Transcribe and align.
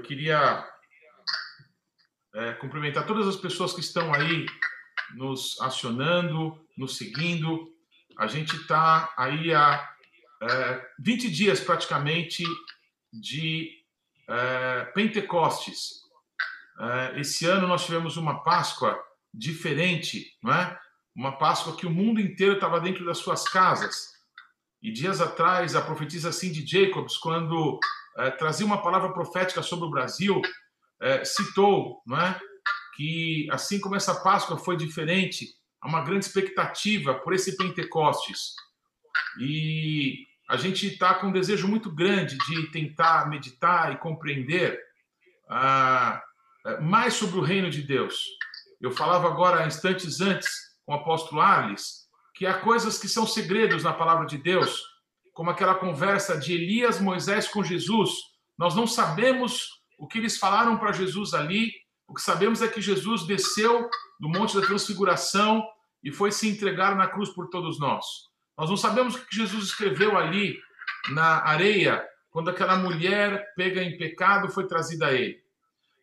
eu 0.00 0.02
queria 0.02 0.66
é, 2.34 2.52
cumprimentar 2.54 3.06
todas 3.06 3.28
as 3.28 3.36
pessoas 3.36 3.74
que 3.74 3.80
estão 3.80 4.12
aí 4.14 4.46
nos 5.14 5.60
acionando, 5.60 6.58
nos 6.76 6.96
seguindo. 6.96 7.68
A 8.18 8.26
gente 8.26 8.56
está 8.56 9.12
aí 9.16 9.52
há 9.52 9.88
é, 10.42 10.86
20 11.00 11.30
dias 11.30 11.60
praticamente 11.60 12.42
de 13.12 13.70
é, 14.28 14.84
Pentecostes. 14.94 16.00
É, 16.80 17.20
esse 17.20 17.44
ano 17.44 17.68
nós 17.68 17.84
tivemos 17.84 18.16
uma 18.16 18.42
Páscoa 18.42 18.98
diferente, 19.34 20.38
não 20.42 20.52
é? 20.52 20.80
Uma 21.14 21.36
Páscoa 21.36 21.76
que 21.76 21.86
o 21.86 21.90
mundo 21.90 22.20
inteiro 22.20 22.54
estava 22.54 22.80
dentro 22.80 23.04
das 23.04 23.18
suas 23.18 23.44
casas. 23.44 24.08
E 24.82 24.90
dias 24.90 25.20
atrás, 25.20 25.76
a 25.76 25.82
profetisa 25.82 26.32
Cindy 26.32 26.66
Jacobs, 26.66 27.18
quando 27.18 27.78
é, 28.18 28.30
trazia 28.30 28.66
uma 28.66 28.82
palavra 28.82 29.12
profética 29.12 29.62
sobre 29.62 29.86
o 29.86 29.90
Brasil, 29.90 30.40
é, 31.00 31.24
citou 31.24 32.02
não 32.06 32.20
é? 32.20 32.38
que, 32.96 33.48
assim 33.50 33.80
como 33.80 33.96
essa 33.96 34.14
Páscoa 34.14 34.58
foi 34.58 34.76
diferente, 34.76 35.48
há 35.80 35.88
uma 35.88 36.02
grande 36.02 36.26
expectativa 36.26 37.14
por 37.14 37.32
esse 37.32 37.56
Pentecostes. 37.56 38.54
E 39.40 40.26
a 40.48 40.56
gente 40.56 40.86
está 40.86 41.14
com 41.14 41.28
um 41.28 41.32
desejo 41.32 41.68
muito 41.68 41.94
grande 41.94 42.36
de 42.36 42.70
tentar 42.70 43.28
meditar 43.28 43.92
e 43.92 43.98
compreender 43.98 44.78
ah, 45.48 46.22
mais 46.80 47.14
sobre 47.14 47.38
o 47.38 47.42
reino 47.42 47.70
de 47.70 47.82
Deus. 47.82 48.24
Eu 48.80 48.90
falava 48.90 49.28
agora, 49.28 49.66
instantes 49.66 50.20
antes, 50.20 50.48
com 50.84 50.92
o 50.92 50.96
apóstolo 50.96 51.40
Arles, 51.40 52.06
que 52.34 52.46
há 52.46 52.54
coisas 52.54 52.98
que 52.98 53.08
são 53.08 53.26
segredos 53.26 53.82
na 53.82 53.92
palavra 53.92 54.26
de 54.26 54.38
Deus, 54.38 54.82
como 55.32 55.50
aquela 55.50 55.74
conversa 55.74 56.36
de 56.36 56.52
Elias, 56.52 57.00
Moisés 57.00 57.48
com 57.48 57.62
Jesus. 57.62 58.10
Nós 58.58 58.74
não 58.74 58.86
sabemos 58.86 59.80
o 59.98 60.06
que 60.06 60.18
eles 60.18 60.38
falaram 60.38 60.78
para 60.78 60.92
Jesus 60.92 61.34
ali, 61.34 61.72
o 62.06 62.14
que 62.14 62.22
sabemos 62.22 62.62
é 62.62 62.68
que 62.68 62.80
Jesus 62.80 63.24
desceu 63.26 63.88
do 64.18 64.28
Monte 64.28 64.56
da 64.60 64.66
Transfiguração 64.66 65.64
e 66.02 66.10
foi 66.10 66.32
se 66.32 66.48
entregar 66.48 66.96
na 66.96 67.06
cruz 67.06 67.30
por 67.30 67.48
todos 67.48 67.78
nós. 67.78 68.04
Nós 68.56 68.68
não 68.68 68.76
sabemos 68.76 69.14
o 69.14 69.24
que 69.24 69.36
Jesus 69.36 69.64
escreveu 69.64 70.16
ali 70.16 70.58
na 71.10 71.44
areia 71.46 72.04
quando 72.30 72.50
aquela 72.50 72.76
mulher 72.76 73.52
pega 73.56 73.82
em 73.82 73.96
pecado 73.96 74.48
foi 74.48 74.66
trazida 74.66 75.06
a 75.06 75.12
ele. 75.12 75.40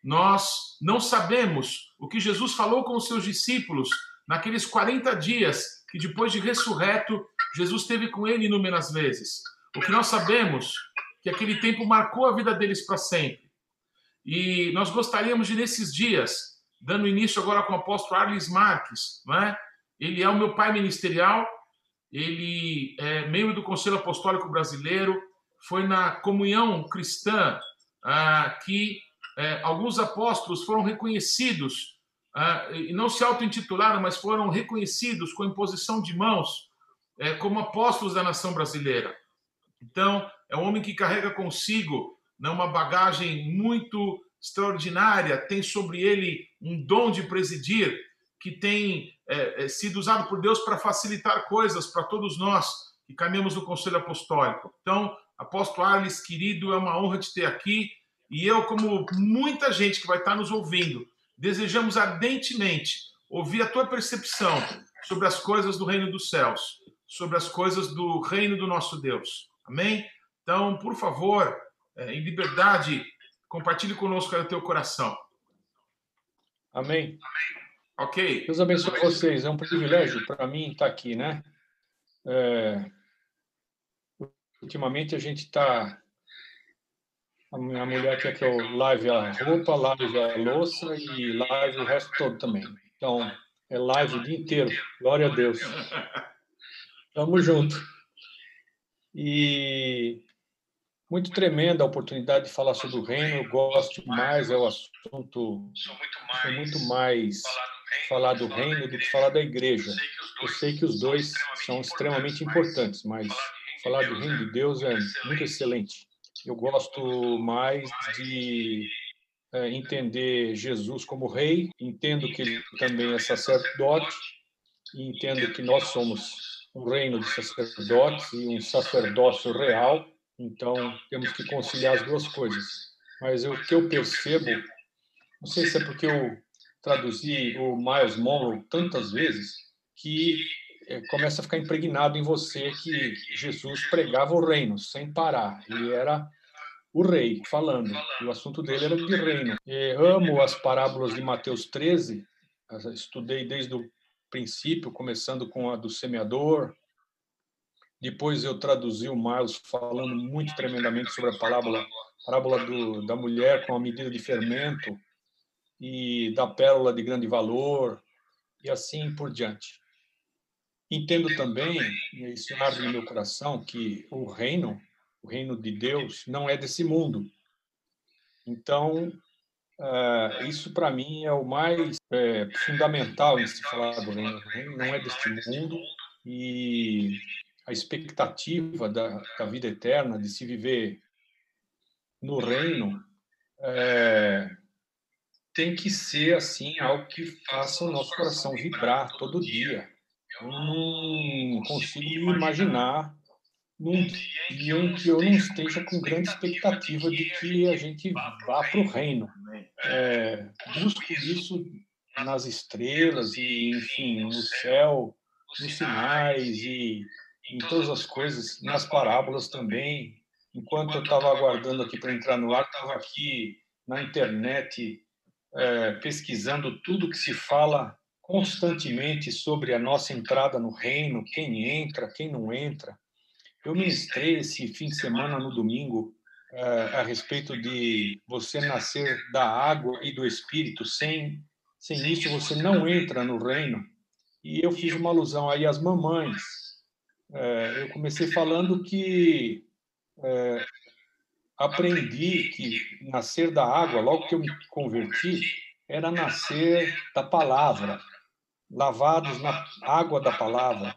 Nós 0.04 0.78
não 0.82 1.00
sabemos 1.00 1.94
o 2.00 2.08
que 2.08 2.20
Jesus 2.20 2.54
falou 2.54 2.84
com 2.84 2.96
os 2.96 3.08
seus 3.08 3.24
discípulos 3.24 3.90
naqueles 4.28 4.66
40 4.66 5.16
dias 5.16 5.84
que 5.90 5.98
depois 5.98 6.32
de 6.32 6.40
ressurreto, 6.40 7.26
Jesus 7.56 7.84
esteve 7.84 8.10
com 8.10 8.28
ele 8.28 8.46
inúmeras 8.46 8.92
vezes. 8.92 9.42
O 9.76 9.80
que 9.80 9.92
nós 9.92 10.08
sabemos 10.08 10.74
que 11.22 11.30
aquele 11.30 11.60
tempo 11.60 11.86
marcou 11.86 12.26
a 12.26 12.36
vida 12.36 12.54
deles 12.54 12.86
para 12.86 12.98
sempre. 12.98 13.48
E 14.26 14.72
nós 14.74 14.90
gostaríamos 14.90 15.48
de 15.48 15.56
nesses 15.56 15.94
dias, 15.94 16.62
dando 16.82 17.08
início 17.08 17.42
agora 17.42 17.64
com 17.64 17.74
o 17.74 17.78
apóstolo 17.78 18.20
Arles 18.20 18.50
Marques, 18.50 19.22
não 19.26 19.36
é? 19.36 19.58
Ele 20.00 20.22
é 20.22 20.30
o 20.30 20.38
meu 20.38 20.54
pai 20.54 20.72
ministerial, 20.74 21.48
ele 22.12 22.96
é 23.00 23.28
membro 23.28 23.56
do 23.56 23.64
Conselho 23.64 23.98
Apostólico 23.98 24.50
Brasileiro, 24.50 25.20
foi 25.68 25.88
na 25.88 26.12
comunhão 26.12 26.88
cristã 26.88 27.60
ah, 28.04 28.58
que 28.64 29.00
eh, 29.38 29.60
alguns 29.64 29.98
apóstolos 29.98 30.64
foram 30.66 30.84
reconhecidos, 30.84 31.98
ah, 32.36 32.70
e 32.72 32.94
não 32.94 33.10
se 33.10 33.24
auto-intitularam, 33.24 34.02
mas 34.02 34.18
foram 34.18 34.50
reconhecidos 34.50 35.34
com 35.34 35.46
imposição 35.46 36.02
de 36.02 36.16
mãos 36.16 36.67
eh, 37.20 37.34
como 37.36 37.60
apóstolos 37.60 38.14
da 38.14 38.24
nação 38.24 38.54
brasileira. 38.54 39.16
Então, 39.82 40.30
é 40.50 40.56
um 40.58 40.64
homem 40.64 40.82
que 40.82 40.94
carrega 40.94 41.32
consigo 41.32 42.18
né, 42.40 42.50
uma 42.50 42.68
bagagem 42.68 43.52
muito 43.52 44.20
extraordinária, 44.42 45.38
tem 45.38 45.62
sobre 45.62 46.02
ele 46.02 46.48
um 46.62 46.82
dom 46.86 47.12
de 47.12 47.24
presidir, 47.24 48.00
que 48.40 48.52
tem 48.52 49.14
é, 49.28 49.64
é, 49.64 49.68
sido 49.68 50.00
usado 50.00 50.30
por 50.30 50.40
Deus 50.40 50.60
para 50.60 50.78
facilitar 50.78 51.48
coisas 51.48 51.88
para 51.88 52.04
todos 52.04 52.38
nós 52.38 52.68
que 53.06 53.16
caminhamos 53.16 53.56
no 53.56 53.66
Conselho 53.66 53.98
Apostólico. 53.98 54.74
Então, 54.82 55.16
apóstolo 55.38 55.88
Arles, 55.88 56.22
querido, 56.22 56.74
é 56.74 56.78
uma 56.78 56.98
honra 57.02 57.18
te 57.18 57.34
ter 57.34 57.46
aqui. 57.46 57.90
E 58.30 58.46
eu, 58.46 58.64
como 58.66 59.06
muita 59.14 59.72
gente 59.72 60.02
que 60.02 60.08
vai 60.08 60.18
estar 60.18 60.36
nos 60.36 60.52
ouvindo, 60.52 61.08
desejamos 61.38 61.98
ardentemente 61.98 62.98
ouvir 63.30 63.62
a 63.62 63.68
tua 63.68 63.88
percepção 63.88 64.62
sobre 65.04 65.28
as 65.28 65.40
coisas 65.40 65.78
do 65.78 65.86
reino 65.86 66.12
dos 66.12 66.30
céus, 66.30 66.80
sobre 67.08 67.38
as 67.38 67.48
coisas 67.48 67.96
do 67.96 68.20
reino 68.20 68.58
do 68.58 68.68
nosso 68.68 69.02
Deus. 69.02 69.50
Amém? 69.66 70.06
Então, 70.44 70.78
por 70.78 70.96
favor, 70.96 71.58
é, 71.96 72.14
em 72.14 72.20
liberdade, 72.20 73.06
compartilhe 73.48 73.96
conosco 73.96 74.36
o 74.36 74.46
teu 74.46 74.62
coração. 74.62 75.18
Amém. 76.74 77.18
Amém. 77.22 77.68
Ok. 77.98 78.46
Deus 78.46 78.60
abençoe 78.60 79.00
vocês. 79.00 79.46
É 79.46 79.50
um 79.50 79.58
privilégio 79.58 80.26
para 80.26 80.46
mim 80.46 80.72
estar 80.72 80.86
aqui, 80.86 81.16
né? 81.16 81.44
É... 82.26 82.86
Ultimamente 84.62 85.16
a 85.16 85.20
gente 85.20 85.40
está. 85.46 86.00
A 87.52 87.58
minha 87.58 87.86
mulher 87.86 88.22
quer 88.22 88.38
que 88.38 88.44
eu 88.44 88.76
lave 88.76 89.10
a 89.10 89.32
roupa, 89.32 89.74
lave 89.74 90.06
a 90.20 90.36
louça 90.36 90.96
e 90.96 91.32
lave 91.32 91.78
o 91.78 91.86
resto 91.86 92.12
todo 92.18 92.38
também. 92.38 92.64
Então, 92.98 93.32
é 93.70 93.78
live 93.80 94.16
o 94.16 94.24
dia 94.24 94.38
inteiro. 94.38 94.70
Glória 95.02 95.28
a 95.28 95.36
Deus. 95.36 95.60
Tamo 97.18 97.42
junto. 97.42 97.76
E 99.12 100.22
muito 101.10 101.32
tremenda 101.32 101.84
a 101.84 101.88
oportunidade 101.88 102.46
de 102.46 102.52
falar 102.52 102.76
sobre 102.76 102.98
o 102.98 103.02
reino. 103.02 103.38
Eu 103.38 103.50
gosto 103.50 104.06
mais, 104.06 104.52
é 104.52 104.56
o 104.56 104.68
assunto. 104.68 105.72
Sou 105.74 106.52
muito 106.52 106.80
mais 106.82 107.42
falar 108.08 108.36
do 108.36 108.46
reino 108.46 108.88
do 108.88 109.00
que 109.00 109.10
falar 109.10 109.30
da 109.30 109.40
igreja. 109.40 109.92
Eu 110.44 110.48
sei 110.48 110.78
que 110.78 110.86
os 110.86 111.00
dois 111.00 111.34
são 111.66 111.82
extremamente 111.82 112.44
importantes, 112.44 113.02
mas 113.02 113.28
falar 113.84 114.08
do 114.08 114.20
reino 114.20 114.38
de 114.38 114.52
Deus 114.52 114.84
é 114.84 114.96
muito 115.26 115.44
excelente. 115.44 116.08
Eu 116.46 116.56
gosto 116.56 117.40
mais 117.40 117.90
de 118.16 118.88
é, 119.54 119.72
entender 119.72 120.56
Jesus 120.56 121.04
como 121.04 121.26
rei, 121.26 121.72
entendo 121.80 122.32
que 122.32 122.44
ele 122.44 122.62
também 122.78 123.12
é 123.12 123.18
sacerdote, 123.18 124.16
e 124.94 125.10
entendo 125.10 125.52
que 125.52 125.64
nós 125.64 125.86
somos 125.86 126.57
um 126.78 126.84
reino 126.88 127.20
de 127.20 127.26
sacerdotes 127.26 128.32
e 128.34 128.48
um 128.56 128.62
sacerdócio 128.62 129.52
real, 129.52 130.06
então 130.38 130.76
temos 131.10 131.32
que 131.32 131.44
conciliar 131.48 131.96
as 131.96 132.04
duas 132.04 132.28
coisas. 132.28 132.64
Mas 133.20 133.44
o 133.44 133.58
que 133.66 133.74
eu 133.74 133.90
percebo, 133.90 134.46
não 135.42 135.48
sei 135.48 135.66
se 135.66 135.78
é 135.78 135.84
porque 135.84 136.06
eu 136.06 136.38
traduzir 136.84 137.58
o 137.58 137.76
Miles 137.76 138.16
Monroe 138.16 138.62
tantas 138.70 139.12
vezes 139.12 139.56
que 139.96 140.38
é, 140.88 141.02
começa 141.08 141.42
a 141.42 141.44
ficar 141.44 141.58
impregnado 141.58 142.16
em 142.16 142.22
você 142.22 142.72
que 142.84 143.16
Jesus 143.36 143.88
pregava 143.90 144.36
o 144.36 144.46
reino 144.46 144.78
sem 144.78 145.12
parar. 145.12 145.64
Ele 145.68 145.92
era 145.92 146.30
o 146.94 147.02
rei 147.02 147.42
falando. 147.50 147.92
E 148.22 148.24
o 148.24 148.30
assunto 148.30 148.62
dele 148.62 148.86
era 148.86 148.96
de 148.96 149.16
reino. 149.16 149.58
E 149.66 149.96
amo 149.98 150.40
as 150.40 150.54
parábolas 150.54 151.16
de 151.16 151.22
Mateus 151.22 151.66
13. 151.66 152.24
Estudei 152.94 153.48
desde 153.48 153.74
o 153.74 153.90
princípio, 154.38 154.92
começando 154.92 155.50
com 155.50 155.72
a 155.72 155.76
do 155.76 155.90
semeador. 155.90 156.76
Depois 158.00 158.44
eu 158.44 158.60
traduzi 158.60 159.10
o 159.10 159.16
Miles 159.16 159.60
falando 159.66 160.16
muito 160.16 160.56
tremendamente 160.56 161.12
sobre 161.12 161.36
a 161.36 161.40
parábola, 161.40 161.84
parábola 162.24 162.64
do, 162.64 163.06
da 163.08 163.16
mulher 163.16 163.66
com 163.66 163.76
a 163.76 163.80
medida 163.80 164.12
de 164.12 164.20
fermento 164.20 164.96
e 165.82 166.32
da 166.36 166.46
pérola 166.46 166.94
de 166.94 167.02
grande 167.02 167.26
valor 167.26 168.04
e 168.64 168.70
assim 168.70 169.16
por 169.16 169.32
diante. 169.32 169.82
Entendo 170.90 171.36
também, 171.36 171.80
e 172.14 172.34
isso 172.34 172.56
no 172.82 172.92
meu 172.92 173.04
coração, 173.04 173.64
que 173.64 174.08
o 174.12 174.32
reino, 174.32 174.80
o 175.24 175.28
reino 175.28 175.60
de 175.60 175.72
Deus, 175.72 176.24
não 176.28 176.48
é 176.48 176.56
desse 176.56 176.84
mundo. 176.84 177.26
Então, 178.46 179.12
uh, 179.80 180.44
isso 180.46 180.74
para 180.74 180.92
mim 180.92 181.26
é 181.26 181.32
o 181.32 181.46
mais 181.46 181.98
é, 182.12 182.48
fundamental 182.66 183.40
em 183.40 183.48
se 183.48 183.62
falar 183.62 184.00
do 184.02 184.12
reino. 184.12 184.42
Não 184.78 184.86
é 184.86 185.00
deste 185.00 185.30
mundo 185.30 185.78
e 186.26 187.18
a 187.68 187.72
expectativa 187.72 188.90
da, 188.90 189.22
da 189.38 189.46
vida 189.46 189.68
eterna, 189.68 190.18
de 190.18 190.30
se 190.30 190.46
viver 190.46 191.02
no 192.22 192.40
reino, 192.40 193.04
é, 193.62 194.50
tem 195.54 195.76
que 195.76 195.90
ser 195.90 196.36
assim 196.36 196.80
algo 196.80 197.08
que 197.08 197.26
faça 197.50 197.84
o 197.84 197.92
nosso 197.92 198.16
coração 198.16 198.54
vibrar 198.54 199.12
todo 199.18 199.42
dia. 199.42 199.90
Eu 200.42 200.48
não 200.50 201.62
consigo 201.64 202.32
imaginar 202.32 203.16
num 203.80 204.06
dia 204.50 204.76
em 204.76 204.96
que 204.96 205.10
eu 205.10 205.22
não 205.22 205.32
esteja 205.32 205.84
com 205.84 206.02
grande 206.02 206.30
expectativa 206.30 207.10
de 207.10 207.26
que 207.40 207.68
a 207.68 207.76
gente 207.76 208.12
vá 208.12 208.32
para 208.70 208.80
o 208.80 208.88
reino. 208.88 209.28
É, 209.84 210.50
busco 210.80 211.02
isso 211.12 211.66
nas 212.18 212.46
estrelas 212.46 213.36
e, 213.36 213.72
enfim, 213.72 214.22
no 214.22 214.32
céu, 214.32 215.16
nos 215.60 215.74
sinais 215.74 216.58
e 216.64 217.06
em 217.50 217.58
todas 217.60 217.90
as 217.90 218.06
coisas, 218.06 218.62
nas 218.62 218.86
parábolas 218.86 219.48
também. 219.48 220.22
Enquanto 220.54 220.96
eu 220.96 221.04
estava 221.04 221.30
aguardando 221.30 221.84
aqui 221.84 222.00
para 222.00 222.14
entrar 222.14 222.38
no 222.38 222.54
ar, 222.54 222.66
estava 222.66 222.94
aqui 222.94 223.58
na 223.88 224.02
internet 224.02 225.02
é, 225.56 225.92
pesquisando 225.94 226.82
tudo 226.82 227.10
que 227.10 227.18
se 227.18 227.34
fala 227.34 227.98
constantemente 228.22 229.32
sobre 229.32 229.74
a 229.74 229.80
nossa 229.80 230.12
entrada 230.12 230.60
no 230.60 230.72
reino, 230.72 231.24
quem 231.24 231.66
entra, 231.70 232.12
quem 232.12 232.30
não 232.30 232.52
entra. 232.52 232.98
Eu 233.64 233.74
ministrei 233.74 234.38
esse 234.38 234.68
fim 234.68 234.88
de 234.88 234.96
semana 234.96 235.40
no 235.40 235.54
domingo 235.54 236.14
é, 236.14 236.17
a 236.54 237.04
respeito 237.04 237.60
de 237.62 238.22
você 238.28 238.62
nascer 238.62 239.20
da 239.32 239.48
água 239.48 240.00
e 240.02 240.14
do 240.14 240.26
Espírito. 240.26 240.86
Sem, 240.86 241.44
sem 241.80 242.12
isso 242.12 242.30
você 242.30 242.56
não 242.56 242.88
entra 242.88 243.24
no 243.24 243.38
reino. 243.38 243.84
E 244.44 244.64
eu 244.64 244.72
fiz 244.72 244.94
uma 244.94 245.10
alusão 245.10 245.50
aí 245.50 245.66
às 245.66 245.82
mamães. 245.82 246.42
É, 247.34 247.82
eu 247.82 247.90
comecei 247.90 248.32
falando 248.32 248.82
que 248.84 249.66
é, 250.24 250.66
aprendi 251.58 252.50
que 252.50 252.80
nascer 253.10 253.52
da 253.52 253.66
água, 253.66 254.00
logo 254.00 254.28
que 254.28 254.36
eu 254.36 254.40
me 254.40 254.48
converti, 254.70 255.42
era 255.88 256.12
nascer 256.12 256.96
da 257.14 257.24
palavra, 257.24 258.00
lavados 258.70 259.42
na 259.42 259.66
água 259.84 260.22
da 260.22 260.32
palavra. 260.32 260.96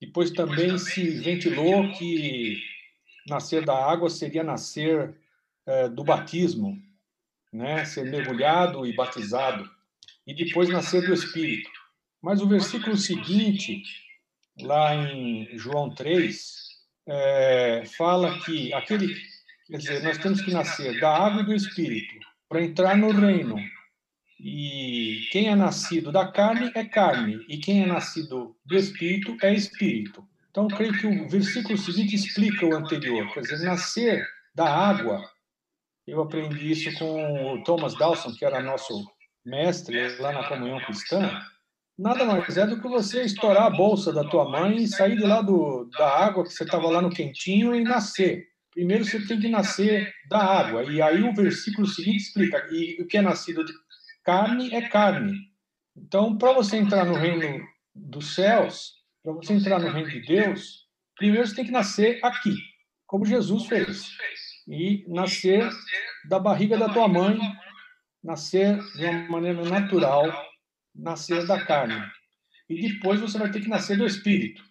Depois 0.00 0.30
também 0.30 0.78
se 0.78 1.20
ventilou 1.20 1.92
que 1.92 2.62
nascer 3.30 3.64
da 3.64 3.74
água 3.74 4.10
seria 4.10 4.44
nascer 4.44 5.14
é, 5.66 5.88
do 5.88 6.04
batismo, 6.04 6.76
né? 7.52 7.84
ser 7.84 8.04
mergulhado 8.04 8.86
e 8.86 8.94
batizado, 8.94 9.68
e 10.26 10.34
depois 10.34 10.68
nascer 10.68 11.06
do 11.06 11.14
Espírito. 11.14 11.70
Mas 12.22 12.42
o 12.42 12.48
versículo 12.48 12.96
seguinte, 12.96 13.82
lá 14.60 14.94
em 14.94 15.48
João 15.56 15.94
3, 15.94 16.60
é, 17.06 17.84
fala 17.96 18.38
que 18.40 18.72
aquele, 18.74 19.14
quer 19.66 19.78
dizer, 19.78 20.02
nós 20.02 20.18
temos 20.18 20.42
que 20.42 20.50
nascer 20.50 21.00
da 21.00 21.16
água 21.16 21.42
e 21.42 21.46
do 21.46 21.54
Espírito 21.54 22.14
para 22.48 22.62
entrar 22.62 22.96
no 22.96 23.10
reino. 23.10 23.56
E 24.38 25.28
quem 25.30 25.48
é 25.48 25.54
nascido 25.54 26.10
da 26.10 26.30
carne 26.30 26.70
é 26.74 26.84
carne, 26.84 27.44
e 27.48 27.58
quem 27.58 27.82
é 27.82 27.86
nascido 27.86 28.56
do 28.64 28.76
Espírito 28.76 29.36
é 29.42 29.52
Espírito. 29.54 30.26
Então, 30.50 30.68
creio 30.68 30.92
que 30.98 31.06
o 31.06 31.28
versículo 31.28 31.78
seguinte 31.78 32.14
explica 32.14 32.66
o 32.66 32.74
anterior, 32.74 33.32
quer 33.32 33.40
dizer, 33.40 33.64
nascer 33.64 34.26
da 34.54 34.68
água. 34.68 35.22
Eu 36.06 36.20
aprendi 36.20 36.72
isso 36.72 36.92
com 36.98 37.54
o 37.54 37.62
Thomas 37.62 37.96
Dawson, 37.96 38.32
que 38.34 38.44
era 38.44 38.62
nosso 38.62 39.04
mestre 39.44 40.16
lá 40.18 40.32
na 40.32 40.48
comunhão 40.48 40.80
cristã 40.80 41.30
nada 42.00 42.24
mais 42.24 42.56
é 42.56 42.66
do 42.66 42.80
que 42.80 42.88
você 42.88 43.22
estourar 43.22 43.64
a 43.64 43.70
bolsa 43.70 44.10
da 44.10 44.24
tua 44.24 44.48
mãe 44.48 44.76
e 44.76 44.88
sair 44.88 45.16
de 45.16 45.22
lá 45.22 45.42
do, 45.42 45.84
da 45.96 46.08
água 46.24 46.44
que 46.44 46.50
você 46.50 46.64
estava 46.64 46.88
lá 46.88 47.02
no 47.02 47.10
quentinho 47.10 47.74
e 47.74 47.84
nascer. 47.84 48.48
Primeiro 48.72 49.04
você 49.04 49.24
tem 49.26 49.38
que 49.38 49.48
nascer 49.48 50.10
da 50.28 50.38
água. 50.38 50.82
E 50.84 51.02
aí 51.02 51.22
o 51.22 51.34
versículo 51.34 51.86
seguinte 51.86 52.22
explica: 52.22 52.66
e 52.70 53.02
o 53.02 53.06
que 53.06 53.18
é 53.18 53.22
nascido 53.22 53.64
de 53.64 53.72
carne 54.24 54.74
é 54.74 54.88
carne. 54.88 55.34
Então, 55.94 56.38
para 56.38 56.54
você 56.54 56.78
entrar 56.78 57.04
no 57.04 57.14
reino 57.14 57.62
dos 57.94 58.34
céus, 58.34 58.94
para 59.34 59.46
você 59.46 59.54
entrar 59.54 59.78
no 59.78 59.90
reino 59.90 60.08
de 60.08 60.20
Deus, 60.20 60.86
primeiro 61.16 61.46
você 61.46 61.54
tem 61.54 61.64
que 61.64 61.70
nascer 61.70 62.18
aqui, 62.24 62.54
como 63.06 63.24
Jesus 63.24 63.66
fez. 63.66 64.08
E 64.68 65.04
nascer 65.08 65.68
da 66.28 66.38
barriga 66.38 66.78
da 66.78 66.88
tua 66.88 67.08
mãe, 67.08 67.38
nascer 68.22 68.78
de 68.94 69.04
uma 69.04 69.28
maneira 69.28 69.64
natural, 69.64 70.30
nascer 70.94 71.46
da 71.46 71.64
carne. 71.64 72.00
E 72.68 72.88
depois 72.88 73.20
você 73.20 73.38
vai 73.38 73.50
ter 73.50 73.60
que 73.60 73.68
nascer 73.68 73.96
do 73.96 74.06
Espírito, 74.06 74.62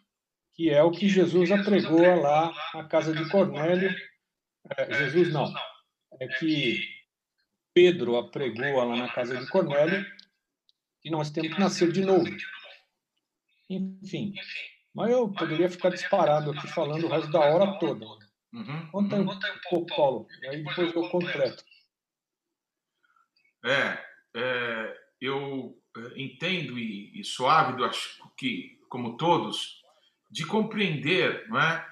que 0.53 0.69
é 0.69 0.81
o 0.81 0.91
que 0.91 1.09
Jesus 1.09 1.51
apregou 1.51 2.21
lá 2.21 2.53
na 2.73 2.85
casa 2.85 3.13
de 3.13 3.29
Cornélio. 3.29 3.94
É, 4.77 4.94
Jesus 4.94 5.33
não, 5.33 5.53
é 6.19 6.27
que 6.27 6.81
Pedro 7.73 8.17
apregou 8.17 8.85
lá 8.85 8.95
na 8.95 9.09
casa 9.09 9.38
de 9.38 9.47
Cornélio 9.50 10.06
que 11.01 11.09
nós 11.09 11.29
temos 11.29 11.53
que 11.53 11.59
nascer 11.59 11.91
de 11.91 12.01
novo. 12.01 12.29
Enfim, 13.69 14.33
mas 14.94 15.12
eu 15.12 15.31
poderia 15.31 15.69
ficar 15.69 15.89
disparado 15.89 16.51
aqui 16.51 16.68
falando 16.68 17.06
o 17.06 17.10
resto 17.10 17.31
da 17.31 17.39
hora 17.39 17.77
toda. 17.80 18.06
Uhum. 18.51 18.88
Conta 18.92 19.16
um 19.18 19.27
pouco, 19.69 19.95
Paulo, 19.95 20.27
aí 20.50 20.63
depois 20.63 20.94
eu 20.94 21.10
completo. 21.10 21.63
É, 23.63 24.00
é 24.36 25.10
eu 25.21 25.77
eh, 25.98 26.13
entendo 26.16 26.77
e, 26.77 27.19
e 27.19 27.24
sou 27.24 27.48
ávido, 27.48 27.83
acho 27.83 28.21
que, 28.38 28.80
como 28.89 29.18
todos, 29.18 29.81
de 30.31 30.45
compreender 30.45 31.48
não 31.50 31.60
é, 31.60 31.86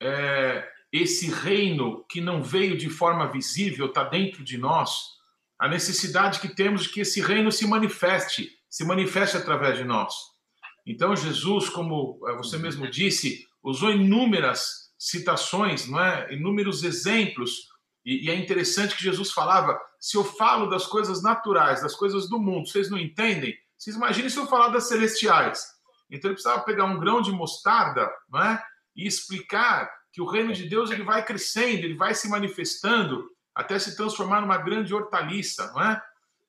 é, 0.00 0.72
esse 0.92 1.30
reino 1.30 2.04
que 2.08 2.20
não 2.20 2.42
veio 2.42 2.76
de 2.76 2.88
forma 2.88 3.30
visível, 3.30 3.86
está 3.86 4.04
dentro 4.04 4.44
de 4.44 4.56
nós, 4.56 5.16
a 5.58 5.68
necessidade 5.68 6.40
que 6.40 6.54
temos 6.54 6.84
de 6.84 6.90
que 6.90 7.00
esse 7.00 7.20
reino 7.20 7.50
se 7.50 7.66
manifeste, 7.66 8.50
se 8.68 8.84
manifeste 8.84 9.36
através 9.36 9.76
de 9.76 9.84
nós. 9.84 10.14
Então, 10.88 11.14
Jesus, 11.14 11.68
como 11.68 12.18
eh, 12.26 12.36
você 12.36 12.56
mesmo 12.56 12.90
disse, 12.90 13.46
usou 13.62 13.90
inúmeras 13.92 14.90
citações, 14.98 15.86
não 15.86 16.00
é? 16.00 16.32
inúmeros 16.32 16.82
exemplos, 16.82 17.68
e, 18.02 18.24
e 18.24 18.30
é 18.30 18.34
interessante 18.34 18.96
que 18.96 19.04
Jesus 19.04 19.30
falava 19.30 19.78
se 20.00 20.16
eu 20.16 20.24
falo 20.24 20.66
das 20.66 20.86
coisas 20.86 21.22
naturais, 21.22 21.82
das 21.82 21.94
coisas 21.94 22.26
do 22.26 22.38
mundo, 22.38 22.66
vocês 22.66 22.90
não 22.90 22.98
entendem? 22.98 23.54
Vocês 23.76 23.96
imaginem 23.96 24.30
se 24.30 24.38
eu 24.38 24.46
falar 24.46 24.68
das 24.68 24.88
celestiais. 24.88 25.62
Então 26.10 26.30
ele 26.30 26.36
precisava 26.36 26.64
pegar 26.64 26.86
um 26.86 26.98
grão 26.98 27.20
de 27.20 27.30
mostarda 27.30 28.10
não 28.30 28.42
é? 28.42 28.62
e 28.96 29.06
explicar 29.06 29.90
que 30.10 30.22
o 30.22 30.26
reino 30.26 30.54
de 30.54 30.66
Deus 30.66 30.90
ele 30.90 31.02
vai 31.02 31.22
crescendo, 31.22 31.84
ele 31.84 31.96
vai 31.96 32.14
se 32.14 32.30
manifestando 32.30 33.28
até 33.54 33.78
se 33.78 33.94
transformar 33.94 34.40
numa 34.40 34.56
grande 34.56 34.94
hortaliça. 34.94 35.70
Não 35.74 35.82
é? 35.82 36.02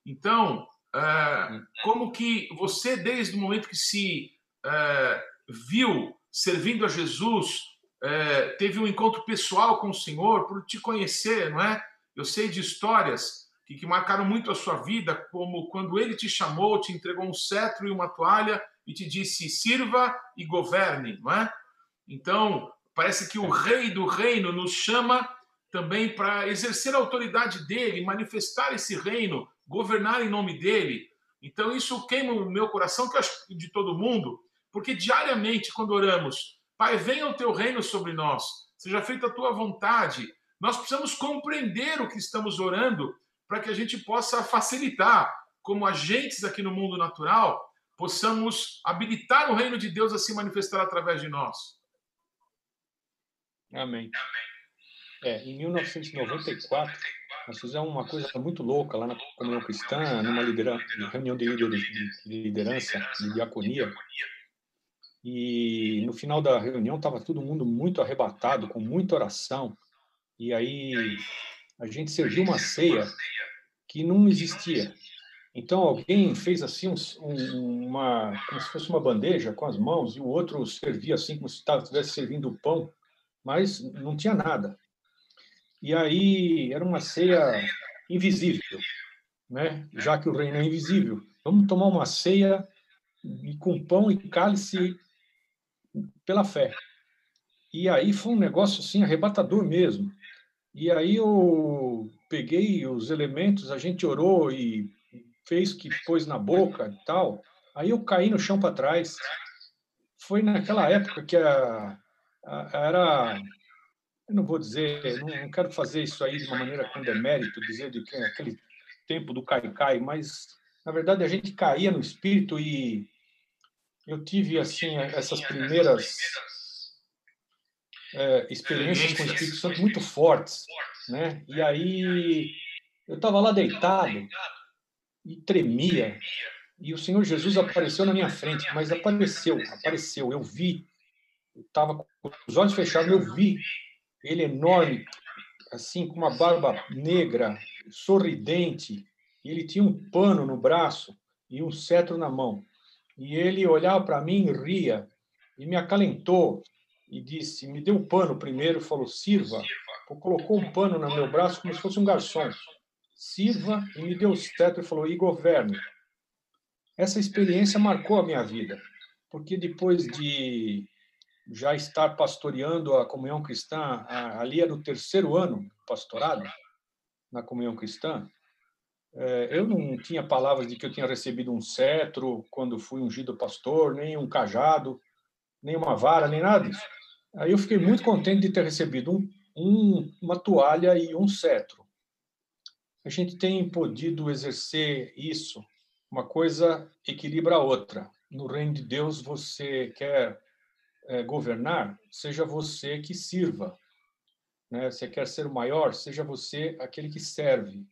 Então, 0.06 0.66
é, 0.96 1.62
como 1.84 2.12
que 2.12 2.50
você, 2.56 2.98
desde 2.98 3.38
o 3.38 3.40
momento 3.40 3.70
que 3.70 3.78
se 3.78 4.32
é, 4.66 5.24
viu 5.70 6.16
servindo 6.32 6.86
a 6.86 6.90
Jesus, 6.90 7.62
é, 8.02 8.50
teve 8.52 8.80
um 8.80 8.88
encontro 8.88 9.24
pessoal 9.26 9.80
com 9.80 9.90
o 9.90 9.94
Senhor, 9.94 10.48
por 10.48 10.66
te 10.66 10.80
conhecer, 10.80 11.52
não 11.52 11.62
é? 11.62 11.84
Eu 12.16 12.26
sei 12.26 12.48
de 12.48 12.60
histórias 12.60 13.50
que, 13.66 13.76
que 13.76 13.86
marcaram 13.86 14.26
muito 14.26 14.52
a 14.52 14.56
sua 14.56 14.82
vida, 14.82 15.16
como 15.32 15.70
quando 15.70 16.00
ele 16.00 16.16
te 16.16 16.30
chamou, 16.30 16.81
te 16.81 16.92
entregou 16.92 17.26
um 17.26 17.34
cetro 17.34 17.88
e 17.88 17.92
uma 17.92 18.10
toalha 18.10 18.62
e 18.86 18.94
te 18.94 19.08
disse: 19.08 19.50
sirva 19.50 20.16
e 20.36 20.46
governe, 20.46 21.19
não 21.22 21.31
é? 21.31 21.52
Então, 22.08 22.72
parece 22.96 23.30
que 23.30 23.38
o 23.38 23.50
rei 23.50 23.92
do 23.92 24.06
reino 24.06 24.52
nos 24.52 24.72
chama 24.72 25.28
também 25.71 26.16
para 26.16 26.47
exercer 26.47 26.95
a 26.95 26.97
autoridade 26.97 27.68
dele, 27.68 28.04
manifestar 28.04 28.73
esse 28.73 28.95
reino, 28.95 29.47
governar 29.68 30.21
em 30.21 30.30
nome 30.30 30.57
dele. 30.57 31.09
Então, 31.42 31.76
isso 31.76 32.06
queima 32.07 32.33
o 32.33 32.49
meu 32.49 32.69
coração, 32.69 33.09
que 33.09 33.16
eu 33.16 33.19
acho 33.19 33.31
de 33.49 33.69
todo 33.69 33.97
mundo, 33.97 34.44
porque 34.71 34.94
diariamente, 34.94 35.71
quando 35.71 35.92
oramos, 35.92 36.59
Pai, 36.78 36.97
venha 36.97 37.28
o 37.28 37.33
teu 37.33 37.52
reino 37.52 37.83
sobre 37.83 38.14
nós, 38.14 38.44
seja 38.78 39.02
feita 39.02 39.28
a 39.28 39.30
tua 39.30 39.52
vontade, 39.52 40.33
nós 40.59 40.78
precisamos 40.78 41.14
compreender 41.14 42.02
o 42.02 42.07
que 42.07 42.18
estamos 42.18 42.59
orando 42.59 43.14
para 43.47 43.59
que 43.59 43.69
a 43.69 43.73
gente 43.73 43.97
possa 43.97 44.44
facilitar, 44.44 45.33
como 45.61 45.85
agentes 45.85 46.44
aqui 46.44 46.61
no 46.61 46.71
mundo 46.71 46.97
natural, 46.97 47.69
possamos 47.97 48.81
habilitar 48.85 49.52
o 49.52 49.56
reino 49.56 49.78
de 49.78 49.90
Deus 49.90 50.14
a 50.14 50.18
se 50.18 50.33
manifestar 50.33 50.81
através 50.81 51.21
de 51.21 51.28
nós. 51.28 51.78
Amém. 53.73 54.09
É, 55.23 55.44
em 55.44 55.57
1994, 55.57 56.94
nós 57.47 57.59
fizemos 57.59 57.90
uma 57.90 58.07
coisa 58.07 58.30
muito 58.40 58.64
louca 58.64 58.97
lá 58.97 59.07
na 59.07 59.18
comunhão 59.35 59.61
cristã, 59.61 60.21
numa 60.21 60.42
liderança, 60.42 60.85
reunião 61.11 61.35
de 61.35 61.45
liderança, 62.26 62.99
de 63.19 63.33
diaconia. 63.33 63.92
E 65.23 66.04
no 66.06 66.14
final 66.14 66.42
da 66.42 66.57
reunião 66.59 66.95
estava 66.95 67.19
todo 67.19 67.42
mundo 67.42 67.66
muito 67.66 68.02
arrebatado, 68.02 68.69
com 68.69 68.80
muita 68.80 69.16
oração. 69.16 69.78
E 70.38 70.54
aí 70.54 71.18
a 71.80 71.88
gente 71.88 72.11
serviu 72.11 72.44
uma 72.44 72.57
ceia 72.57 73.06
que 73.88 74.04
não 74.04 74.28
existia. 74.28 74.94
Então 75.54 75.81
alguém 75.81 76.33
fez 76.35 76.61
assim 76.61 76.88
um, 76.88 77.88
uma 77.88 78.42
como 78.47 78.61
se 78.61 78.69
fosse 78.69 78.90
uma 78.90 79.02
bandeja 79.02 79.52
com 79.52 79.66
as 79.66 79.78
mãos 79.78 80.16
e 80.16 80.19
o 80.21 80.26
outro 80.26 80.66
servia 80.66 81.16
assim 81.16 81.35
como 81.35 81.49
se 81.49 81.64
estivesse 81.68 82.11
servindo 82.11 82.57
pão, 82.61 82.94
mas 83.44 83.81
não 83.94 84.16
tinha 84.16 84.33
nada. 84.33 84.78
E 85.81 85.94
aí 85.94 86.74
era 86.74 86.83
uma 86.83 87.00
ceia 87.00 87.40
invisível, 88.09 88.80
né? 89.50 89.88
Já 89.94 90.18
que 90.18 90.28
o 90.28 90.36
reino 90.36 90.57
é 90.57 90.64
invisível, 90.64 91.21
vamos 91.44 91.68
tomar 91.68 91.88
uma 91.88 92.06
ceia 92.06 92.68
com 93.59 93.83
pão 93.86 94.12
e 94.12 94.18
cálice 94.30 95.00
pela 96.26 96.44
fé. 96.44 96.74
E 97.74 97.88
aí 97.88 98.14
foi 98.14 98.33
um 98.33 98.40
negócio 98.40 98.81
assim 98.81 99.04
arrebatador 99.04 99.64
mesmo. 99.64 100.12
E 100.74 100.92
aí 100.92 101.16
eu 101.16 102.09
peguei 102.30 102.86
os 102.86 103.09
elementos, 103.09 103.71
a 103.71 103.78
gente 103.78 104.06
orou 104.06 104.52
e 104.52 104.90
fez 105.48 105.74
que 105.74 105.90
pôs 106.06 106.28
na 106.28 106.38
boca 106.38 106.88
e 106.88 107.06
tal. 107.06 107.42
Aí 107.76 107.90
eu 107.90 108.04
caí 108.04 108.30
no 108.30 108.40
chão 108.40 108.59
para 108.59 108.74
trás. 108.74 109.16
Foi 110.21 110.42
naquela 110.42 110.90
época 110.90 111.24
que 111.24 111.36
a, 111.36 111.98
a, 112.45 112.69
era 112.74 113.42
eu 114.30 114.36
não 114.36 114.45
vou 114.45 114.59
dizer, 114.59 115.19
não, 115.24 115.50
quero 115.50 115.71
fazer 115.71 116.04
isso 116.04 116.24
aí 116.24 116.38
de 116.38 116.45
uma 116.45 116.59
maneira 116.59 116.88
com 116.90 117.02
demérito, 117.02 117.59
dizer 117.62 117.90
de 117.90 118.04
que 118.04 118.16
é 118.16 118.28
aquele 118.28 118.59
tempo 119.07 119.33
do 119.33 119.42
cai-cai, 119.42 120.00
mas 120.00 120.48
na 120.86 120.92
verdade 120.92 121.24
a 121.24 121.28
gente 121.28 121.54
caía 121.54 121.90
no 121.90 122.00
espírito 122.00 122.59
e 122.59 123.09
eu 124.06 124.24
tive 124.24 124.59
assim 124.59 124.98
essas 124.98 125.42
primeiras 125.42 126.16
é, 128.14 128.48
experiências 128.52 129.14
com 129.14 129.24
o 129.24 129.26
Espírito 129.26 129.57
Santo 129.57 129.81
muito 129.81 130.00
fortes, 130.00 130.66
né? 131.09 131.44
E 131.48 131.59
aí 131.59 132.52
eu 133.07 133.16
estava 133.16 133.40
lá 133.40 133.52
deitado 133.52 134.28
e 135.26 135.38
tremia. 135.42 136.19
E 136.80 136.94
o 136.94 136.98
Senhor 136.98 137.24
Jesus 137.24 137.57
apareceu 137.57 138.06
na 138.06 138.14
minha 138.14 138.30
frente, 138.30 138.66
mas 138.76 138.92
apareceu, 138.92 139.57
apareceu, 139.74 140.31
eu 140.31 140.42
vi, 140.42 140.88
eu 141.56 141.64
estava 141.64 141.95
com 141.95 142.31
os 142.48 142.57
olhos 142.57 142.74
fechados, 142.74 143.12
eu 143.12 143.33
vi 143.33 143.57
ele 144.23 144.44
enorme, 144.44 145.06
assim, 145.71 146.07
com 146.07 146.16
uma 146.16 146.35
barba 146.35 146.83
negra, 146.90 147.57
sorridente, 147.90 149.06
ele 149.44 149.66
tinha 149.66 149.83
um 149.83 150.09
pano 150.09 150.45
no 150.45 150.57
braço 150.57 151.18
e 151.49 151.64
um 151.64 151.71
cetro 151.71 152.18
na 152.18 152.30
mão. 152.30 152.64
E 153.18 153.35
ele 153.35 153.66
olhava 153.68 154.04
para 154.04 154.21
mim 154.21 154.47
e 154.47 154.52
ria, 154.52 155.09
e 155.57 155.66
me 155.66 155.76
acalentou, 155.76 156.64
e 157.09 157.21
disse, 157.21 157.68
me 157.68 157.81
deu 157.81 157.95
o 157.95 157.99
um 157.99 158.06
pano 158.06 158.38
primeiro, 158.38 158.80
falou, 158.80 159.07
sirva, 159.07 159.61
colocou 160.07 160.59
um 160.59 160.71
pano 160.71 160.99
no 160.99 161.14
meu 161.14 161.30
braço 161.30 161.61
como 161.61 161.73
se 161.73 161.81
fosse 161.81 161.99
um 161.99 162.06
garçom, 162.06 162.49
sirva, 163.16 163.83
e 163.95 164.02
me 164.02 164.16
deu 164.16 164.31
o 164.31 164.35
cetro 164.38 164.81
e 164.81 164.85
falou, 164.85 165.07
e 165.07 165.16
governe. 165.16 165.78
Essa 166.95 167.19
experiência 167.19 167.80
marcou 167.80 168.19
a 168.19 168.26
minha 168.26 168.44
vida, 168.44 168.81
porque 169.30 169.57
depois 169.57 170.06
de 170.06 170.88
já 171.52 171.76
estar 171.76 172.16
pastoreando 172.16 172.96
a 172.96 173.06
comunhão 173.06 173.42
cristã, 173.42 174.06
ali 174.08 174.62
era 174.62 174.74
o 174.74 174.82
terceiro 174.82 175.36
ano 175.36 175.70
pastorado 175.88 176.44
na 177.32 177.42
comunhão 177.42 177.76
cristã, 177.76 178.28
é, 179.14 179.58
eu 179.58 179.68
não 179.68 179.98
tinha 179.98 180.26
palavras 180.26 180.68
de 180.68 180.76
que 180.76 180.86
eu 180.86 180.92
tinha 180.92 181.08
recebido 181.08 181.52
um 181.52 181.62
cetro 181.62 182.46
quando 182.50 182.80
fui 182.80 183.02
ungido 183.02 183.38
pastor, 183.38 183.96
nem 183.96 184.18
um 184.18 184.30
cajado, 184.30 185.00
nem 185.62 185.76
uma 185.76 185.96
vara, 185.96 186.28
nem 186.28 186.42
nada 186.42 186.70
disso. 186.70 186.82
Aí 187.36 187.52
eu 187.52 187.58
fiquei 187.58 187.78
muito 187.78 188.04
contente 188.04 188.42
de 188.42 188.52
ter 188.52 188.64
recebido 188.64 189.12
um, 189.12 189.30
um, 189.56 190.14
uma 190.22 190.38
toalha 190.38 190.98
e 190.98 191.16
um 191.16 191.28
cetro. 191.28 191.86
A 193.04 193.10
gente 193.10 193.38
tem 193.38 193.68
podido 193.70 194.30
exercer 194.30 195.14
isso, 195.18 195.64
uma 196.12 196.28
coisa 196.28 196.90
equilibra 197.08 197.56
a 197.56 197.64
outra. 197.64 198.10
No 198.30 198.46
reino 198.46 198.74
de 198.74 198.84
Deus, 198.84 199.22
você 199.22 199.88
quer 199.96 200.40
é, 201.09 201.23
governar, 201.23 201.99
seja 202.11 202.45
você 202.45 202.99
que 202.99 203.16
sirva. 203.16 203.78
Né? 204.69 204.92
Você 204.92 205.07
quer 205.07 205.28
ser 205.28 205.47
o 205.47 205.54
maior, 205.54 205.94
seja 205.94 206.23
você 206.23 206.78
aquele 206.80 207.09
que 207.09 207.19
serve. 207.19 207.83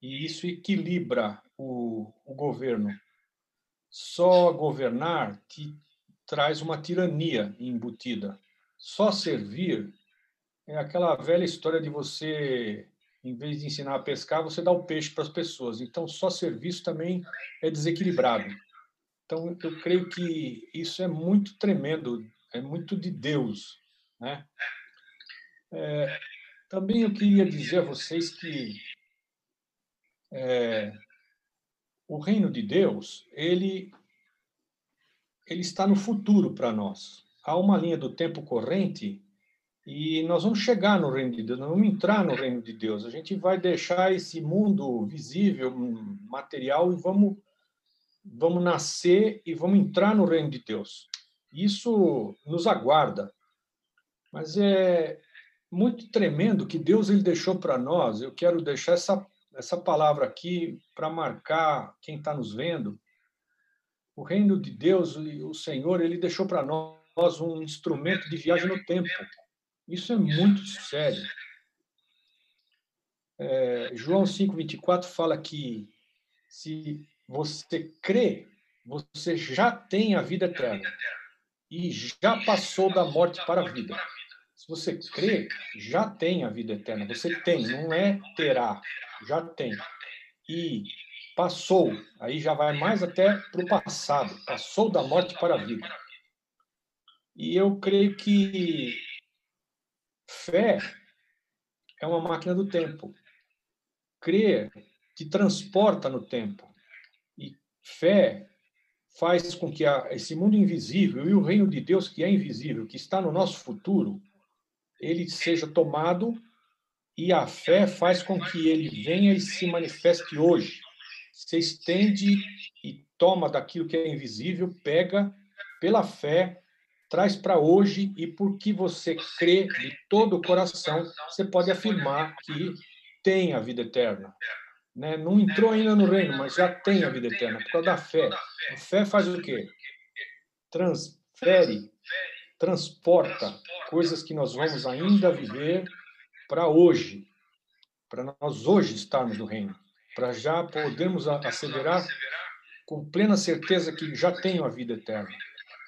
E 0.00 0.24
isso 0.24 0.46
equilibra 0.46 1.40
o, 1.58 2.10
o 2.24 2.34
governo. 2.34 2.90
Só 3.90 4.50
governar 4.50 5.38
te 5.46 5.76
traz 6.26 6.62
uma 6.62 6.80
tirania 6.80 7.54
embutida. 7.58 8.40
Só 8.78 9.12
servir 9.12 9.92
é 10.66 10.78
aquela 10.78 11.16
velha 11.16 11.44
história 11.44 11.80
de 11.80 11.90
você, 11.90 12.88
em 13.22 13.34
vez 13.34 13.60
de 13.60 13.66
ensinar 13.66 13.96
a 13.96 14.02
pescar, 14.02 14.42
você 14.42 14.62
dá 14.62 14.70
o 14.70 14.84
peixe 14.84 15.10
para 15.10 15.24
as 15.24 15.28
pessoas. 15.28 15.80
Então, 15.82 16.08
só 16.08 16.30
serviço 16.30 16.82
também 16.82 17.22
é 17.60 17.70
desequilibrado. 17.70 18.48
Então, 19.30 19.56
eu 19.62 19.80
creio 19.80 20.08
que 20.08 20.68
isso 20.74 21.00
é 21.04 21.06
muito 21.06 21.56
tremendo, 21.56 22.26
é 22.52 22.60
muito 22.60 22.96
de 22.96 23.12
Deus. 23.12 23.78
Né? 24.18 24.44
É, 25.72 26.18
também 26.68 27.02
eu 27.02 27.14
queria 27.14 27.48
dizer 27.48 27.78
a 27.78 27.84
vocês 27.84 28.30
que 28.30 28.74
é, 30.32 30.92
o 32.08 32.18
reino 32.18 32.50
de 32.50 32.60
Deus, 32.60 33.24
ele, 33.32 33.92
ele 35.46 35.60
está 35.60 35.86
no 35.86 35.94
futuro 35.94 36.52
para 36.52 36.72
nós. 36.72 37.24
Há 37.44 37.56
uma 37.56 37.78
linha 37.78 37.96
do 37.96 38.12
tempo 38.12 38.42
corrente 38.42 39.22
e 39.86 40.24
nós 40.24 40.42
vamos 40.42 40.58
chegar 40.58 40.98
no 40.98 41.08
reino 41.08 41.30
de 41.30 41.44
Deus, 41.44 41.60
nós 41.60 41.70
vamos 41.70 41.86
entrar 41.86 42.24
no 42.24 42.34
reino 42.34 42.60
de 42.60 42.72
Deus. 42.72 43.04
A 43.04 43.10
gente 43.10 43.36
vai 43.36 43.60
deixar 43.60 44.12
esse 44.12 44.40
mundo 44.40 45.06
visível, 45.06 45.70
material, 46.28 46.92
e 46.92 46.96
vamos 46.96 47.38
vamos 48.24 48.62
nascer 48.62 49.42
e 49.44 49.54
vamos 49.54 49.78
entrar 49.78 50.14
no 50.14 50.24
reino 50.24 50.50
de 50.50 50.62
Deus. 50.62 51.08
Isso 51.52 52.36
nos 52.46 52.66
aguarda. 52.66 53.32
Mas 54.32 54.56
é 54.56 55.20
muito 55.70 56.10
tremendo 56.10 56.66
que 56.66 56.78
Deus 56.78 57.08
ele 57.08 57.22
deixou 57.22 57.58
para 57.58 57.78
nós. 57.78 58.20
Eu 58.20 58.32
quero 58.32 58.62
deixar 58.62 58.92
essa 58.92 59.26
essa 59.54 59.76
palavra 59.76 60.26
aqui 60.26 60.80
para 60.94 61.10
marcar 61.10 61.96
quem 62.00 62.16
está 62.16 62.34
nos 62.34 62.54
vendo. 62.54 62.98
O 64.14 64.22
reino 64.22 64.60
de 64.60 64.70
Deus 64.70 65.16
e 65.16 65.42
o 65.42 65.54
Senhor 65.54 66.00
ele 66.00 66.18
deixou 66.18 66.46
para 66.46 66.64
nós 66.64 67.40
um 67.40 67.62
instrumento 67.62 68.28
de 68.28 68.36
viagem 68.36 68.68
no 68.68 68.82
tempo. 68.84 69.08
Isso 69.88 70.12
é 70.12 70.16
muito 70.16 70.64
sério. 70.66 71.22
É, 73.38 73.90
João 73.94 74.24
5:24 74.24 75.04
fala 75.04 75.36
que 75.38 75.88
se 76.48 77.08
você 77.30 77.84
crê, 78.02 78.48
você 78.84 79.36
já 79.36 79.70
tem 79.70 80.16
a 80.16 80.20
vida 80.20 80.46
eterna 80.46 80.92
e 81.70 81.92
já 81.92 82.44
passou 82.44 82.92
da 82.92 83.04
morte 83.04 83.40
para 83.46 83.60
a 83.60 83.70
vida. 83.70 83.96
Se 84.56 84.66
você 84.66 84.98
crê, 84.98 85.46
já 85.76 86.10
tem 86.10 86.42
a 86.42 86.50
vida 86.50 86.72
eterna. 86.72 87.06
Você 87.06 87.40
tem, 87.42 87.68
não 87.68 87.92
é 87.92 88.20
terá, 88.34 88.82
já 89.28 89.40
tem. 89.42 89.72
E 90.48 90.82
passou, 91.36 91.92
aí 92.18 92.40
já 92.40 92.52
vai 92.52 92.76
mais 92.76 93.00
até 93.00 93.36
para 93.36 93.62
o 93.62 93.68
passado, 93.68 94.36
passou 94.44 94.90
da 94.90 95.04
morte 95.04 95.38
para 95.38 95.54
a 95.54 95.64
vida. 95.64 95.88
E 97.36 97.56
eu 97.56 97.78
creio 97.78 98.16
que 98.16 99.00
fé 100.28 100.78
é 102.02 102.06
uma 102.08 102.20
máquina 102.20 102.56
do 102.56 102.68
tempo. 102.68 103.14
Crer 104.20 104.72
te 105.14 105.30
transporta 105.30 106.08
no 106.08 106.20
tempo. 106.26 106.69
Fé 107.98 108.46
faz 109.18 109.54
com 109.54 109.70
que 109.70 109.84
a, 109.84 110.08
esse 110.10 110.34
mundo 110.34 110.56
invisível 110.56 111.28
e 111.28 111.34
o 111.34 111.42
reino 111.42 111.68
de 111.68 111.80
Deus, 111.80 112.08
que 112.08 112.22
é 112.22 112.30
invisível, 112.30 112.86
que 112.86 112.96
está 112.96 113.20
no 113.20 113.32
nosso 113.32 113.60
futuro, 113.60 114.20
ele 115.00 115.28
seja 115.28 115.66
tomado 115.66 116.40
e 117.16 117.32
a 117.32 117.46
fé 117.46 117.86
faz 117.86 118.22
com 118.22 118.38
que 118.40 118.68
ele 118.68 119.02
venha 119.02 119.32
e 119.32 119.40
se 119.40 119.66
manifeste 119.66 120.38
hoje. 120.38 120.80
Se 121.32 121.58
estende 121.58 122.36
e 122.84 123.04
toma 123.18 123.48
daquilo 123.48 123.86
que 123.86 123.96
é 123.96 124.08
invisível, 124.08 124.74
pega 124.84 125.34
pela 125.80 126.02
fé, 126.02 126.62
traz 127.08 127.34
para 127.34 127.58
hoje 127.58 128.12
e 128.16 128.26
porque 128.26 128.72
você 128.72 129.16
crê 129.38 129.66
de 129.66 129.98
todo 130.08 130.36
o 130.36 130.42
coração, 130.42 131.04
você 131.28 131.44
pode 131.44 131.70
afirmar 131.70 132.36
que 132.44 132.74
tem 133.22 133.52
a 133.52 133.60
vida 133.60 133.82
eterna 133.82 134.34
né? 134.94 135.16
não 135.16 135.38
entrou 135.38 135.72
ainda 135.72 135.94
no 135.94 136.06
reino, 136.06 136.36
mas 136.36 136.54
já 136.54 136.72
tem 136.72 137.04
a 137.04 137.10
vida 137.10 137.28
eterna, 137.28 137.58
por 137.58 137.70
causa 137.72 137.86
da 137.86 137.96
fé. 137.96 138.30
A 138.72 138.76
fé 138.76 139.04
faz 139.04 139.28
o 139.28 139.40
quê? 139.40 139.68
Transfere, 140.70 141.90
transporta 142.58 143.58
coisas 143.88 144.22
que 144.22 144.34
nós 144.34 144.54
vamos 144.54 144.86
ainda 144.86 145.32
viver 145.32 145.84
para 146.48 146.68
hoje, 146.68 147.26
para 148.08 148.36
nós 148.40 148.66
hoje 148.66 148.94
estarmos 148.94 149.38
no 149.38 149.44
reino, 149.44 149.74
para 150.14 150.32
já 150.32 150.62
podermos 150.64 151.26
asseverar 151.28 152.06
com 152.86 153.08
plena 153.08 153.36
certeza 153.36 153.92
que 153.92 154.14
já 154.14 154.32
tenho 154.32 154.64
a 154.64 154.68
vida 154.68 154.94
eterna, 154.94 155.30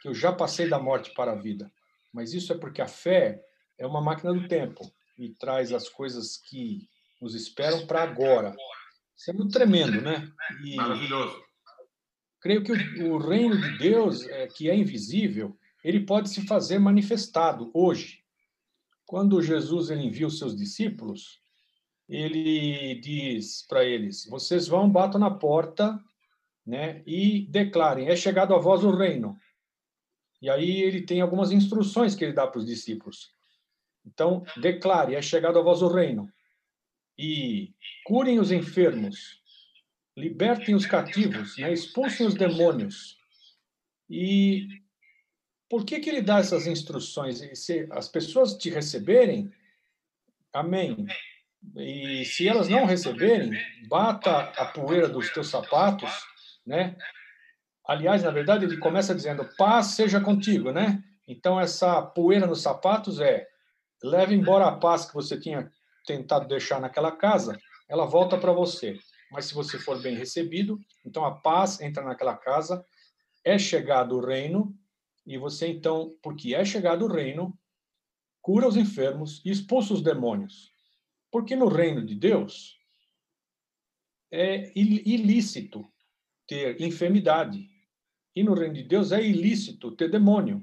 que 0.01 0.09
eu 0.09 0.15
já 0.15 0.33
passei 0.33 0.69
da 0.69 0.79
morte 0.79 1.13
para 1.15 1.33
a 1.33 1.37
vida. 1.37 1.71
Mas 2.13 2.33
isso 2.33 2.53
é 2.53 2.59
porque 2.59 2.81
a 2.81 2.87
fé 2.87 3.43
é 3.79 3.87
uma 3.87 4.01
máquina 4.01 4.33
do 4.33 4.47
tempo 4.47 4.89
e 5.19 5.31
traz 5.31 5.73
as 5.73 5.89
coisas 5.89 6.37
que 6.37 6.89
nos 7.21 7.35
esperam 7.35 7.87
para 7.87 8.03
agora, 8.03 8.55
isso 9.17 9.31
é 9.31 9.35
muito 9.35 9.53
tremendo, 9.53 10.01
né? 10.01 10.31
E 10.65 10.77
Maravilhoso. 10.77 11.43
Creio 12.41 12.65
que 12.65 12.73
o, 12.73 13.13
o 13.13 13.19
reino 13.19 13.61
de 13.61 13.79
Deus, 13.79 14.27
é, 14.27 14.49
que 14.49 14.69
é 14.69 14.75
invisível, 14.75 15.57
ele 15.85 16.01
pode 16.01 16.29
se 16.29 16.47
fazer 16.47 16.79
manifestado 16.79 17.71
hoje. 17.73 18.23
Quando 19.07 19.43
Jesus 19.43 19.91
ele 19.91 20.03
envia 20.03 20.27
os 20.27 20.39
seus 20.39 20.57
discípulos, 20.57 21.41
ele 22.09 22.97
diz 22.97 23.65
para 23.67 23.85
eles: 23.85 24.27
vocês 24.27 24.67
vão, 24.67 24.91
batam 24.91 25.21
na 25.21 25.31
porta, 25.31 26.01
né, 26.67 27.03
e 27.07 27.47
declarem: 27.49 28.09
é 28.09 28.17
chegado 28.17 28.55
a 28.55 28.59
vós 28.59 28.83
o 28.83 28.91
reino. 28.91 29.37
E 30.41 30.51
aí 30.51 30.83
ele 30.83 31.03
tem 31.03 31.21
algumas 31.21 31.53
instruções 31.53 32.15
que 32.15 32.25
ele 32.25 32.33
dá 32.33 32.47
para 32.47 32.59
os 32.59 32.67
discípulos. 32.67 33.31
Então, 34.05 34.45
declare: 34.57 35.15
é 35.15 35.23
chegado 35.23 35.59
a 35.59 35.63
vós 35.63 35.83
o 35.83 35.89
reino 35.89 36.29
e 37.19 37.73
curem 38.05 38.39
os 38.39 38.51
enfermos, 38.51 39.41
libertem 40.17 40.75
os 40.75 40.87
cativos, 40.87 41.57
né? 41.59 41.73
expulsem 41.73 42.27
os 42.27 42.35
demônios 42.35 43.17
e 44.15 44.69
por 45.71 45.87
que, 45.87 46.01
que 46.01 46.11
ele 46.11 46.21
dá 46.21 46.39
essas 46.39 46.67
instruções? 46.67 47.41
Se 47.59 47.89
as 47.91 48.09
pessoas 48.09 48.53
te 48.59 48.69
receberem, 48.69 49.51
amém. 50.53 51.07
E 51.75 52.23
se 52.27 52.47
elas 52.47 52.69
não 52.69 52.85
receberem, 52.85 53.53
bata 53.89 54.53
a 54.59 54.67
poeira 54.67 55.09
dos 55.09 55.31
teus 55.33 55.49
sapatos, 55.49 56.11
né? 56.67 56.95
Aliás, 57.87 58.23
na 58.23 58.31
verdade, 58.31 58.67
ele 58.67 58.77
começa 58.77 59.15
dizendo: 59.15 59.49
paz 59.57 59.87
seja 59.87 60.21
contigo, 60.21 60.73
né? 60.73 61.03
Então, 61.27 61.59
essa 61.59 62.03
poeira 62.03 62.47
nos 62.47 62.61
sapatos 62.61 63.19
é: 63.19 63.49
leve 64.03 64.35
embora 64.35 64.67
a 64.67 64.77
paz 64.77 65.07
que 65.07 65.15
você 65.15 65.41
tinha 65.41 65.73
tentado 66.05 66.49
deixar 66.49 66.81
naquela 66.81 67.13
casa, 67.13 67.59
ela 67.89 68.07
volta 68.07 68.39
para 68.39 68.53
você. 68.53 68.99
Mas 69.31 69.47
se 69.47 69.55
você 69.55 69.79
for 69.79 70.01
bem 70.03 70.15
recebido, 70.15 70.79
então 71.05 71.25
a 71.25 71.41
paz 71.41 71.81
entra 71.81 72.05
naquela 72.05 72.37
casa, 72.37 72.85
é 73.45 73.59
chegado 73.59 74.17
o 74.17 74.25
reino, 74.25 74.77
e 75.27 75.39
você 75.39 75.69
então, 75.69 76.17
porque 76.23 76.55
é 76.55 76.65
chegado 76.65 77.05
o 77.05 77.13
reino, 77.13 77.59
cura 78.41 78.67
os 78.67 78.77
enfermos 78.77 79.41
e 79.45 79.51
expulsa 79.51 79.95
os 79.95 80.03
demônios. 80.03 80.73
Porque 81.31 81.57
no 81.57 81.69
reino 81.69 82.05
de 82.05 82.15
Deus 82.15 82.79
é 84.31 84.73
ilícito 84.79 85.91
ter 86.47 86.81
enfermidade. 86.81 87.69
E 88.35 88.43
no 88.43 88.55
reino 88.55 88.75
de 88.75 88.83
Deus 88.83 89.13
é 89.13 89.23
ilícito 89.23 89.93
ter 89.93 90.11
demônio. 90.11 90.63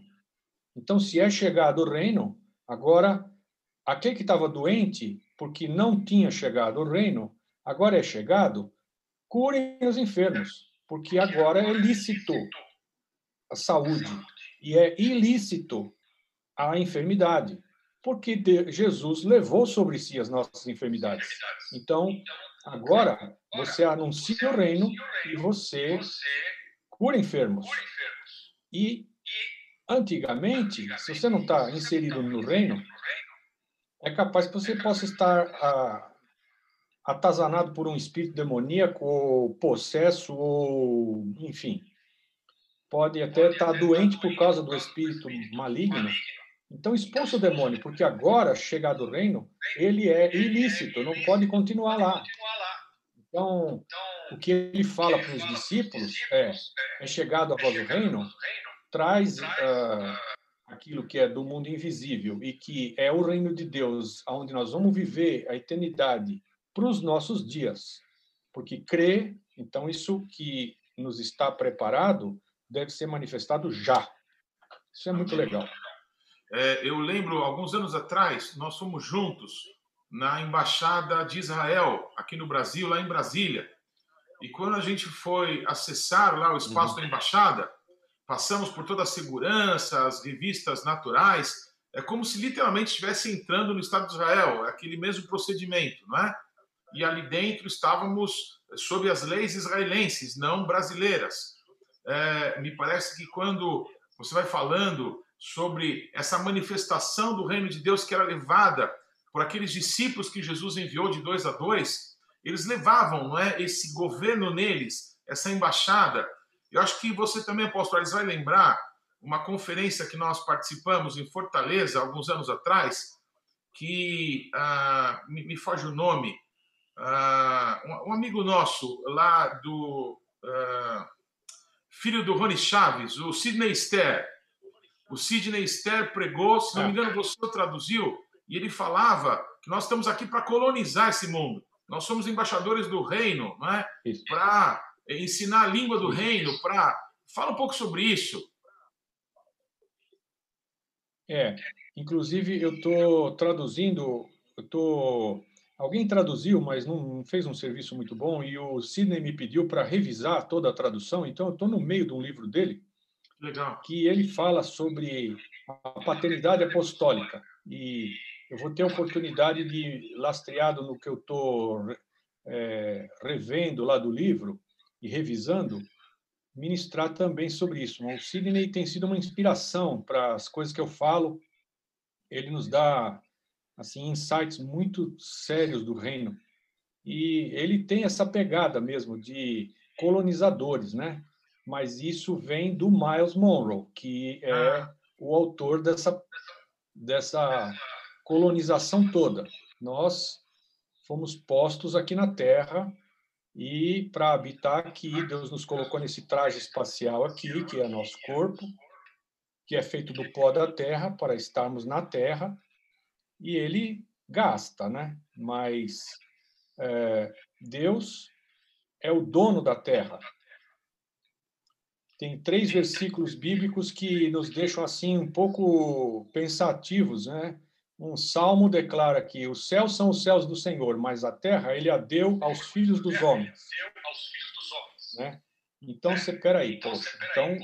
Então, 0.75 0.99
se 0.99 1.19
é 1.19 1.29
chegado 1.29 1.81
o 1.81 1.89
reino, 1.89 2.39
agora 2.67 3.31
aquele 3.85 4.15
que 4.15 4.21
estava 4.21 4.47
doente, 4.47 5.21
porque 5.39 5.69
não 5.69 6.03
tinha 6.03 6.29
chegado 6.29 6.81
o 6.81 6.83
reino, 6.83 7.33
agora 7.63 7.97
é 7.97 8.03
chegado, 8.03 8.69
curem 9.29 9.79
os 9.81 9.95
enfermos, 9.95 10.69
porque 10.85 11.17
agora 11.17 11.61
é 11.61 11.71
lícito 11.71 12.33
a 13.49 13.55
saúde 13.55 14.11
e 14.61 14.77
é 14.77 14.99
ilícito 15.01 15.95
a 16.57 16.77
enfermidade, 16.77 17.57
porque 18.03 18.43
Jesus 18.67 19.23
levou 19.23 19.65
sobre 19.65 19.97
si 19.97 20.19
as 20.19 20.29
nossas 20.29 20.67
enfermidades. 20.67 21.29
Então, 21.73 22.09
agora 22.65 23.37
você 23.55 23.85
anuncia 23.85 24.49
o 24.49 24.57
reino 24.57 24.91
e 25.25 25.37
você 25.37 26.01
cura 26.89 27.17
enfermos. 27.17 27.65
E 28.73 29.07
antigamente, 29.89 30.85
se 30.99 31.15
você 31.15 31.29
não 31.29 31.39
está 31.39 31.71
inserido 31.71 32.21
no 32.21 32.41
reino, 32.41 32.83
é 34.01 34.11
capaz 34.11 34.47
que 34.47 34.53
você 34.53 34.75
possa 34.75 35.05
estar 35.05 35.47
ah, 35.47 36.11
atazanado 37.05 37.73
por 37.73 37.87
um 37.87 37.95
espírito 37.95 38.33
demoníaco, 38.33 39.03
ou 39.03 39.55
possesso, 39.55 40.33
ou 40.35 41.23
enfim. 41.39 41.83
Pode 42.89 43.21
até 43.21 43.49
estar 43.49 43.73
tá 43.73 43.79
doente 43.79 44.19
por 44.19 44.35
causa 44.35 44.63
do 44.63 44.75
espírito 44.75 45.27
maligno. 45.53 46.09
Então, 46.71 46.93
expulsa 46.93 47.37
o 47.37 47.39
demônio, 47.39 47.81
porque 47.81 48.03
agora, 48.03 48.55
chegado 48.55 49.03
o 49.03 49.11
reino, 49.11 49.49
ele 49.75 50.07
é 50.07 50.33
ilícito, 50.35 51.03
não 51.03 51.13
pode 51.23 51.47
continuar 51.47 51.97
lá. 51.97 52.23
Então, 53.27 53.83
o 54.31 54.37
que 54.37 54.51
ele 54.51 54.83
fala 54.83 55.17
para 55.19 55.35
os 55.35 55.47
discípulos 55.47 56.13
é: 56.31 56.51
é 57.01 57.07
chegado 57.07 57.53
a 57.53 57.61
voz 57.61 57.73
do 57.73 57.85
reino, 57.85 58.27
traz 58.91 59.39
uh, 59.39 60.17
aquilo 60.69 61.05
que 61.05 61.17
é 61.17 61.27
do 61.27 61.43
mundo 61.43 61.67
invisível 61.67 62.41
e 62.41 62.53
que 62.53 62.95
é 62.97 63.11
o 63.11 63.21
reino 63.21 63.53
de 63.53 63.65
Deus, 63.65 64.23
onde 64.27 64.53
nós 64.53 64.71
vamos 64.71 64.93
viver 64.93 65.45
a 65.49 65.55
eternidade 65.55 66.41
para 66.73 66.87
os 66.87 67.01
nossos 67.01 67.47
dias. 67.47 68.01
Porque 68.53 68.81
crê, 68.81 69.35
então 69.57 69.89
isso 69.89 70.25
que 70.27 70.77
nos 70.97 71.19
está 71.19 71.51
preparado 71.51 72.39
deve 72.69 72.91
ser 72.91 73.07
manifestado 73.07 73.71
já. 73.71 74.09
Isso 74.93 75.09
é 75.09 75.13
muito 75.13 75.35
legal. 75.35 75.67
É, 76.51 76.87
eu 76.87 76.99
lembro, 76.99 77.39
alguns 77.39 77.73
anos 77.73 77.93
atrás, 77.93 78.55
nós 78.55 78.77
fomos 78.77 79.03
juntos 79.03 79.65
na 80.11 80.41
Embaixada 80.41 81.23
de 81.23 81.39
Israel, 81.39 82.11
aqui 82.17 82.35
no 82.35 82.47
Brasil, 82.47 82.87
lá 82.87 82.99
em 82.99 83.07
Brasília. 83.07 83.69
E 84.41 84.49
quando 84.49 84.75
a 84.75 84.79
gente 84.79 85.05
foi 85.05 85.63
acessar 85.67 86.37
lá 86.37 86.53
o 86.53 86.57
espaço 86.57 86.95
uhum. 86.95 87.01
da 87.01 87.07
Embaixada, 87.07 87.71
passamos 88.29 88.69
por 88.69 88.85
toda 88.85 89.01
a 89.01 89.07
segurança, 89.07 90.05
as 90.05 90.23
revistas 90.23 90.83
naturais, 90.83 91.71
é 91.91 91.99
como 91.99 92.23
se 92.23 92.39
literalmente 92.39 92.91
estivesse 92.91 93.31
entrando 93.31 93.73
no 93.73 93.79
Estado 93.79 94.05
de 94.05 94.13
Israel, 94.13 94.67
é 94.67 94.69
aquele 94.69 94.97
mesmo 94.97 95.27
procedimento, 95.27 95.97
não 96.07 96.19
é? 96.19 96.35
E 96.93 97.03
ali 97.03 97.27
dentro 97.27 97.65
estávamos 97.65 98.59
sob 98.75 99.09
as 99.09 99.23
leis 99.23 99.55
israelenses, 99.55 100.37
não 100.37 100.67
brasileiras. 100.67 101.55
É, 102.05 102.61
me 102.61 102.75
parece 102.75 103.17
que 103.17 103.25
quando 103.31 103.89
você 104.15 104.35
vai 104.35 104.45
falando 104.45 105.23
sobre 105.39 106.11
essa 106.13 106.37
manifestação 106.37 107.35
do 107.35 107.47
reino 107.47 107.67
de 107.67 107.79
Deus 107.79 108.03
que 108.03 108.13
era 108.13 108.25
levada 108.25 108.93
por 109.33 109.41
aqueles 109.41 109.71
discípulos 109.71 110.29
que 110.29 110.43
Jesus 110.43 110.77
enviou 110.77 111.09
de 111.09 111.23
dois 111.23 111.47
a 111.47 111.51
dois, 111.53 112.15
eles 112.43 112.67
levavam 112.67 113.29
não 113.29 113.39
é, 113.39 113.59
esse 113.59 113.91
governo 113.95 114.53
neles, 114.53 115.17
essa 115.27 115.49
embaixada, 115.49 116.29
eu 116.71 116.81
acho 116.81 116.99
que 116.99 117.11
você 117.13 117.43
também, 117.43 117.65
apóstolo 117.65 117.97
Ares, 117.97 118.11
vai 118.11 118.23
lembrar 118.23 118.79
uma 119.21 119.43
conferência 119.43 120.05
que 120.05 120.17
nós 120.17 120.45
participamos 120.45 121.17
em 121.17 121.29
Fortaleza, 121.29 121.99
alguns 121.99 122.29
anos 122.29 122.49
atrás, 122.49 123.17
que 123.73 124.49
ah, 124.53 125.21
me, 125.27 125.43
me, 125.43 125.57
foge 125.57 125.85
o 125.85 125.95
nome, 125.95 126.35
ah, 126.97 127.81
um, 127.85 128.09
um, 128.09 128.13
amigo 128.13 128.43
nosso 128.43 129.01
lá 129.05 129.47
do 129.55 130.19
ah, 130.43 131.09
filho 131.89 132.23
do 132.23 132.33
Rony 132.33 132.57
Chaves, 132.57 133.17
o 133.17 133.33
Sidney 133.33 133.75
Ster. 133.75 134.25
O 135.09 135.17
Sidney 135.17 135.67
Ster 135.67 136.13
pregou, 136.13 136.61
se 136.61 136.75
não 136.77 136.85
me 136.85 136.91
engano, 136.91 137.13
você 137.15 137.35
traduziu, 137.51 138.17
e 138.47 138.55
ele 138.55 138.69
falava 138.69 139.43
que 139.61 139.69
nós 139.69 139.83
estamos 139.83 140.07
aqui 140.07 140.25
para 140.25 140.41
colonizar 140.41 141.09
esse 141.09 141.27
mundo. 141.27 141.63
Nós 141.87 142.03
somos 142.03 142.27
embaixadores 142.27 142.87
do 142.87 143.01
reino, 143.01 143.57
não 143.59 143.69
é? 143.69 143.87
Para 144.27 144.88
ensinar 145.09 145.63
a 145.63 145.67
língua 145.67 145.99
do 145.99 146.09
reino, 146.09 146.59
para. 146.61 147.09
Fala 147.33 147.51
um 147.51 147.55
pouco 147.55 147.75
sobre 147.75 148.03
isso. 148.03 148.49
É, 151.29 151.55
inclusive 151.95 152.59
eu 152.59 152.75
estou 152.75 153.35
traduzindo, 153.35 154.27
eu 154.57 154.63
tô 154.63 155.43
alguém 155.77 156.05
traduziu, 156.07 156.59
mas 156.59 156.85
não 156.85 157.23
fez 157.23 157.45
um 157.45 157.53
serviço 157.53 157.95
muito 157.95 158.13
bom 158.13 158.43
e 158.43 158.57
o 158.57 158.81
Sidney 158.81 159.21
me 159.21 159.31
pediu 159.31 159.67
para 159.67 159.83
revisar 159.83 160.47
toda 160.47 160.69
a 160.69 160.73
tradução, 160.73 161.25
então 161.25 161.47
eu 161.47 161.53
estou 161.53 161.67
no 161.67 161.79
meio 161.79 162.05
de 162.05 162.13
um 162.13 162.21
livro 162.21 162.45
dele 162.47 162.83
Legal. 163.39 163.79
que 163.85 164.05
ele 164.05 164.27
fala 164.27 164.61
sobre 164.61 165.37
a 165.67 166.01
paternidade 166.03 166.63
apostólica 166.63 167.41
e 167.65 168.13
eu 168.51 168.57
vou 168.57 168.73
ter 168.73 168.83
a 168.83 168.87
oportunidade 168.87 169.63
de 169.63 170.13
lastreado 170.17 170.81
no 170.81 170.99
que 170.99 171.07
eu 171.07 171.13
estou 171.13 171.85
é, 172.45 173.07
revendo 173.23 173.85
lá 173.85 173.97
do 173.97 174.11
livro 174.11 174.59
e 175.01 175.07
revisando, 175.07 175.81
ministrar 176.55 177.13
também 177.13 177.49
sobre 177.49 177.81
isso. 177.81 178.05
O 178.05 178.19
Sidney 178.19 178.69
tem 178.71 178.85
sido 178.85 179.05
uma 179.05 179.17
inspiração 179.17 180.01
para 180.01 180.33
as 180.33 180.47
coisas 180.47 180.73
que 180.73 180.81
eu 180.81 180.87
falo. 180.87 181.39
Ele 182.29 182.49
nos 182.49 182.67
dá 182.67 183.21
assim 183.77 184.09
insights 184.09 184.57
muito 184.57 185.15
sérios 185.19 185.83
do 185.83 185.93
reino. 185.93 186.37
E 187.05 187.49
ele 187.53 187.83
tem 187.83 188.03
essa 188.03 188.25
pegada 188.25 188.81
mesmo 188.81 189.17
de 189.17 189.73
colonizadores, 189.97 190.93
né? 190.93 191.23
Mas 191.65 192.01
isso 192.01 192.35
vem 192.35 192.75
do 192.75 192.89
Miles 192.89 193.35
Monroe, 193.35 193.87
que 193.93 194.39
é 194.43 194.87
o 195.17 195.35
autor 195.35 195.81
dessa 195.81 196.21
dessa 196.93 197.73
colonização 198.25 199.09
toda. 199.09 199.47
Nós 199.79 200.39
fomos 201.07 201.35
postos 201.35 201.95
aqui 201.95 202.13
na 202.13 202.27
Terra 202.27 202.91
e 203.55 204.09
para 204.13 204.33
habitar 204.33 204.87
aqui, 204.87 205.25
Deus 205.27 205.51
nos 205.51 205.65
colocou 205.65 205.99
nesse 205.99 206.27
traje 206.27 206.57
espacial 206.57 207.25
aqui, 207.25 207.65
que 207.65 207.79
é 207.79 207.87
nosso 207.87 208.17
corpo, 208.25 208.65
que 209.65 209.75
é 209.75 209.81
feito 209.81 210.13
do 210.13 210.31
pó 210.31 210.51
da 210.51 210.71
terra 210.71 211.11
para 211.11 211.35
estarmos 211.35 211.85
na 211.85 212.01
terra, 212.01 212.57
e 213.39 213.55
ele 213.55 214.05
gasta, 214.27 214.89
né? 214.89 215.17
Mas 215.35 216.05
é, 216.77 217.33
Deus 217.61 218.29
é 219.01 219.11
o 219.11 219.21
dono 219.21 219.61
da 219.61 219.75
terra. 219.75 220.19
Tem 222.17 222.37
três 222.37 222.69
versículos 222.69 223.33
bíblicos 223.33 223.91
que 223.91 224.29
nos 224.29 224.49
deixam 224.49 224.83
assim 224.83 225.17
um 225.17 225.31
pouco 225.31 226.29
pensativos, 226.33 227.27
né? 227.27 227.59
Um 227.99 228.15
salmo 228.15 228.69
declara 228.69 229.21
que 229.21 229.45
os 229.45 229.67
céus 229.67 229.97
são 229.97 230.09
os 230.09 230.23
céus 230.23 230.45
do 230.45 230.55
Senhor, 230.55 230.97
mas 230.97 231.25
a 231.25 231.33
terra 231.33 231.75
ele 231.75 231.89
a 231.89 231.97
deu 231.97 232.37
aos 232.41 232.71
filhos 232.71 233.03
dos 233.03 233.21
homens. 233.21 233.59
Né? 235.17 235.41
Então 235.81 236.15
você 236.15 236.31
peraí, 236.31 236.79
poxa, 236.79 237.09
então 237.29 237.57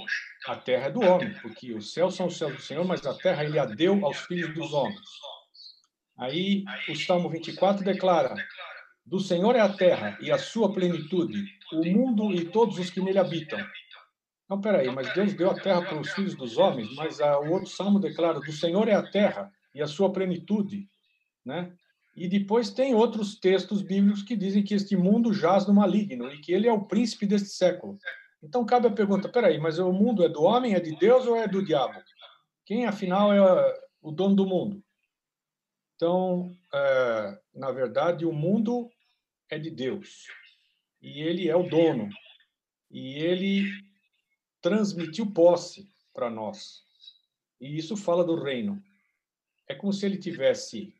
a 0.48 0.58
terra 0.58 0.88
é 0.88 0.92
do 0.92 1.02
homem, 1.02 1.34
porque 1.42 1.74
os 1.74 1.94
céus 1.94 2.16
são 2.16 2.28
os 2.28 2.38
céus 2.38 2.54
do 2.54 2.62
Senhor, 2.62 2.84
mas 2.84 3.06
a 3.06 3.14
terra 3.14 3.46
ele 3.46 3.58
a 3.58 3.66
deu 3.66 4.06
aos 4.06 4.18
filhos 4.26 4.54
dos 4.54 4.74
homens. 4.74 5.00
Aí 6.18 6.66
o 6.90 6.96
Salmo 6.96 7.30
24 7.30 7.86
declara: 7.86 8.36
Do 9.06 9.22
Senhor 9.22 9.56
é 9.56 9.62
a 9.62 9.72
terra 9.72 10.18
e 10.22 10.32
a 10.32 10.38
sua 10.38 10.74
plenitude, 10.74 11.46
o 11.72 11.86
mundo 11.86 12.34
e 12.34 12.46
todos 12.46 12.78
os 12.78 12.90
que 12.90 13.00
nele 13.00 13.20
habitam. 13.20 13.60
Não, 14.50 14.60
peraí, 14.60 14.90
mas 14.92 15.14
Deus 15.14 15.34
deu 15.34 15.50
a 15.50 15.60
terra 15.60 15.82
para 15.82 16.00
os 16.00 16.12
filhos 16.12 16.36
dos 16.36 16.58
homens, 16.58 16.94
mas 16.96 17.20
a, 17.22 17.40
o 17.40 17.52
outro 17.52 17.70
salmo 17.70 18.00
declara: 18.00 18.40
do 18.40 18.52
Senhor 18.52 18.88
é 18.90 18.94
a 18.94 19.04
terra 19.04 19.50
e 19.76 19.82
a 19.82 19.88
sua 19.88 20.12
plenitude, 20.12 20.90
né? 21.46 21.76
E 22.16 22.30
depois 22.30 22.70
tem 22.70 22.96
outros 22.96 23.38
textos 23.38 23.82
bíblicos 23.82 24.24
que 24.24 24.38
dizem 24.38 24.64
que 24.64 24.74
este 24.74 24.96
mundo 24.96 25.34
jaz 25.34 25.68
no 25.68 25.74
maligno 25.74 26.32
e 26.32 26.40
que 26.40 26.54
ele 26.54 26.66
é 26.66 26.72
o 26.72 26.86
príncipe 26.86 27.28
deste 27.28 27.50
século. 27.50 28.00
Então 28.42 28.66
cabe 28.66 28.88
a 28.88 28.92
pergunta: 28.92 29.28
peraí, 29.28 29.60
mas 29.60 29.78
o 29.78 29.92
mundo 29.92 30.24
é 30.24 30.30
do 30.30 30.42
homem, 30.42 30.74
é 30.74 30.80
de 30.80 30.96
Deus 30.96 31.28
ou 31.28 31.36
é 31.36 31.46
do 31.46 31.64
diabo? 31.64 32.02
Quem, 32.66 32.86
afinal, 32.86 33.34
é 33.34 33.84
o 34.02 34.12
dono 34.12 34.34
do 34.34 34.46
mundo? 34.46 34.82
Então, 35.96 36.50
é, 36.74 37.40
na 37.54 37.72
verdade, 37.72 38.26
o 38.26 38.32
mundo 38.32 38.90
é 39.50 39.60
de 39.60 39.70
Deus 39.70 40.26
e 41.02 41.22
ele 41.22 41.50
é 41.50 41.56
o 41.56 41.70
dono 41.70 42.10
e 42.90 43.16
ele 43.16 43.70
transmitiu 44.62 45.32
posse 45.32 45.90
para 46.14 46.30
nós. 46.30 46.82
E 47.60 47.78
isso 47.78 47.98
fala 47.98 48.24
do 48.24 48.42
reino. 48.42 48.82
É 49.68 49.76
como 49.76 49.92
se 49.92 50.06
ele 50.06 50.18
tivesse 50.18 50.94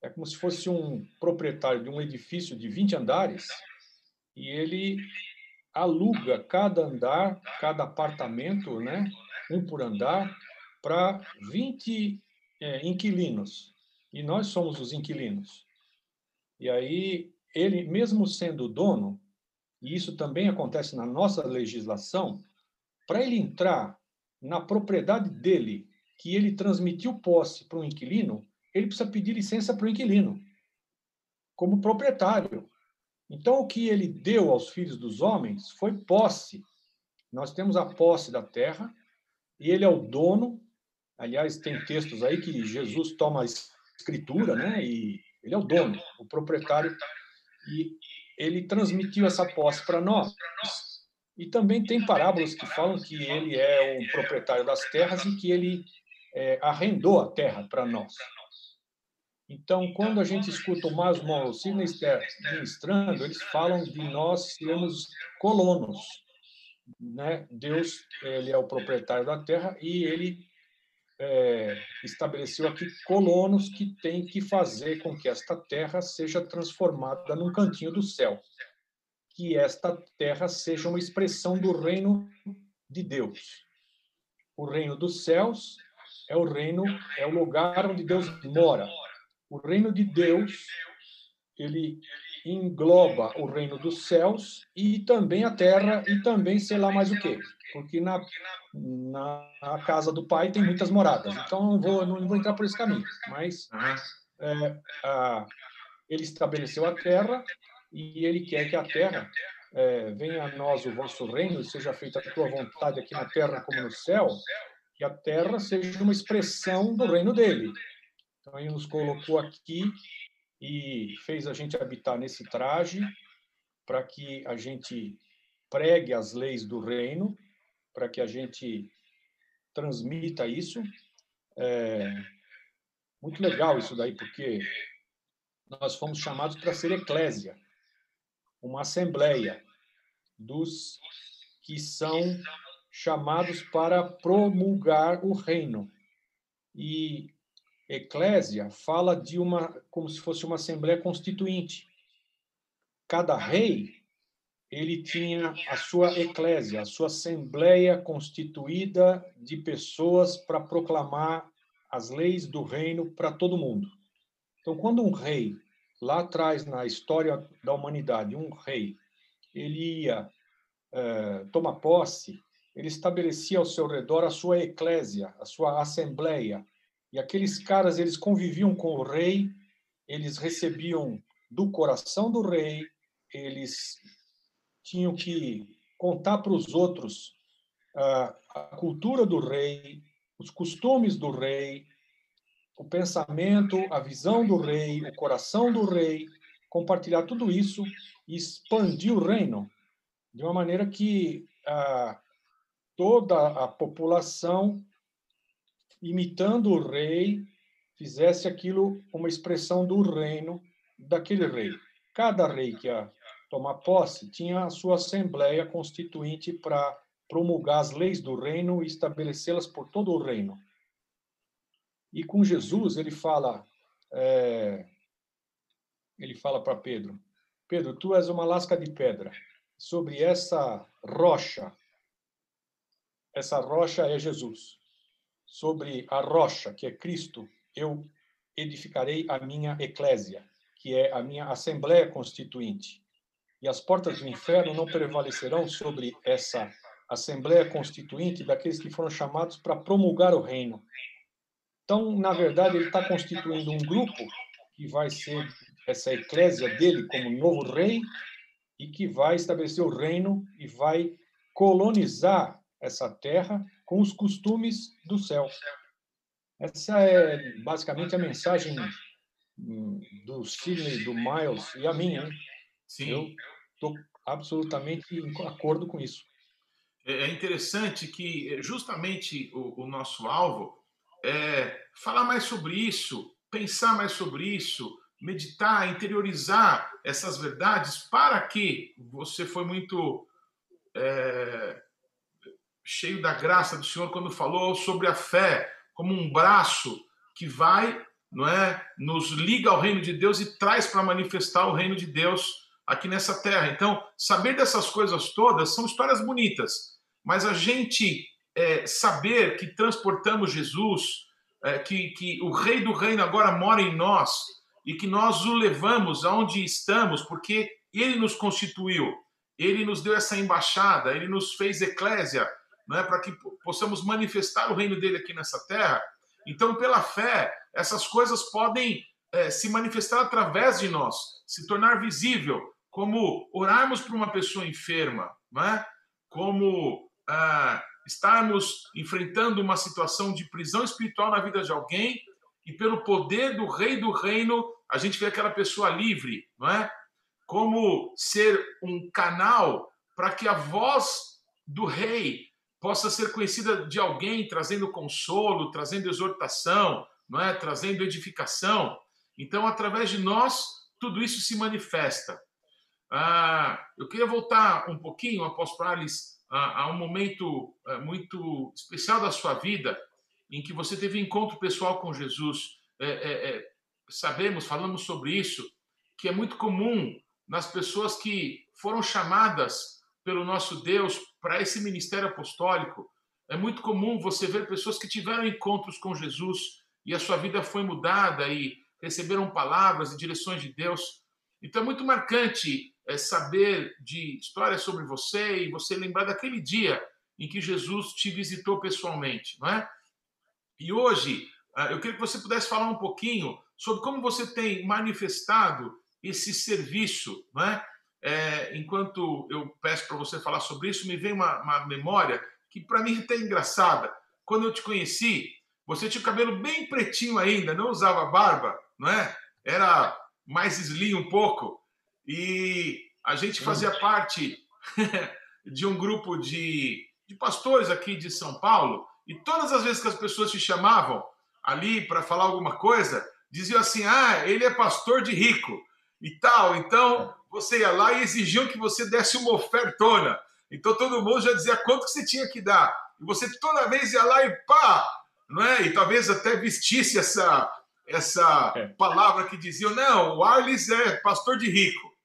é 0.00 0.08
como 0.08 0.24
se 0.26 0.36
fosse 0.36 0.68
um 0.70 1.04
proprietário 1.18 1.82
de 1.82 1.90
um 1.90 2.00
edifício 2.00 2.56
de 2.56 2.68
20 2.68 2.96
andares 2.96 3.48
e 4.36 4.48
ele 4.48 4.98
aluga 5.74 6.42
cada 6.42 6.82
andar, 6.82 7.40
cada 7.60 7.84
apartamento, 7.84 8.80
né, 8.80 9.10
um 9.50 9.64
por 9.64 9.82
andar, 9.82 10.36
para 10.80 11.20
20 11.50 12.20
é, 12.60 12.86
inquilinos. 12.86 13.74
E 14.12 14.22
nós 14.22 14.46
somos 14.48 14.80
os 14.80 14.92
inquilinos. 14.92 15.66
E 16.58 16.70
aí, 16.70 17.32
ele, 17.54 17.84
mesmo 17.84 18.26
sendo 18.26 18.68
dono, 18.68 19.20
e 19.82 19.94
isso 19.94 20.16
também 20.16 20.48
acontece 20.48 20.96
na 20.96 21.06
nossa 21.06 21.46
legislação, 21.46 22.42
para 23.06 23.22
ele 23.22 23.36
entrar 23.36 23.98
na 24.40 24.60
propriedade 24.60 25.30
dele, 25.30 25.87
que 26.18 26.34
ele 26.34 26.52
transmitiu 26.52 27.14
posse 27.14 27.64
para 27.64 27.78
um 27.78 27.84
inquilino, 27.84 28.46
ele 28.74 28.88
precisa 28.88 29.08
pedir 29.08 29.32
licença 29.32 29.74
para 29.74 29.86
o 29.86 29.88
inquilino, 29.88 30.42
como 31.54 31.80
proprietário. 31.80 32.68
Então, 33.30 33.60
o 33.60 33.66
que 33.66 33.88
ele 33.88 34.08
deu 34.08 34.50
aos 34.50 34.70
filhos 34.70 34.98
dos 34.98 35.20
homens 35.20 35.70
foi 35.72 35.92
posse. 35.92 36.64
Nós 37.32 37.52
temos 37.52 37.76
a 37.76 37.86
posse 37.86 38.32
da 38.32 38.42
terra, 38.42 38.92
e 39.60 39.70
ele 39.70 39.84
é 39.84 39.88
o 39.88 40.00
dono. 40.00 40.60
Aliás, 41.16 41.58
tem 41.58 41.84
textos 41.84 42.22
aí 42.22 42.40
que 42.40 42.66
Jesus 42.66 43.12
toma 43.12 43.42
a 43.42 43.46
escritura, 43.96 44.54
né? 44.56 44.84
E 44.84 45.20
ele 45.42 45.54
é 45.54 45.58
o 45.58 45.64
dono, 45.64 46.00
o 46.18 46.24
proprietário, 46.24 46.96
e 47.70 47.96
ele 48.36 48.66
transmitiu 48.66 49.26
essa 49.26 49.46
posse 49.46 49.84
para 49.84 50.00
nós. 50.00 50.34
E 51.36 51.46
também 51.46 51.84
tem 51.84 52.04
parábolas 52.04 52.54
que 52.54 52.66
falam 52.66 52.98
que 53.00 53.14
ele 53.14 53.56
é 53.56 53.98
o 54.00 54.10
proprietário 54.10 54.64
das 54.64 54.84
terras 54.90 55.24
e 55.24 55.36
que 55.36 55.50
ele 55.52 55.84
é, 56.34 56.58
arrendou 56.62 57.20
a 57.20 57.30
terra 57.30 57.66
para 57.68 57.86
nós. 57.86 58.14
Então, 59.48 59.92
quando 59.94 60.20
a 60.20 60.24
gente 60.24 60.50
escuta 60.50 60.88
o 60.88 60.94
Mas 60.94 61.22
Morrissey 61.22 61.72
ministrando, 61.72 63.24
eles 63.24 63.42
falam 63.44 63.82
de 63.82 63.98
nós 64.10 64.54
sermos 64.54 65.08
colonos. 65.40 65.98
Né? 67.00 67.46
Deus 67.50 68.06
ele 68.22 68.50
é 68.50 68.56
o 68.56 68.66
proprietário 68.66 69.24
da 69.24 69.42
terra 69.42 69.76
e 69.80 70.04
ele 70.04 70.46
é, 71.18 71.82
estabeleceu 72.04 72.68
aqui 72.68 72.86
colonos 73.04 73.70
que 73.70 73.94
têm 74.02 74.24
que 74.24 74.40
fazer 74.40 75.02
com 75.02 75.16
que 75.16 75.28
esta 75.28 75.56
terra 75.56 76.00
seja 76.02 76.44
transformada 76.44 77.34
num 77.34 77.52
cantinho 77.52 77.90
do 77.90 78.02
céu. 78.02 78.40
Que 79.30 79.56
esta 79.56 79.96
terra 80.18 80.46
seja 80.48 80.88
uma 80.88 80.98
expressão 80.98 81.58
do 81.58 81.72
reino 81.72 82.28
de 82.88 83.02
Deus. 83.02 83.64
O 84.56 84.66
reino 84.66 84.96
dos 84.96 85.24
céus 85.24 85.78
é 86.28 86.36
o 86.36 86.44
reino, 86.44 86.84
é 87.16 87.26
o 87.26 87.30
lugar 87.30 87.86
onde 87.86 88.04
Deus 88.04 88.28
mora 88.44 88.88
o 89.50 89.56
reino 89.56 89.92
de 89.92 90.04
Deus, 90.04 90.66
ele 91.58 91.98
engloba 92.44 93.32
o 93.36 93.46
reino 93.46 93.78
dos 93.78 94.06
céus 94.06 94.66
e 94.76 95.00
também 95.00 95.44
a 95.44 95.50
terra 95.50 96.02
e 96.06 96.22
também 96.22 96.58
sei 96.58 96.78
lá 96.78 96.90
mais 96.92 97.10
o 97.10 97.18
quê. 97.18 97.38
Porque 97.72 98.00
na, 98.00 98.20
na 98.74 99.82
casa 99.84 100.12
do 100.12 100.26
pai 100.26 100.50
tem 100.50 100.62
muitas 100.62 100.90
moradas. 100.90 101.34
Então 101.34 101.62
não 101.62 101.80
vou, 101.80 102.06
não 102.06 102.26
vou 102.26 102.36
entrar 102.36 102.54
por 102.54 102.64
esse 102.64 102.76
caminho. 102.76 103.04
Mas 103.28 103.68
é, 104.40 104.76
a, 105.04 105.46
ele 106.08 106.22
estabeleceu 106.22 106.86
a 106.86 106.94
terra 106.94 107.42
e 107.92 108.24
ele 108.24 108.40
quer 108.40 108.68
que 108.68 108.76
a 108.76 108.84
terra 108.84 109.30
é, 109.74 110.12
venha 110.12 110.44
a 110.44 110.56
nós 110.56 110.86
o 110.86 110.94
vosso 110.94 111.26
reino, 111.26 111.62
seja 111.64 111.92
feita 111.92 112.18
a 112.20 112.30
tua 112.32 112.48
vontade 112.48 113.00
aqui 113.00 113.12
na 113.14 113.24
terra 113.26 113.60
como 113.60 113.82
no 113.82 113.90
céu, 113.90 114.28
que 114.98 115.04
a 115.04 115.10
terra 115.10 115.60
seja 115.60 116.02
uma 116.02 116.12
expressão 116.12 116.96
do 116.96 117.06
reino 117.06 117.32
dele. 117.32 117.72
Então, 118.40 118.58
ele 118.58 118.70
nos 118.70 118.84
colocou 118.84 119.38
aqui 119.38 119.84
e 120.60 121.14
fez 121.24 121.46
a 121.46 121.54
gente 121.54 121.76
habitar 121.76 122.18
nesse 122.18 122.42
traje 122.50 123.00
para 123.86 124.02
que 124.02 124.44
a 124.44 124.56
gente 124.56 125.16
pregue 125.70 126.12
as 126.12 126.32
leis 126.32 126.64
do 126.64 126.80
reino, 126.80 127.38
para 127.94 128.08
que 128.08 128.20
a 128.20 128.26
gente 128.26 128.90
transmita 129.72 130.48
isso. 130.48 130.82
É 131.56 132.12
muito 133.22 133.40
legal 133.40 133.78
isso 133.78 133.94
daí, 133.94 134.14
porque 134.14 134.60
nós 135.80 135.94
fomos 135.94 136.18
chamados 136.18 136.56
para 136.56 136.74
ser 136.74 136.90
eclésia, 136.90 137.56
uma 138.60 138.80
assembleia 138.80 139.64
dos 140.36 140.98
que 141.62 141.78
são 141.78 142.36
chamados 143.00 143.62
para 143.62 144.02
promulgar 144.02 145.24
o 145.24 145.32
reino. 145.32 145.88
E 146.74 147.32
eclésia 147.88 148.70
fala 148.70 149.14
de 149.14 149.38
uma 149.38 149.68
como 149.88 150.08
se 150.08 150.20
fosse 150.20 150.44
uma 150.44 150.56
assembleia 150.56 151.00
constituinte. 151.00 151.88
Cada 153.06 153.36
rei 153.36 153.94
ele 154.68 155.00
tinha 155.02 155.54
a 155.68 155.76
sua 155.76 156.18
eclésia, 156.18 156.80
a 156.80 156.84
sua 156.84 157.06
assembleia 157.06 157.96
constituída 157.96 159.24
de 159.36 159.56
pessoas 159.56 160.36
para 160.36 160.60
proclamar 160.60 161.48
as 161.88 162.10
leis 162.10 162.48
do 162.48 162.64
reino 162.64 163.12
para 163.12 163.32
todo 163.32 163.56
mundo. 163.56 163.88
Então, 164.60 164.76
quando 164.76 165.04
um 165.04 165.12
rei 165.12 165.56
lá 166.02 166.20
atrás 166.20 166.66
na 166.66 166.84
história 166.84 167.48
da 167.62 167.72
humanidade, 167.72 168.34
um 168.34 168.50
rei, 168.50 168.96
ele 169.54 170.02
ia 170.02 170.28
é, 170.92 171.44
tomar 171.52 171.74
posse, 171.76 172.42
ele 172.78 172.86
estabelecia 172.86 173.58
ao 173.58 173.64
seu 173.64 173.88
redor 173.88 174.22
a 174.22 174.30
sua 174.30 174.60
eclésia, 174.60 175.34
a 175.40 175.44
sua 175.44 175.82
assembleia, 175.82 176.64
e 177.12 177.18
aqueles 177.18 177.58
caras, 177.58 177.98
eles 177.98 178.16
conviviam 178.16 178.72
com 178.72 178.94
o 178.94 179.02
rei, 179.02 179.50
eles 180.06 180.38
recebiam 180.38 181.20
do 181.50 181.72
coração 181.72 182.30
do 182.30 182.40
rei, 182.40 182.86
eles 183.34 183.98
tinham 184.84 185.12
que 185.12 185.66
contar 185.96 186.38
para 186.38 186.52
os 186.52 186.72
outros 186.72 187.34
a, 187.96 188.36
a 188.54 188.60
cultura 188.76 189.26
do 189.26 189.40
rei, 189.40 190.00
os 190.38 190.48
costumes 190.48 191.16
do 191.16 191.32
rei, 191.32 191.84
o 192.76 192.84
pensamento, 192.84 193.76
a 193.90 193.98
visão 193.98 194.46
do 194.46 194.56
rei, 194.56 195.00
o 195.02 195.16
coração 195.16 195.72
do 195.72 195.84
rei, 195.84 196.26
compartilhar 196.70 197.24
tudo 197.24 197.50
isso 197.50 197.82
e 198.28 198.36
expandir 198.36 199.12
o 199.12 199.18
reino. 199.18 199.68
De 200.32 200.44
uma 200.44 200.52
maneira 200.52 200.86
que 200.86 201.44
ah, 201.66 202.20
toda 202.98 203.46
a 203.62 203.68
população 203.68 204.84
imitando 206.02 206.72
o 206.72 206.90
rei, 206.90 207.46
fizesse 207.96 208.48
aquilo 208.48 209.04
uma 209.12 209.28
expressão 209.28 209.86
do 209.86 210.02
reino 210.02 210.60
daquele 210.98 211.46
rei. 211.46 211.70
Cada 212.12 212.52
rei 212.52 212.74
que 212.74 212.88
ia 212.88 213.08
tomar 213.48 213.74
posse 213.74 214.28
tinha 214.28 214.64
a 214.64 214.70
sua 214.70 214.96
assembleia 214.96 215.64
constituinte 215.64 216.52
para 216.52 217.00
promulgar 217.28 217.78
as 217.78 217.92
leis 217.92 218.20
do 218.20 218.34
reino 218.34 218.82
e 218.82 218.86
estabelecê-las 218.86 219.66
por 219.66 219.88
todo 219.88 220.10
o 220.10 220.20
reino. 220.20 220.58
E 222.12 222.24
com 222.24 222.42
Jesus 222.42 222.96
ele 222.96 223.12
fala, 223.12 223.64
é, 224.12 224.84
ele 226.18 226.34
fala 226.34 226.60
para 226.60 226.74
Pedro, 226.74 227.16
Pedro, 227.68 227.94
tu 227.94 228.16
és 228.16 228.28
uma 228.28 228.44
lasca 228.44 228.76
de 228.76 228.90
pedra. 228.90 229.30
Sobre 229.76 230.20
essa 230.20 230.84
rocha, 231.06 231.72
essa 233.38 233.60
rocha 233.60 234.06
é 234.06 234.18
Jesus 234.18 234.78
sobre 235.46 236.06
a 236.10 236.20
rocha, 236.20 236.74
que 236.74 236.86
é 236.86 236.90
Cristo, 236.90 237.48
eu 237.74 238.04
edificarei 238.56 239.24
a 239.28 239.38
minha 239.38 239.76
eclésia, 239.80 240.44
que 240.76 240.94
é 240.94 241.12
a 241.12 241.22
minha 241.22 241.46
assembleia 241.46 242.08
constituinte. 242.08 243.02
E 243.62 243.68
as 243.68 243.80
portas 243.80 244.20
do 244.20 244.28
inferno 244.28 244.74
não 244.74 244.86
prevalecerão 244.86 245.68
sobre 245.68 246.14
essa 246.24 246.70
assembleia 247.08 247.68
constituinte 247.70 248.44
daqueles 248.44 248.78
que 248.78 248.90
foram 248.90 249.10
chamados 249.10 249.56
para 249.56 249.74
promulgar 249.74 250.34
o 250.34 250.42
reino. 250.42 250.84
Então, 251.84 252.16
na 252.18 252.32
verdade, 252.32 252.76
ele 252.76 252.86
está 252.86 253.06
constituindo 253.08 253.70
um 253.70 253.78
grupo 253.78 254.26
que 254.74 254.86
vai 254.86 255.08
ser 255.08 255.48
essa 255.86 256.12
eclésia 256.12 256.68
dele 256.76 257.06
como 257.06 257.30
novo 257.30 257.72
rei 257.72 258.00
e 258.78 258.88
que 258.88 259.08
vai 259.08 259.36
estabelecer 259.36 259.82
o 259.82 259.88
reino 259.88 260.46
e 260.58 260.66
vai 260.66 261.16
colonizar 261.54 262.57
essa 262.80 263.08
terra 263.10 263.64
com 263.84 264.00
os 264.00 264.12
costumes 264.12 264.96
do 265.04 265.18
céu. 265.18 265.48
Essa 266.60 267.00
é 267.00 267.58
basicamente 267.60 268.14
a 268.14 268.18
mensagem 268.18 268.76
do 270.24 270.44
Sidney, 270.44 271.04
do 271.04 271.14
Miles 271.14 271.74
e 271.76 271.86
a 271.86 271.92
minha. 271.92 272.28
Sim. 272.86 273.10
Eu 273.10 273.28
estou 273.74 273.94
absolutamente 274.26 275.14
em 275.14 275.46
acordo 275.46 275.86
com 275.86 276.00
isso. 276.00 276.24
É, 277.06 277.24
é 277.24 277.28
interessante 277.28 278.06
que 278.06 278.54
é, 278.54 278.62
justamente 278.62 279.50
o, 279.54 279.84
o 279.84 279.86
nosso 279.86 280.26
alvo 280.26 280.76
é 281.24 281.86
falar 281.94 282.24
mais 282.24 282.44
sobre 282.44 282.74
isso, 282.74 283.34
pensar 283.50 283.96
mais 283.96 284.12
sobre 284.12 284.44
isso, 284.44 284.98
meditar, 285.20 285.88
interiorizar 285.88 286.92
essas 287.04 287.38
verdades, 287.38 287.98
para 288.10 288.40
que 288.46 288.94
você 288.98 289.44
foi 289.44 289.64
muito 289.64 290.26
é, 290.94 291.82
cheio 292.90 293.20
da 293.20 293.34
graça 293.34 293.76
do 293.76 293.84
Senhor 293.84 294.10
quando 294.10 294.30
falou 294.30 294.74
sobre 294.74 295.06
a 295.06 295.14
fé 295.14 295.70
como 295.92 296.14
um 296.14 296.32
braço 296.32 296.98
que 297.34 297.46
vai, 297.46 298.02
não 298.32 298.48
é, 298.48 298.82
nos 298.98 299.28
liga 299.32 299.68
ao 299.68 299.78
reino 299.78 300.00
de 300.00 300.14
Deus 300.14 300.40
e 300.40 300.58
traz 300.58 300.86
para 300.86 301.02
manifestar 301.02 301.66
o 301.66 301.74
reino 301.74 301.94
de 301.94 302.06
Deus 302.06 302.50
aqui 302.86 303.06
nessa 303.06 303.42
terra. 303.42 303.66
Então, 303.66 304.02
saber 304.16 304.56
dessas 304.56 304.88
coisas 304.88 305.34
todas 305.34 305.74
são 305.74 305.84
histórias 305.84 306.24
bonitas, 306.24 306.96
mas 307.22 307.44
a 307.44 307.52
gente 307.52 308.26
é, 308.54 308.86
saber 308.86 309.58
que 309.58 309.66
transportamos 309.66 310.50
Jesus, 310.50 311.26
é, 311.62 311.78
que, 311.78 312.12
que 312.12 312.40
o 312.40 312.50
Rei 312.50 312.80
do 312.80 312.94
Reino 312.94 313.22
agora 313.22 313.52
mora 313.52 313.82
em 313.82 313.94
nós 313.94 314.30
e 314.86 314.94
que 314.94 315.06
nós 315.06 315.44
o 315.44 315.52
levamos 315.52 316.24
aonde 316.24 316.64
estamos, 316.64 317.20
porque 317.20 317.70
ele 317.92 318.16
nos 318.16 318.34
constituiu, 318.34 319.12
ele 319.58 319.84
nos 319.84 320.02
deu 320.02 320.14
essa 320.14 320.38
embaixada, 320.38 321.14
ele 321.14 321.28
nos 321.28 321.52
fez 321.54 321.82
eclésia, 321.82 322.48
é 322.96 323.02
para 323.02 323.20
que 323.20 323.32
possamos 323.62 324.04
manifestar 324.04 324.70
o 324.72 324.74
reino 324.74 324.98
dele 324.98 325.18
aqui 325.18 325.34
nessa 325.34 325.66
terra. 325.66 326.02
Então, 326.46 326.74
pela 326.76 327.02
fé, 327.02 327.52
essas 327.74 328.06
coisas 328.06 328.44
podem 328.50 329.04
é, 329.32 329.50
se 329.50 329.68
manifestar 329.68 330.20
através 330.20 330.80
de 330.80 330.88
nós, 330.88 331.14
se 331.46 331.66
tornar 331.66 332.00
visível, 332.00 332.60
como 332.90 333.48
orarmos 333.52 334.00
por 334.00 334.14
uma 334.14 334.32
pessoa 334.32 334.66
enferma, 334.66 335.30
não 335.52 335.62
é? 335.62 335.86
como 336.28 337.10
ah, 337.28 337.82
estarmos 338.06 338.88
enfrentando 338.94 339.60
uma 339.60 339.76
situação 339.76 340.32
de 340.32 340.48
prisão 340.48 340.84
espiritual 340.84 341.30
na 341.30 341.40
vida 341.40 341.62
de 341.62 341.72
alguém 341.72 342.20
e 342.66 342.72
pelo 342.72 343.04
poder 343.04 343.56
do 343.56 343.66
rei 343.66 343.98
do 343.98 344.10
reino 344.10 344.64
a 344.90 344.98
gente 344.98 345.18
vê 345.18 345.26
aquela 345.26 345.50
pessoa 345.50 345.90
livre, 345.90 346.48
não 346.58 346.68
é? 346.68 346.90
Como 347.46 348.12
ser 348.16 348.58
um 348.82 349.10
canal 349.10 349.90
para 350.16 350.32
que 350.32 350.48
a 350.48 350.54
voz 350.54 351.40
do 351.66 351.84
rei 351.84 352.46
possa 352.80 353.10
ser 353.10 353.32
conhecida 353.32 353.86
de 353.86 353.98
alguém 353.98 354.46
trazendo 354.46 354.90
consolo, 354.90 355.70
trazendo 355.70 356.08
exortação, 356.08 357.06
não 357.28 357.40
é? 357.40 357.54
Trazendo 357.54 358.04
edificação. 358.04 358.96
Então, 359.36 359.66
através 359.66 360.10
de 360.10 360.18
nós, 360.18 360.64
tudo 360.98 361.22
isso 361.22 361.40
se 361.40 361.56
manifesta. 361.56 362.40
Ah, 363.10 363.82
eu 363.96 364.08
queria 364.08 364.26
voltar 364.26 364.88
um 364.90 364.98
pouquinho, 364.98 365.44
apóstolo 365.44 365.88
Alice, 365.88 366.38
a, 366.50 366.82
a 366.82 366.90
um 366.90 366.96
momento 366.96 367.74
é, 367.86 367.98
muito 367.98 368.72
especial 368.76 369.20
da 369.20 369.30
sua 369.30 369.54
vida, 369.54 369.98
em 370.50 370.62
que 370.62 370.72
você 370.72 370.96
teve 370.96 371.20
encontro 371.20 371.58
pessoal 371.58 372.00
com 372.00 372.12
Jesus. 372.12 372.78
É, 373.00 373.08
é, 373.08 373.50
é, 373.50 373.68
sabemos, 374.08 374.66
falamos 374.66 375.02
sobre 375.02 375.32
isso, 375.32 375.64
que 376.16 376.28
é 376.28 376.32
muito 376.32 376.56
comum 376.56 377.18
nas 377.46 377.70
pessoas 377.70 378.16
que 378.16 378.66
foram 378.74 379.02
chamadas 379.02 379.97
pelo 380.28 380.44
nosso 380.44 380.82
Deus 380.82 381.18
para 381.40 381.62
esse 381.62 381.80
ministério 381.80 382.28
apostólico. 382.28 383.10
É 383.48 383.56
muito 383.56 383.80
comum 383.80 384.20
você 384.20 384.46
ver 384.46 384.68
pessoas 384.68 384.98
que 384.98 385.08
tiveram 385.08 385.46
encontros 385.46 385.96
com 385.96 386.14
Jesus 386.14 386.82
e 387.06 387.14
a 387.14 387.18
sua 387.18 387.38
vida 387.38 387.62
foi 387.62 387.82
mudada 387.82 388.46
e 388.46 388.76
receberam 389.00 389.50
palavras 389.50 390.12
e 390.12 390.18
direções 390.18 390.60
de 390.60 390.70
Deus. 390.74 391.22
Então 391.62 391.80
é 391.80 391.84
muito 391.86 392.04
marcante 392.04 392.94
é, 393.06 393.16
saber 393.16 393.96
de 394.02 394.36
histórias 394.36 394.82
sobre 394.82 395.06
você 395.06 395.64
e 395.64 395.70
você 395.70 395.96
lembrar 395.96 396.24
daquele 396.24 396.60
dia 396.60 397.02
em 397.38 397.48
que 397.48 397.58
Jesus 397.58 398.08
te 398.08 398.28
visitou 398.28 398.80
pessoalmente, 398.80 399.58
não 399.58 399.68
é? 399.70 399.88
E 400.78 400.92
hoje 400.92 401.50
ah, 401.74 401.90
eu 401.90 402.00
queria 402.00 402.16
que 402.16 402.20
você 402.20 402.38
pudesse 402.38 402.68
falar 402.68 402.90
um 402.90 402.98
pouquinho 402.98 403.58
sobre 403.78 404.02
como 404.02 404.20
você 404.20 404.46
tem 404.52 404.86
manifestado 404.86 405.90
esse 406.22 406.52
serviço, 406.52 407.42
não 407.54 407.64
é? 407.64 407.82
É, 408.22 408.76
enquanto 408.76 409.46
eu 409.50 409.68
peço 409.80 410.08
para 410.08 410.16
você 410.16 410.40
falar 410.40 410.60
sobre 410.60 410.88
isso, 410.88 411.06
me 411.06 411.16
vem 411.16 411.32
uma, 411.32 411.62
uma 411.62 411.86
memória 411.86 412.42
que 412.70 412.80
para 412.80 413.02
mim 413.02 413.18
é 413.18 413.22
até 413.22 413.36
engraçada. 413.36 414.12
Quando 414.44 414.64
eu 414.64 414.72
te 414.72 414.82
conheci, 414.82 415.50
você 415.86 416.08
tinha 416.08 416.20
o 416.20 416.24
cabelo 416.24 416.60
bem 416.60 416.88
pretinho 416.88 417.38
ainda, 417.38 417.74
não 417.74 417.90
usava 417.90 418.26
barba, 418.26 418.78
não 418.98 419.08
é? 419.08 419.36
Era 419.64 420.16
mais 420.46 420.78
slim 420.78 421.14
um 421.14 421.28
pouco. 421.28 421.80
E 422.26 423.00
a 423.24 423.36
gente 423.36 423.62
fazia 423.62 423.90
parte 423.98 424.58
de 425.64 425.86
um 425.86 425.96
grupo 425.96 426.36
de, 426.36 427.06
de 427.26 427.34
pastores 427.34 427.90
aqui 427.90 428.16
de 428.16 428.30
São 428.30 428.58
Paulo. 428.60 429.06
E 429.26 429.34
todas 429.34 429.72
as 429.72 429.84
vezes 429.84 430.02
que 430.02 430.08
as 430.08 430.14
pessoas 430.14 430.50
te 430.50 430.58
chamavam 430.58 431.24
ali 431.62 432.06
para 432.06 432.22
falar 432.22 432.44
alguma 432.44 432.76
coisa, 432.76 433.26
diziam 433.50 433.80
assim: 433.80 434.04
ah, 434.04 434.46
ele 434.46 434.64
é 434.64 434.70
pastor 434.74 435.22
de 435.22 435.32
rico 435.32 435.78
e 436.20 436.38
tal. 436.38 436.76
Então 436.76 437.34
você 437.50 437.80
ia 437.80 437.90
lá 437.90 438.12
e 438.12 438.22
exigiam 438.22 438.66
que 438.66 438.78
você 438.78 439.08
desse 439.08 439.36
uma 439.36 439.52
ofertona. 439.52 440.38
Então 440.70 440.94
todo 440.94 441.22
mundo 441.22 441.40
já 441.40 441.52
dizia 441.52 441.76
quanto 441.76 442.04
que 442.04 442.10
você 442.10 442.24
tinha 442.24 442.48
que 442.48 442.60
dar. 442.60 442.94
E 443.20 443.24
você 443.24 443.48
toda 443.58 443.88
vez 443.88 444.12
ia 444.12 444.22
lá 444.22 444.44
e 444.44 444.50
pá, 444.66 445.08
não 445.48 445.62
é? 445.62 445.82
E 445.82 445.92
talvez 445.92 446.28
até 446.30 446.56
vestisse 446.56 447.18
essa 447.18 447.72
essa 448.08 448.72
é. 448.74 448.86
palavra 448.88 449.44
que 449.44 449.56
diziam, 449.56 449.94
não, 449.94 450.38
o 450.38 450.42
Arles 450.42 450.88
é 450.88 451.16
pastor 451.18 451.58
de 451.58 451.68
rico. 451.68 452.16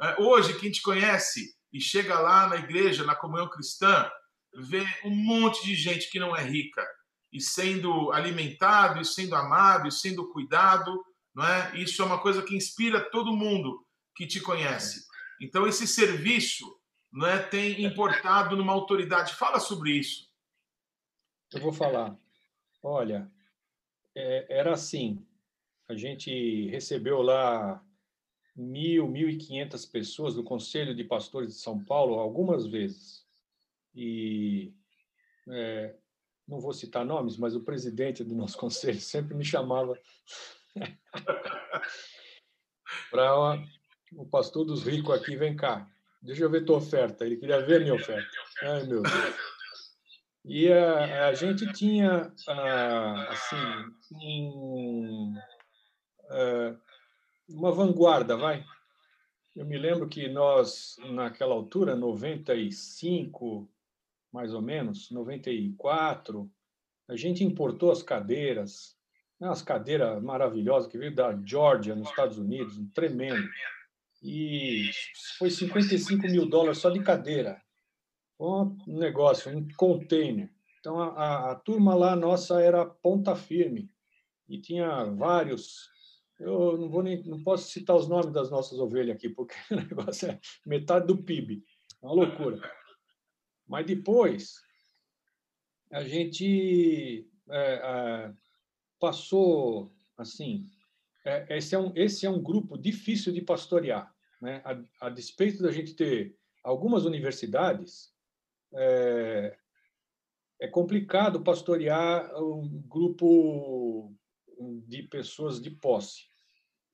É, 0.00 0.16
hoje, 0.18 0.58
quem 0.58 0.70
te 0.70 0.80
conhece 0.80 1.54
e 1.72 1.80
chega 1.80 2.18
lá 2.18 2.46
na 2.46 2.56
igreja, 2.56 3.04
na 3.04 3.14
comunhão 3.14 3.48
cristã, 3.48 4.10
vê 4.54 4.86
um 5.04 5.14
monte 5.14 5.62
de 5.64 5.74
gente 5.74 6.10
que 6.10 6.18
não 6.18 6.34
é 6.34 6.42
rica 6.42 6.86
e 7.30 7.40
sendo 7.40 8.10
alimentado, 8.12 9.00
e 9.00 9.04
sendo 9.04 9.36
amado, 9.36 9.86
e 9.86 9.92
sendo 9.92 10.32
cuidado, 10.32 11.04
é? 11.46 11.76
Isso 11.78 12.02
é 12.02 12.04
uma 12.04 12.20
coisa 12.20 12.42
que 12.42 12.56
inspira 12.56 13.10
todo 13.10 13.36
mundo 13.36 13.86
que 14.14 14.26
te 14.26 14.40
conhece. 14.40 15.06
Então 15.40 15.66
esse 15.66 15.86
serviço, 15.86 16.64
é, 17.24 17.38
tem 17.38 17.84
importado 17.84 18.56
numa 18.56 18.72
autoridade. 18.72 19.34
Fala 19.34 19.60
sobre 19.60 19.92
isso. 19.92 20.28
Eu 21.52 21.60
vou 21.60 21.72
falar. 21.72 22.16
Olha, 22.82 23.30
é, 24.14 24.58
era 24.58 24.72
assim. 24.72 25.24
A 25.88 25.94
gente 25.94 26.68
recebeu 26.68 27.22
lá 27.22 27.82
mil, 28.54 29.08
mil 29.08 29.30
e 29.30 29.36
quinhentas 29.36 29.86
pessoas 29.86 30.34
do 30.34 30.44
Conselho 30.44 30.94
de 30.94 31.04
Pastores 31.04 31.54
de 31.54 31.60
São 31.60 31.82
Paulo 31.82 32.18
algumas 32.18 32.66
vezes. 32.66 33.24
E 33.94 34.74
é, 35.48 35.96
não 36.46 36.60
vou 36.60 36.72
citar 36.72 37.04
nomes, 37.04 37.36
mas 37.36 37.54
o 37.54 37.64
presidente 37.64 38.22
do 38.22 38.34
nosso 38.34 38.56
conselho 38.58 39.00
sempre 39.00 39.34
me 39.34 39.44
chamava 39.44 39.98
para 43.10 43.58
o 44.12 44.26
pastor 44.26 44.64
dos 44.64 44.84
ricos 44.84 45.14
aqui, 45.14 45.36
vem 45.36 45.56
cá, 45.56 45.88
deixa 46.22 46.42
eu 46.42 46.50
ver 46.50 46.64
tua 46.64 46.78
oferta. 46.78 47.24
Ele 47.24 47.36
queria 47.36 47.64
ver 47.64 47.80
minha 47.80 47.94
oferta. 47.94 48.28
Ai, 48.62 48.86
meu 48.86 49.02
Deus. 49.02 49.58
E 50.44 50.72
a, 50.72 51.28
a 51.28 51.34
gente 51.34 51.70
tinha, 51.72 52.32
assim, 53.28 53.56
em, 54.20 55.34
uma 57.48 57.72
vanguarda, 57.72 58.36
vai. 58.36 58.64
Eu 59.54 59.66
me 59.66 59.76
lembro 59.76 60.08
que 60.08 60.28
nós, 60.28 60.96
naquela 61.10 61.54
altura, 61.54 61.96
95, 61.96 63.68
mais 64.32 64.54
ou 64.54 64.62
menos, 64.62 65.10
94, 65.10 66.50
a 67.08 67.16
gente 67.16 67.42
importou 67.42 67.90
as 67.90 68.02
cadeiras, 68.02 68.96
né, 69.40 69.48
as 69.48 69.62
cadeiras 69.62 70.22
maravilhosas 70.22 70.90
que 70.90 70.98
veio 70.98 71.14
da 71.14 71.36
Georgia, 71.44 71.94
nos 71.94 72.08
Estados 72.08 72.38
Unidos, 72.38 72.78
um 72.78 72.88
tremendo. 72.90 73.48
E 74.22 74.90
foi 75.38 75.50
55 75.50 76.22
mil 76.26 76.48
dólares 76.48 76.78
só 76.78 76.90
de 76.90 77.02
cadeira. 77.02 77.60
Um 78.38 78.76
negócio, 78.86 79.56
um 79.56 79.66
container. 79.76 80.50
Então, 80.80 81.00
a, 81.00 81.08
a, 81.08 81.50
a 81.52 81.54
turma 81.54 81.94
lá 81.94 82.14
nossa 82.14 82.60
era 82.60 82.84
ponta 82.84 83.34
firme. 83.34 83.90
E 84.48 84.58
tinha 84.60 85.04
vários 85.04 85.88
eu 86.38 86.78
não 86.78 86.88
vou 86.88 87.02
nem, 87.02 87.22
não 87.24 87.42
posso 87.42 87.68
citar 87.68 87.96
os 87.96 88.08
nomes 88.08 88.32
das 88.32 88.50
nossas 88.50 88.78
ovelhas 88.78 89.16
aqui, 89.16 89.28
porque 89.28 89.54
o 89.70 89.76
negócio 89.76 90.30
é 90.30 90.40
metade 90.64 91.06
do 91.06 91.18
PIB. 91.18 91.64
É 92.00 92.06
uma 92.06 92.14
loucura. 92.14 92.60
Mas 93.66 93.86
depois, 93.86 94.54
a 95.90 96.02
gente 96.04 97.28
é, 97.50 97.74
é, 97.74 98.32
passou, 98.98 99.92
assim, 100.16 100.66
é, 101.24 101.58
esse, 101.58 101.74
é 101.74 101.78
um, 101.78 101.92
esse 101.94 102.26
é 102.26 102.30
um 102.30 102.42
grupo 102.42 102.76
difícil 102.76 103.32
de 103.32 103.40
pastorear. 103.40 104.14
Né? 104.40 104.62
A, 104.64 105.06
a 105.06 105.10
despeito 105.10 105.62
da 105.62 105.70
gente 105.70 105.94
ter 105.94 106.36
algumas 106.62 107.04
universidades, 107.04 108.12
é, 108.74 109.56
é 110.60 110.68
complicado 110.68 111.42
pastorear 111.42 112.34
um 112.42 112.82
grupo 112.86 114.14
de 114.86 115.02
pessoas 115.04 115.60
de 115.60 115.70
posse. 115.70 116.26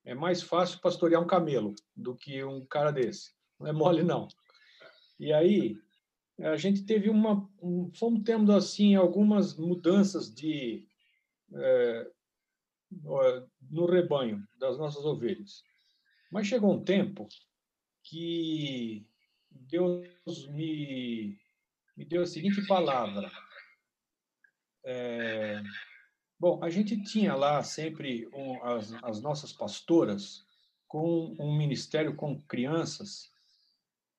É 0.05 0.15
mais 0.15 0.43
fácil 0.43 0.81
pastorear 0.81 1.23
um 1.23 1.27
camelo 1.27 1.75
do 1.97 2.15
que 2.15 2.45
um 2.45 2.65
cara 2.67 2.91
desse. 2.91 3.33
Não 3.59 3.67
é 3.67 3.73
mole, 3.73 4.03
não. 4.03 4.29
E 5.19 5.33
aí, 5.33 5.79
a 6.41 6.57
gente 6.57 6.85
teve 6.85 7.09
uma. 7.09 7.49
Um, 7.63 7.91
fomos 7.95 8.23
tendo, 8.25 8.53
assim, 8.53 8.95
algumas 8.95 9.57
mudanças 9.57 10.33
de. 10.33 10.87
É, 11.53 12.11
no 13.71 13.87
rebanho 13.87 14.47
das 14.59 14.79
nossas 14.79 15.05
ovelhas. 15.05 15.63
Mas 16.31 16.47
chegou 16.47 16.73
um 16.73 16.85
tempo 16.85 17.29
que 18.03 19.07
Deus 19.51 20.47
me, 20.49 21.39
me 21.97 22.05
deu 22.05 22.23
a 22.23 22.27
seguinte 22.27 22.67
palavra. 22.67 23.31
É, 24.85 25.63
bom, 26.39 26.63
a 26.63 26.69
gente 26.69 27.03
tinha 27.03 27.35
lá 27.35 27.63
sempre 27.63 28.29
um, 28.33 28.63
as, 28.65 28.93
as 29.03 29.23
nossas 29.23 29.53
pastoras 29.53 30.45
com 30.87 31.35
um 31.39 31.57
ministério 31.57 32.15
com 32.15 32.41
crianças 32.43 33.33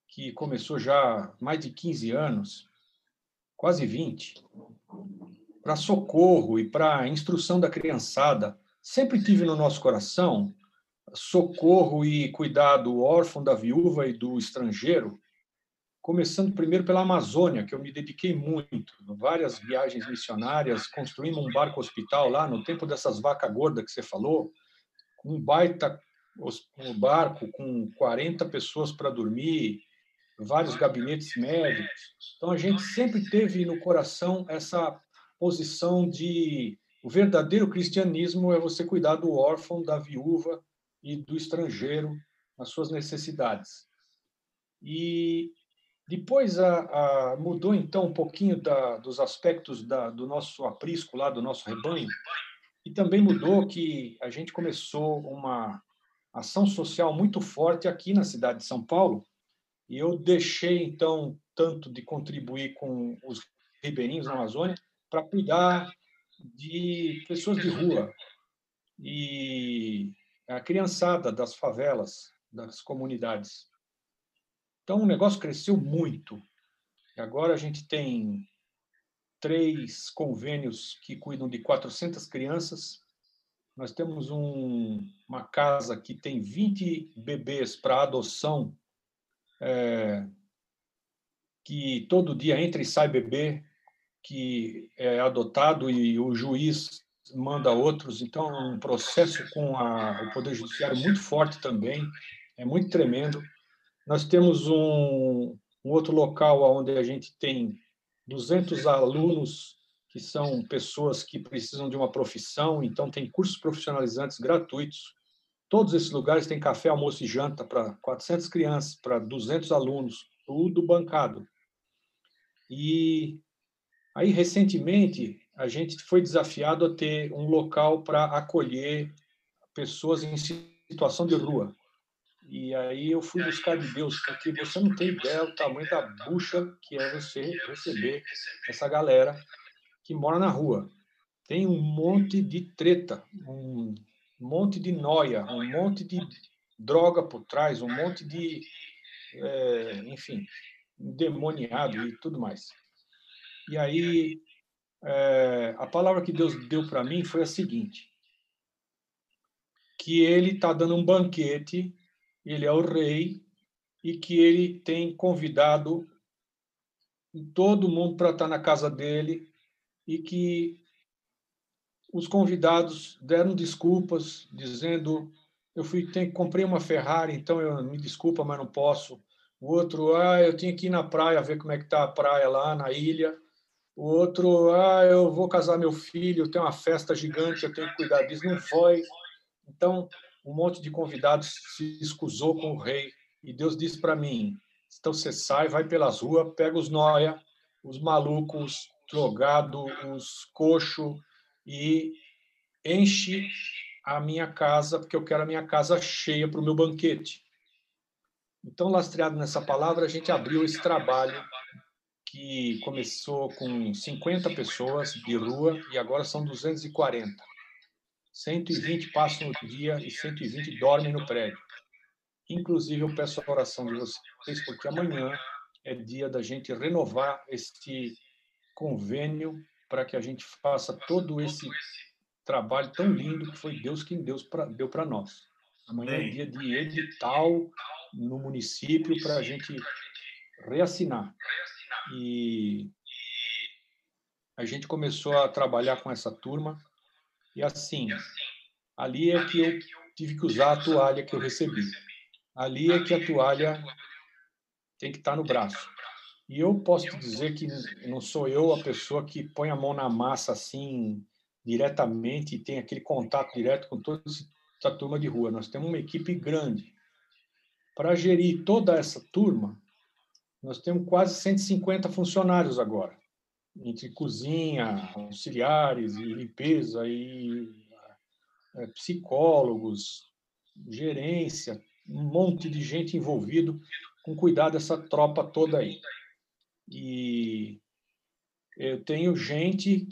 que 0.07 0.31
começou 0.31 0.79
já 0.79 0.95
há 0.95 1.35
mais 1.39 1.59
de 1.59 1.69
15 1.69 2.11
anos, 2.11 2.69
quase 3.55 3.85
20, 3.85 4.43
para 5.65 5.75
socorro 5.75 6.59
e 6.59 6.69
para 6.69 7.07
instrução 7.07 7.59
da 7.59 7.67
criançada. 7.67 8.55
Sempre 8.83 9.19
tive 9.23 9.45
no 9.45 9.55
nosso 9.55 9.81
coração 9.81 10.53
socorro 11.11 12.05
e 12.05 12.31
cuidar 12.31 12.77
do 12.77 13.01
órfão, 13.01 13.43
da 13.43 13.55
viúva 13.55 14.05
e 14.05 14.13
do 14.13 14.37
estrangeiro, 14.37 15.19
começando 16.03 16.53
primeiro 16.53 16.83
pela 16.83 17.01
Amazônia, 17.01 17.65
que 17.65 17.73
eu 17.73 17.79
me 17.79 17.91
dediquei 17.91 18.35
muito, 18.35 18.93
várias 19.17 19.57
viagens 19.57 20.07
missionárias, 20.07 20.85
construímos 20.85 21.43
um 21.43 21.51
barco 21.51 21.79
hospital 21.79 22.29
lá 22.29 22.47
no 22.47 22.63
tempo 22.63 22.85
dessas 22.85 23.19
vacas 23.19 23.51
gordas 23.51 23.85
que 23.85 23.91
você 23.91 24.03
falou, 24.03 24.51
um 25.25 25.41
baita 25.41 25.99
um 26.77 26.93
barco 26.93 27.49
com 27.53 27.89
40 27.95 28.45
pessoas 28.49 28.91
para 28.91 29.09
dormir, 29.09 29.79
vários 30.37 30.75
gabinetes 30.75 31.35
médicos. 31.37 32.13
Então 32.37 32.51
a 32.51 32.57
gente 32.57 32.83
sempre 32.83 33.27
teve 33.29 33.65
no 33.65 33.79
coração 33.79 34.45
essa 34.47 35.01
posição 35.45 36.09
de 36.09 36.75
o 37.03 37.07
verdadeiro 37.07 37.69
cristianismo 37.69 38.51
é 38.51 38.59
você 38.59 38.83
cuidar 38.83 39.17
do 39.17 39.31
órfão, 39.31 39.83
da 39.83 39.99
viúva 39.99 40.59
e 41.03 41.15
do 41.17 41.37
estrangeiro 41.37 42.17
nas 42.57 42.69
suas 42.69 42.89
necessidades. 42.89 43.85
E 44.81 45.51
depois 46.07 46.57
a, 46.57 46.79
a, 46.79 47.37
mudou 47.37 47.75
então 47.75 48.07
um 48.07 48.11
pouquinho 48.11 48.59
da, 48.59 48.97
dos 48.97 49.19
aspectos 49.19 49.85
da, 49.85 50.09
do 50.09 50.25
nosso 50.25 50.65
aprisco 50.65 51.15
lá, 51.15 51.29
do 51.29 51.43
nosso 51.43 51.69
rebanho, 51.69 52.07
e 52.83 52.89
também 52.89 53.21
mudou 53.21 53.67
que 53.67 54.17
a 54.19 54.31
gente 54.31 54.51
começou 54.51 55.19
uma 55.27 55.79
ação 56.33 56.65
social 56.65 57.13
muito 57.13 57.39
forte 57.39 57.87
aqui 57.87 58.15
na 58.15 58.23
cidade 58.23 58.59
de 58.59 58.65
São 58.65 58.83
Paulo, 58.83 59.23
e 59.87 59.95
eu 59.95 60.17
deixei 60.17 60.83
então 60.83 61.37
tanto 61.53 61.93
de 61.93 62.01
contribuir 62.01 62.73
com 62.73 63.15
os 63.21 63.41
ribeirinhos 63.83 64.25
na 64.25 64.33
Amazônia 64.33 64.75
para 65.09 65.23
cuidar 65.23 65.93
de 66.39 67.23
pessoas 67.27 67.57
de 67.57 67.69
rua 67.69 68.13
e 68.99 70.13
a 70.47 70.59
criançada 70.59 71.31
das 71.31 71.55
favelas, 71.55 72.31
das 72.51 72.81
comunidades. 72.81 73.67
Então, 74.83 75.01
o 75.01 75.05
negócio 75.05 75.39
cresceu 75.39 75.75
muito. 75.75 76.41
Agora 77.17 77.53
a 77.53 77.57
gente 77.57 77.87
tem 77.87 78.47
três 79.39 80.09
convênios 80.09 80.99
que 81.01 81.15
cuidam 81.15 81.49
de 81.49 81.59
400 81.59 82.25
crianças. 82.27 83.03
Nós 83.75 83.91
temos 83.91 84.29
um, 84.29 85.05
uma 85.27 85.43
casa 85.43 85.99
que 85.99 86.13
tem 86.13 86.39
20 86.39 87.13
bebês 87.17 87.75
para 87.75 88.03
adoção, 88.03 88.75
é, 89.59 90.25
que 91.63 92.05
todo 92.09 92.35
dia 92.35 92.61
entra 92.61 92.81
e 92.81 92.85
sai 92.85 93.07
bebê, 93.07 93.63
que 94.25 94.89
é 94.97 95.19
adotado 95.19 95.89
e 95.89 96.19
o 96.19 96.33
juiz 96.33 97.03
manda 97.33 97.71
outros. 97.71 98.21
Então, 98.21 98.53
é 98.53 98.73
um 98.73 98.79
processo 98.79 99.43
com 99.51 99.77
a, 99.77 100.23
o 100.23 100.33
Poder 100.33 100.53
Judiciário 100.53 100.97
muito 100.97 101.19
forte 101.19 101.59
também, 101.59 102.03
é 102.57 102.65
muito 102.65 102.89
tremendo. 102.89 103.41
Nós 104.07 104.23
temos 104.25 104.67
um, 104.67 105.57
um 105.83 105.91
outro 105.91 106.13
local 106.13 106.63
onde 106.77 106.91
a 106.91 107.03
gente 107.03 107.37
tem 107.39 107.77
200 108.27 108.85
alunos 108.87 109.75
que 110.09 110.19
são 110.19 110.63
pessoas 110.63 111.23
que 111.23 111.39
precisam 111.39 111.89
de 111.89 111.97
uma 111.97 112.11
profissão, 112.11 112.81
então 112.81 113.11
tem 113.11 113.29
cursos 113.29 113.57
profissionalizantes 113.57 114.39
gratuitos. 114.39 115.13
Todos 115.67 115.93
esses 115.93 116.11
lugares 116.11 116.47
têm 116.47 116.59
café, 116.59 116.89
almoço 116.89 117.23
e 117.23 117.27
janta 117.27 117.65
para 117.65 117.93
400 117.95 118.47
crianças, 118.47 118.95
para 118.95 119.19
200 119.19 119.71
alunos, 119.71 120.29
tudo 120.45 120.81
bancado. 120.81 121.45
E 122.69 123.39
aí, 124.15 124.31
recentemente, 124.31 125.39
a 125.55 125.67
gente 125.67 126.01
foi 126.03 126.21
desafiado 126.21 126.85
a 126.85 126.95
ter 126.95 127.31
um 127.33 127.47
local 127.47 128.01
para 128.01 128.25
acolher 128.25 129.13
pessoas 129.73 130.23
em 130.23 130.35
situação 130.37 131.27
de 131.27 131.35
rua. 131.35 131.75
E 132.47 132.73
aí 132.75 133.11
eu 133.11 133.21
fui 133.21 133.43
buscar 133.43 133.77
de 133.77 133.87
Deus, 133.93 134.19
porque 134.21 134.51
você 134.51 134.79
não 134.79 134.95
tem 134.95 135.09
ideia 135.09 135.45
do 135.45 135.55
tamanho 135.55 135.89
da 135.89 136.01
bucha 136.25 136.73
que 136.81 136.97
é 136.97 137.11
você 137.11 137.41
receber 137.67 138.23
essa 138.69 138.87
galera 138.87 139.35
que 140.03 140.13
mora 140.13 140.37
na 140.37 140.47
rua. 140.47 140.89
Tem 141.47 141.65
um 141.65 141.81
monte 141.81 142.41
de 142.41 142.61
treta, 142.61 143.23
um 143.47 143.95
monte 144.39 144.79
de 144.79 144.91
noia, 144.91 145.43
um 145.45 145.67
monte 145.67 146.03
de 146.03 146.19
droga 146.77 147.23
por 147.23 147.43
trás, 147.45 147.81
um 147.81 147.89
monte 147.89 148.23
de, 148.23 148.61
é, 149.35 149.97
enfim, 150.05 150.45
demoniado 150.97 152.07
e 152.07 152.17
tudo 152.19 152.39
mais. 152.39 152.69
E 153.69 153.77
aí, 153.77 154.41
é, 155.03 155.75
a 155.77 155.87
palavra 155.87 156.21
que 156.21 156.31
Deus 156.31 156.55
deu 156.67 156.87
para 156.87 157.03
mim 157.03 157.23
foi 157.23 157.43
a 157.43 157.47
seguinte: 157.47 158.09
que 159.97 160.21
Ele 160.21 160.51
está 160.51 160.73
dando 160.73 160.95
um 160.95 161.03
banquete 161.03 161.93
ele 162.45 162.65
é 162.65 162.71
o 162.71 162.81
rei 162.81 163.43
e 164.03 164.17
que 164.17 164.37
ele 164.37 164.79
tem 164.79 165.15
convidado 165.15 166.07
todo 167.53 167.89
mundo 167.89 168.15
para 168.15 168.29
estar 168.29 168.47
na 168.47 168.59
casa 168.59 168.89
dele 168.89 169.51
e 170.07 170.19
que 170.19 170.79
os 172.13 172.27
convidados 172.27 173.17
deram 173.19 173.55
desculpas 173.55 174.47
dizendo 174.53 175.33
eu 175.73 175.83
fui 175.83 176.09
tem, 176.09 176.31
comprei 176.31 176.63
uma 176.63 176.79
Ferrari 176.79 177.33
então 177.33 177.59
eu 177.59 177.83
me 177.83 177.97
desculpa 177.97 178.45
mas 178.45 178.59
não 178.59 178.67
posso. 178.67 179.19
O 179.59 179.73
outro 179.73 180.15
ah 180.15 180.39
eu 180.41 180.55
tinha 180.55 180.75
que 180.75 180.85
ir 180.85 180.91
na 180.91 181.03
praia 181.03 181.41
ver 181.41 181.57
como 181.57 181.71
é 181.71 181.77
que 181.77 181.85
tá 181.85 182.03
a 182.03 182.07
praia 182.07 182.47
lá 182.47 182.75
na 182.75 182.91
ilha 182.91 183.35
o 183.95 184.03
outro 184.03 184.71
ah 184.71 185.05
eu 185.05 185.31
vou 185.31 185.47
casar 185.47 185.77
meu 185.77 185.91
filho 185.91 186.49
tem 186.49 186.61
uma 186.61 186.71
festa 186.71 187.15
gigante 187.15 187.63
eu 187.63 187.73
tenho 187.73 187.89
que 187.89 187.95
cuidar 187.95 188.23
disso 188.23 188.45
não 188.45 188.59
foi 188.59 189.01
então 189.67 190.09
um 190.43 190.53
monte 190.53 190.81
de 190.81 190.91
convidados 190.91 191.53
se 191.75 191.99
escusou 192.01 192.55
com 192.55 192.73
o 192.73 192.79
rei 192.79 193.11
e 193.45 193.53
Deus 193.53 193.77
disse 193.77 194.01
para 194.01 194.15
mim: 194.15 194.57
então 194.99 195.13
você 195.13 195.31
sai, 195.31 195.67
vai 195.67 195.87
pelas 195.87 196.21
ruas, 196.21 196.53
pega 196.55 196.77
os 196.77 196.89
noia, 196.89 197.39
os 197.83 197.99
malucos, 197.99 198.89
drogado, 199.11 199.85
os 200.11 200.45
coxo 200.53 201.15
e 201.65 202.13
enche 202.83 203.47
a 204.03 204.19
minha 204.19 204.51
casa, 204.51 204.99
porque 204.99 205.15
eu 205.15 205.23
quero 205.23 205.43
a 205.43 205.45
minha 205.45 205.65
casa 205.65 206.01
cheia 206.01 206.49
para 206.49 206.59
o 206.59 206.63
meu 206.63 206.75
banquete. 206.75 207.43
Então, 208.63 208.89
lastreado 208.89 209.37
nessa 209.37 209.61
palavra, 209.61 210.05
a 210.05 210.07
gente 210.07 210.31
abriu 210.31 210.63
esse 210.63 210.81
trabalho 210.81 211.35
que 212.25 212.79
começou 212.79 213.49
com 213.49 213.93
50 213.93 214.49
pessoas 214.55 215.13
de 215.13 215.35
rua 215.35 215.79
e 215.91 215.97
agora 215.97 216.23
são 216.23 216.43
240. 216.43 217.31
120 218.33 219.11
passam 219.11 219.47
no 219.47 219.67
dia 219.67 219.97
e 219.99 220.11
120 220.11 220.77
dormem 220.77 221.13
no 221.13 221.25
prédio. 221.25 221.57
Inclusive, 222.49 223.01
eu 223.01 223.15
peço 223.15 223.41
a 223.41 223.51
oração 223.51 223.85
de 223.85 223.93
vocês, 223.93 224.63
porque 224.65 224.87
amanhã 224.87 225.31
é 225.83 225.95
dia 225.95 226.29
da 226.29 226.41
gente 226.41 226.73
renovar 226.73 227.43
este 227.47 228.13
convênio 228.75 229.55
para 229.87 230.03
que 230.03 230.15
a 230.15 230.21
gente 230.21 230.43
faça 230.61 230.97
todo 231.07 231.39
esse 231.39 231.67
trabalho 232.43 232.91
tão 232.91 233.11
lindo 233.11 233.51
que 233.51 233.57
foi 233.57 233.79
Deus 233.79 234.03
quem 234.03 234.23
Deus 234.23 234.43
pra, 234.43 234.65
deu 234.65 234.89
para 234.89 235.05
nós. 235.05 235.43
Amanhã 235.87 236.15
é 236.15 236.29
dia 236.29 236.45
de 236.45 236.75
edital 236.75 237.71
no 238.13 238.39
município 238.39 239.15
para 239.21 239.37
a 239.37 239.41
gente 239.41 239.75
reassinar. 240.67 241.33
E 242.13 242.89
a 244.57 244.65
gente 244.65 244.87
começou 244.87 245.37
a 245.37 245.49
trabalhar 245.49 246.01
com 246.01 246.11
essa 246.11 246.31
turma 246.31 246.77
e 247.55 247.63
assim, 247.63 248.09
ali 248.97 249.31
é 249.31 249.45
que 249.45 249.59
eu 249.59 249.79
tive 250.15 250.37
que 250.37 250.45
usar 250.45 250.73
a 250.73 250.83
toalha 250.83 251.23
que 251.23 251.33
eu 251.33 251.39
recebi. 251.39 251.83
Ali 252.53 252.91
é 252.91 253.03
que 253.03 253.13
a 253.13 253.25
toalha 253.25 253.83
tem 254.97 255.11
que 255.11 255.17
estar 255.17 255.35
no 255.35 255.43
braço. 255.43 255.89
E 256.47 256.59
eu 256.59 256.75
posso 256.79 257.07
te 257.07 257.17
dizer 257.17 257.55
que 257.55 257.67
não 258.07 258.21
sou 258.21 258.47
eu 258.47 258.73
a 258.73 258.83
pessoa 258.83 259.25
que 259.25 259.43
põe 259.43 259.69
a 259.69 259.75
mão 259.75 259.93
na 259.93 260.07
massa 260.07 260.51
assim 260.51 261.25
diretamente 261.65 262.55
e 262.55 262.59
tem 262.59 262.77
aquele 262.77 263.01
contato 263.01 263.53
direto 263.53 263.89
com 263.89 263.99
toda 263.99 264.21
essa 264.79 264.95
turma 264.95 265.19
de 265.19 265.27
rua. 265.27 265.49
Nós 265.49 265.67
temos 265.67 265.87
uma 265.87 265.97
equipe 265.97 266.35
grande. 266.35 266.93
Para 267.95 268.13
gerir 268.15 268.63
toda 268.63 268.95
essa 268.95 269.25
turma, 269.31 269.81
nós 270.65 270.79
temos 270.79 271.07
quase 271.07 271.35
150 271.35 272.09
funcionários 272.09 272.79
agora, 272.79 273.15
entre 273.83 274.09
cozinha, 274.09 275.11
auxiliares 275.15 276.15
e 276.15 276.23
limpeza 276.25 277.07
e 277.07 277.69
é, 278.75 278.87
psicólogos, 278.87 280.31
gerência, 280.89 281.79
um 282.09 282.23
monte 282.23 282.67
de 282.67 282.81
gente 282.81 283.15
envolvido 283.15 283.79
com 284.23 284.35
cuidar 284.35 284.69
dessa 284.69 284.97
tropa 284.97 285.43
toda 285.43 285.77
aí. 285.77 286.01
E 286.89 287.79
eu 288.75 289.03
tenho 289.03 289.35
gente 289.35 290.07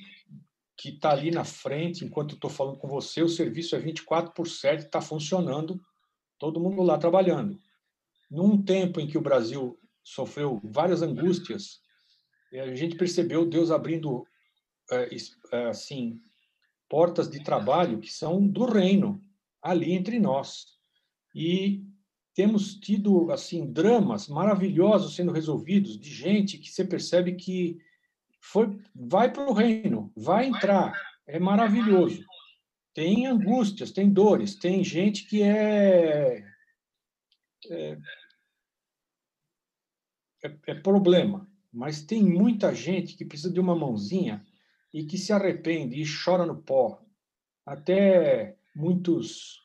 que 0.77 0.89
está 0.89 1.11
ali 1.11 1.31
na 1.31 1.43
frente, 1.43 2.05
enquanto 2.05 2.35
estou 2.35 2.49
falando 2.49 2.77
com 2.77 2.87
você, 2.87 3.23
o 3.23 3.29
serviço 3.29 3.75
é 3.75 3.79
24 3.79 4.33
por 4.33 4.47
7, 4.47 4.85
está 4.85 5.01
funcionando, 5.01 5.81
todo 6.37 6.59
mundo 6.59 6.83
lá 6.83 6.97
trabalhando. 6.97 7.59
Num 8.29 8.61
tempo 8.61 8.99
em 8.99 9.07
que 9.07 9.17
o 9.17 9.21
Brasil 9.21 9.79
sofreu 10.03 10.59
várias 10.63 11.01
angústias, 11.01 11.81
a 12.53 12.75
gente 12.75 12.95
percebeu 12.95 13.45
Deus 13.45 13.71
abrindo 13.71 14.27
é, 14.91 15.09
é, 15.51 15.65
assim 15.65 16.19
portas 16.89 17.29
de 17.29 17.43
trabalho 17.43 17.99
que 17.99 18.11
são 18.11 18.45
do 18.45 18.65
reino 18.65 19.19
ali 19.61 19.93
entre 19.93 20.19
nós. 20.19 20.67
E 21.33 21.83
temos 22.35 22.75
tido 22.75 23.31
assim 23.31 23.71
dramas 23.71 24.27
maravilhosos 24.27 25.15
sendo 25.15 25.31
resolvidos 25.31 25.99
de 25.99 26.13
gente 26.13 26.57
que 26.57 26.69
você 26.69 26.85
percebe 26.85 27.33
que 27.33 27.79
foi 28.39 28.77
vai 28.93 29.31
para 29.31 29.49
o 29.49 29.53
reino, 29.53 30.11
vai 30.15 30.47
entrar, 30.47 30.93
é 31.25 31.39
maravilhoso. 31.39 32.23
Tem 32.93 33.25
angústias, 33.25 33.91
tem 33.91 34.11
dores, 34.11 34.55
tem 34.55 34.83
gente 34.83 35.25
que 35.25 35.41
é, 35.41 36.45
é, 37.71 37.97
é, 40.43 40.53
é 40.67 40.73
problema, 40.75 41.47
mas 41.71 42.03
tem 42.03 42.23
muita 42.23 42.73
gente 42.73 43.15
que 43.15 43.25
precisa 43.25 43.51
de 43.51 43.59
uma 43.59 43.75
mãozinha 43.75 44.45
e 44.93 45.05
que 45.05 45.17
se 45.17 45.33
arrepende 45.33 45.99
e 45.99 46.05
chora 46.05 46.45
no 46.45 46.61
pó. 46.61 47.01
Até 47.65 48.55
muitos 48.75 49.61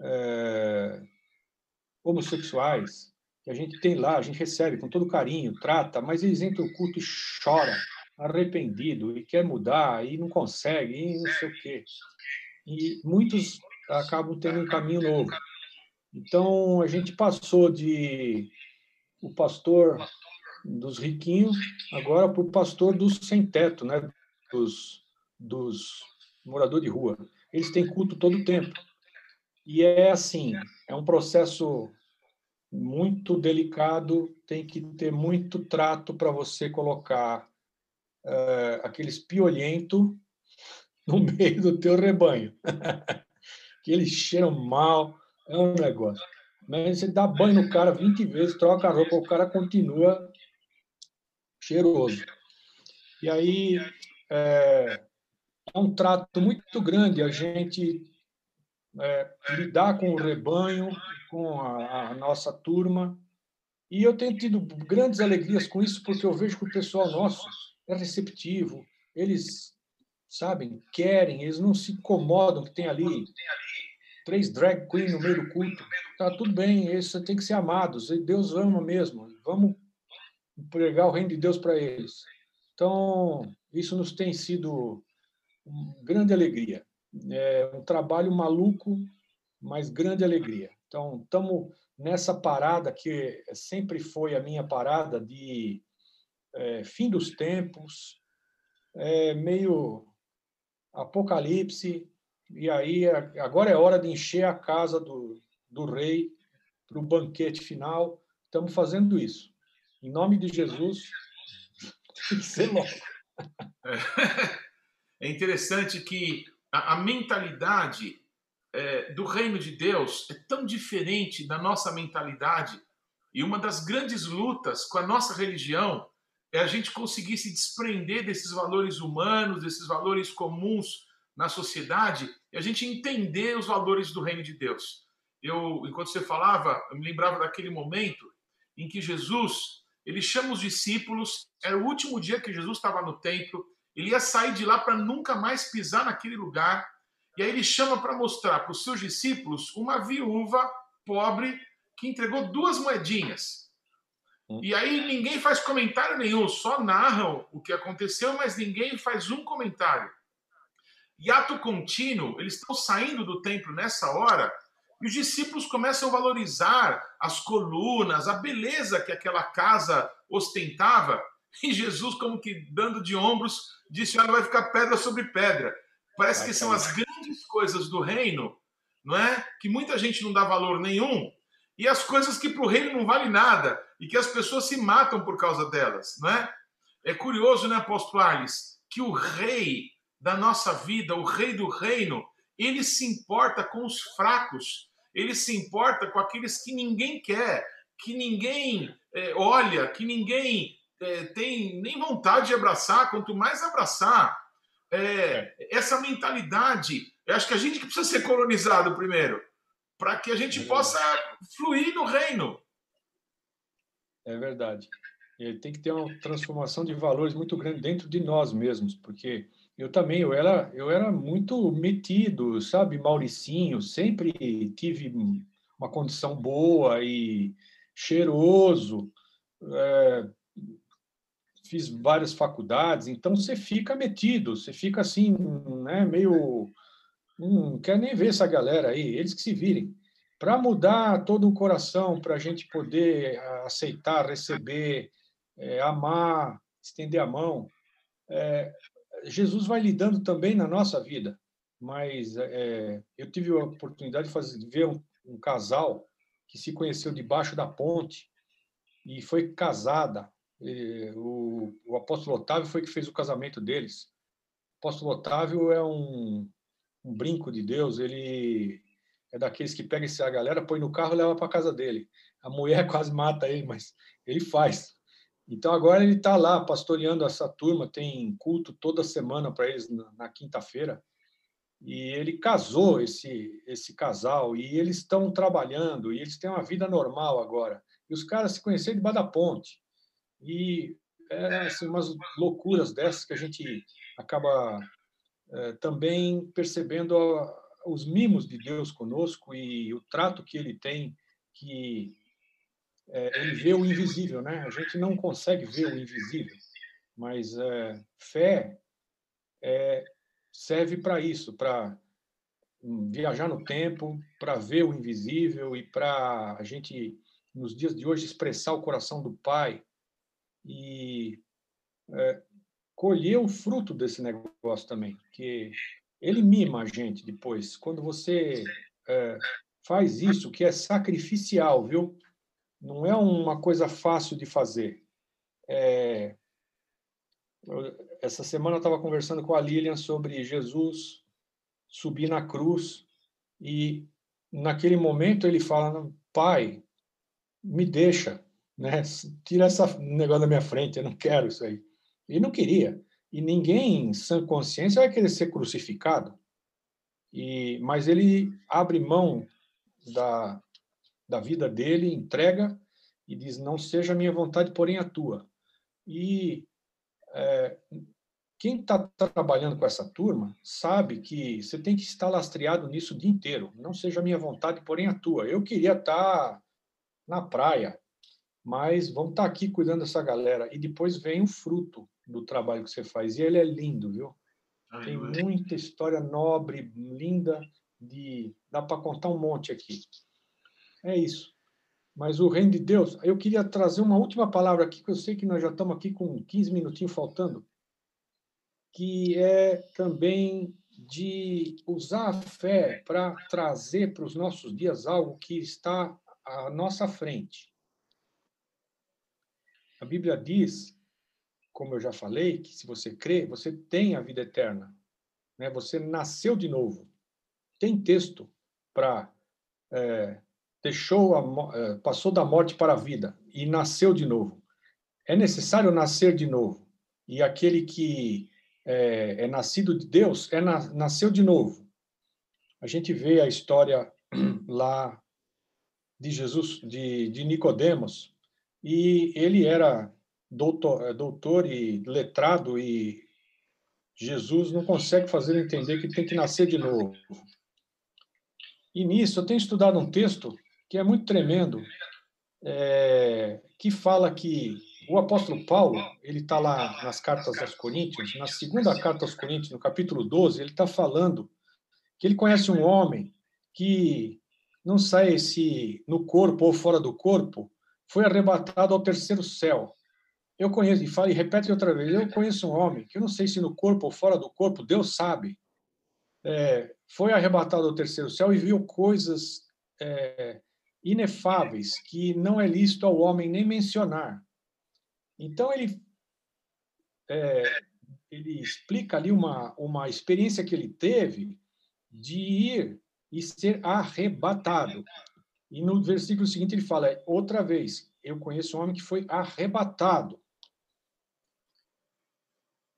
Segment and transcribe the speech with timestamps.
[0.00, 1.02] é,
[2.04, 3.12] homossexuais,
[3.42, 6.66] que a gente tem lá, a gente recebe com todo carinho, trata, mas eles entram
[6.66, 7.74] no culto e choram,
[8.16, 11.84] arrependido, e quer mudar, e não consegue, e não sei o quê.
[12.66, 13.58] E muitos
[13.88, 15.30] acabam tendo um caminho novo.
[16.12, 18.50] Então, a gente passou de
[19.20, 19.98] o pastor
[20.64, 21.56] dos riquinhos
[21.92, 24.10] agora para o pastor dos sem teto, né?
[24.52, 25.04] dos,
[25.38, 26.02] dos
[26.44, 27.16] moradores de rua.
[27.52, 28.74] Eles têm culto todo o tempo.
[29.66, 30.54] E é assim,
[30.88, 31.90] é um processo
[32.70, 37.48] muito delicado, tem que ter muito trato para você colocar
[38.24, 40.18] uh, aqueles piolhento
[41.06, 42.54] no meio do teu rebanho.
[43.84, 46.24] que eles cheiram mal, é um negócio.
[46.68, 50.30] Mas você dá banho no cara 20 vezes, troca a roupa, o cara continua
[51.62, 52.26] cheiroso.
[53.22, 53.78] E aí
[54.30, 55.02] é,
[55.74, 58.06] é um trato muito grande a gente
[59.00, 60.90] é, lidar com o rebanho,
[61.30, 63.18] com a, a, nossa turma.
[63.90, 67.46] E eu tenho tido grandes alegrias com isso, porque eu vejo que o pessoal nosso
[67.88, 68.84] é receptivo,
[69.16, 69.72] eles,
[70.28, 73.24] sabem, querem, eles não se incomodam que tem ali
[74.28, 75.82] três drag queens no meio do culto.
[76.18, 79.26] Tá tudo bem, eles têm que ser amados, Deus ama mesmo.
[79.42, 79.74] Vamos
[80.70, 82.24] pregar o reino de Deus para eles.
[82.74, 85.02] Então, isso nos tem sido
[85.64, 86.84] uma grande alegria.
[87.30, 88.98] É um trabalho maluco,
[89.58, 90.68] mas grande alegria.
[90.86, 95.82] Então, estamos nessa parada que sempre foi a minha parada de
[96.54, 98.20] é, fim dos tempos,
[98.94, 100.06] é, meio
[100.92, 102.06] apocalipse,
[102.50, 103.06] e aí
[103.38, 105.40] agora é hora de encher a casa do,
[105.70, 106.30] do rei
[106.88, 108.22] para o banquete final.
[108.44, 109.52] Estamos fazendo isso.
[110.02, 111.10] Em nome de Jesus,
[112.28, 112.70] tem que ser.
[115.20, 118.22] É interessante que a, a mentalidade
[118.72, 122.80] é, do reino de Deus é tão diferente da nossa mentalidade.
[123.34, 126.08] E uma das grandes lutas com a nossa religião
[126.52, 131.07] é a gente conseguir se desprender desses valores humanos, desses valores comuns
[131.38, 135.06] na sociedade, e a gente entender os valores do reino de Deus.
[135.40, 138.26] Eu, enquanto você falava, eu me lembrava daquele momento
[138.76, 143.20] em que Jesus, ele chama os discípulos, era o último dia que Jesus estava no
[143.20, 143.64] templo,
[143.94, 146.88] ele ia sair de lá para nunca mais pisar naquele lugar.
[147.36, 150.68] E aí ele chama para mostrar para os seus discípulos uma viúva
[151.06, 151.56] pobre
[151.96, 153.70] que entregou duas moedinhas.
[154.48, 154.60] Hum.
[154.60, 159.44] E aí ninguém faz comentário nenhum, só narram o que aconteceu, mas ninguém faz um
[159.44, 160.17] comentário.
[161.18, 164.52] E ato contínuo, eles estão saindo do templo nessa hora,
[165.00, 171.22] e os discípulos começam a valorizar as colunas, a beleza que aquela casa ostentava,
[171.62, 175.74] e Jesus, como que dando de ombros, disse: Olha, vai ficar pedra sobre pedra.
[176.16, 178.56] Parece que são as grandes coisas do reino,
[179.04, 179.44] não é?
[179.60, 181.32] Que muita gente não dá valor nenhum,
[181.76, 184.76] e as coisas que para o reino não vale nada, e que as pessoas se
[184.76, 186.54] matam por causa delas, não é?
[187.04, 189.90] É curioso, né, apóstolo Arles, que o rei
[190.20, 192.26] da nossa vida, o rei do reino,
[192.58, 197.66] ele se importa com os fracos, ele se importa com aqueles que ninguém quer,
[197.98, 204.36] que ninguém é, olha, que ninguém é, tem nem vontade de abraçar, quanto mais abraçar.
[204.90, 209.42] É, essa mentalidade, eu acho que a gente precisa ser colonizado primeiro,
[209.98, 210.98] para que a gente é possa
[211.56, 212.60] fluir no reino.
[214.24, 214.88] É verdade.
[215.38, 219.48] Ele tem que ter uma transformação de valores muito grande dentro de nós mesmos, porque
[219.78, 224.32] eu também, eu era, eu era muito metido, sabe, Mauricinho, sempre
[224.76, 225.12] tive
[225.78, 227.54] uma condição boa e
[227.94, 229.08] cheiroso,
[229.62, 230.28] é,
[231.64, 235.36] fiz várias faculdades, então você fica metido, você fica assim,
[235.84, 236.72] né, meio
[237.38, 239.94] não quer nem ver essa galera aí, eles que se virem.
[240.40, 245.12] Para mudar todo o coração, para a gente poder aceitar, receber,
[245.56, 247.68] é, amar, estender a mão,
[248.28, 248.72] é,
[249.24, 251.38] Jesus vai lidando também na nossa vida.
[251.80, 256.08] Mas é, eu tive a oportunidade de, fazer, de ver um, um casal
[256.46, 258.28] que se conheceu debaixo da ponte
[259.06, 260.30] e foi casada.
[260.60, 264.08] E o, o apóstolo Otávio foi que fez o casamento deles.
[264.76, 266.48] O apóstolo Otávio é um,
[267.04, 268.82] um brinco de Deus, ele
[269.32, 272.08] é daqueles que pega essa galera, põe no carro e leva para casa dele.
[272.42, 273.94] A mulher quase mata ele, mas
[274.26, 274.97] ele faz.
[275.48, 280.12] Então agora ele está lá pastoreando essa turma, tem culto toda semana para eles na,
[280.12, 281.02] na quinta-feira.
[281.80, 286.86] E ele casou esse esse casal e eles estão trabalhando e eles têm uma vida
[286.86, 287.82] normal agora.
[288.10, 289.80] E os caras se conheceram debaixo da ponte.
[290.40, 290.96] E
[291.30, 293.84] é assim, umas loucuras dessas que a gente
[294.18, 294.80] acaba
[295.50, 301.16] é, também percebendo a, os mimos de Deus conosco e o trato que ele tem,
[301.54, 302.14] que
[303.10, 304.60] é, ele vê o invisível, né?
[304.66, 306.56] A gente não consegue ver o invisível,
[307.16, 308.78] mas é, fé
[309.62, 310.04] é,
[310.52, 311.96] serve para isso, para
[312.82, 317.18] viajar no tempo, para ver o invisível e para a gente,
[317.54, 319.82] nos dias de hoje, expressar o coração do Pai
[320.64, 321.40] e
[322.10, 322.42] é,
[322.94, 325.72] colher o fruto desse negócio também, que
[326.20, 327.76] ele mima a gente depois.
[327.76, 328.64] Quando você
[329.08, 329.38] é,
[329.86, 332.16] faz isso, que é sacrificial, viu?
[332.80, 335.02] Não é uma coisa fácil de fazer.
[335.68, 336.36] É,
[338.22, 341.24] essa semana eu estava conversando com a Lilian sobre Jesus
[341.86, 343.06] subir na cruz
[343.60, 344.06] e
[344.52, 346.82] naquele momento ele fala: Pai,
[347.62, 348.44] me deixa,
[348.76, 349.02] né?
[349.44, 351.82] Tira esse negócio da minha frente, eu não quero isso aí.
[352.28, 353.02] Ele não queria.
[353.32, 356.38] E ninguém, sem consciência, vai querer ser crucificado.
[357.32, 359.46] E, mas ele abre mão
[360.06, 360.62] da,
[361.28, 362.80] da vida dele, entrega
[363.26, 365.46] e diz: Não seja a minha vontade, porém a tua.
[366.06, 366.66] E
[367.34, 367.76] é,
[368.58, 373.18] quem está trabalhando com essa turma sabe que você tem que estar lastreado nisso o
[373.18, 373.72] dia inteiro.
[373.76, 375.46] Não seja a minha vontade, porém a tua.
[375.46, 376.60] Eu queria estar
[377.26, 377.98] na praia,
[378.64, 380.68] mas vamos estar aqui cuidando dessa galera.
[380.74, 383.38] E depois vem o fruto do trabalho que você faz.
[383.38, 384.34] E ele é lindo, viu?
[385.04, 387.60] Tem muita história nobre, linda,
[388.00, 390.00] de dá para contar um monte aqui.
[391.04, 391.54] É isso.
[392.14, 395.36] Mas o reino de Deus, eu queria trazer uma última palavra aqui, que eu sei
[395.36, 397.64] que nós já estamos aqui com 15 minutinhos faltando,
[398.92, 405.56] que é também de usar a fé para trazer para os nossos dias algo que
[405.58, 407.72] está à nossa frente.
[410.00, 410.98] A Bíblia diz,
[411.72, 414.92] como eu já falei, que se você crê, você tem a vida eterna.
[415.56, 415.70] Né?
[415.70, 417.08] Você nasceu de novo.
[417.78, 418.52] Tem texto
[418.92, 419.32] para
[419.92, 420.42] é,
[420.82, 424.62] deixou a, eh, passou da morte para a vida e nasceu de novo.
[425.26, 426.86] É necessário nascer de novo.
[427.26, 428.48] E aquele que
[428.84, 431.86] é, é nascido de Deus é na, nasceu de novo.
[432.80, 434.10] A gente vê a história
[434.66, 435.20] lá
[436.18, 438.34] de Jesus, de, de Nicodemos,
[438.82, 440.12] e ele era
[440.50, 443.26] doutor, eh, doutor e letrado e
[444.14, 447.12] Jesus não consegue fazer entender que tem que nascer de novo.
[448.94, 450.56] E nisso eu tenho estudado um texto
[450.88, 451.82] que é muito tremendo,
[452.62, 454.76] é, que fala que
[455.08, 459.70] o apóstolo Paulo, ele está lá nas cartas aos Coríntios, na segunda carta aos Coríntios,
[459.70, 461.50] no capítulo 12, ele está falando
[462.18, 463.34] que ele conhece um homem
[463.72, 464.40] que
[464.84, 467.70] não sai se no corpo ou fora do corpo,
[468.06, 469.94] foi arrebatado ao terceiro céu.
[470.58, 473.28] Eu conheço, e fala e repete outra vez, eu conheço um homem que eu não
[473.28, 475.58] sei se no corpo ou fora do corpo, Deus sabe,
[476.44, 479.62] é, foi arrebatado ao terceiro céu e viu coisas
[480.00, 480.60] é,
[481.02, 484.44] inefáveis que não é lícito ao homem nem mencionar.
[485.38, 486.00] Então ele
[487.30, 487.80] é,
[488.30, 491.56] ele explica ali uma uma experiência que ele teve
[492.10, 495.04] de ir e ser arrebatado.
[495.70, 500.40] E no versículo seguinte ele fala outra vez: eu conheço um homem que foi arrebatado.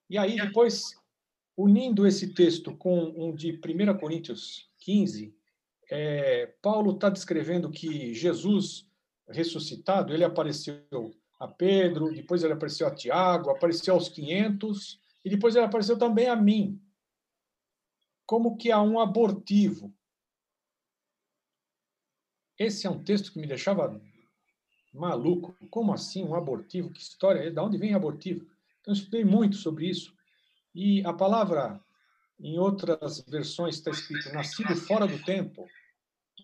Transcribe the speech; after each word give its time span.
E 0.08 0.18
aí 0.18 0.36
depois 0.36 1.00
unindo 1.56 2.06
esse 2.06 2.32
texto 2.32 2.74
com 2.76 3.12
um 3.16 3.34
de 3.34 3.52
1 3.52 3.98
Coríntios 3.98 4.70
15, 4.78 5.36
é, 5.90 6.46
Paulo 6.62 6.92
está 6.92 7.10
descrevendo 7.10 7.70
que 7.70 8.14
Jesus 8.14 8.88
ressuscitado, 9.28 10.12
ele 10.12 10.24
apareceu 10.24 11.14
a 11.38 11.48
Pedro, 11.48 12.12
depois 12.12 12.42
ele 12.42 12.52
apareceu 12.52 12.86
a 12.86 12.94
Tiago, 12.94 13.50
apareceu 13.50 13.94
aos 13.94 14.08
500, 14.08 15.00
e 15.24 15.30
depois 15.30 15.56
ele 15.56 15.64
apareceu 15.64 15.98
também 15.98 16.28
a 16.28 16.36
mim, 16.36 16.80
como 18.24 18.56
que 18.56 18.70
a 18.70 18.80
um 18.80 19.00
abortivo. 19.00 19.92
Esse 22.58 22.86
é 22.86 22.90
um 22.90 23.02
texto 23.02 23.32
que 23.32 23.40
me 23.40 23.46
deixava 23.46 24.00
maluco. 24.92 25.56
Como 25.70 25.92
assim 25.92 26.22
um 26.22 26.34
abortivo? 26.34 26.90
Que 26.90 27.00
história 27.00 27.40
é? 27.40 27.50
De 27.50 27.58
onde 27.58 27.78
vem 27.78 27.94
abortivo? 27.94 28.44
Então, 28.80 28.92
eu 28.92 28.98
estudei 28.98 29.24
muito 29.24 29.56
sobre 29.56 29.88
isso. 29.88 30.14
E 30.74 31.04
a 31.04 31.12
palavra, 31.12 31.80
em 32.38 32.58
outras 32.58 33.22
versões, 33.22 33.76
está 33.76 33.90
escrito 33.90 34.32
nascido 34.32 34.76
fora 34.76 35.06
do 35.06 35.22
tempo. 35.24 35.66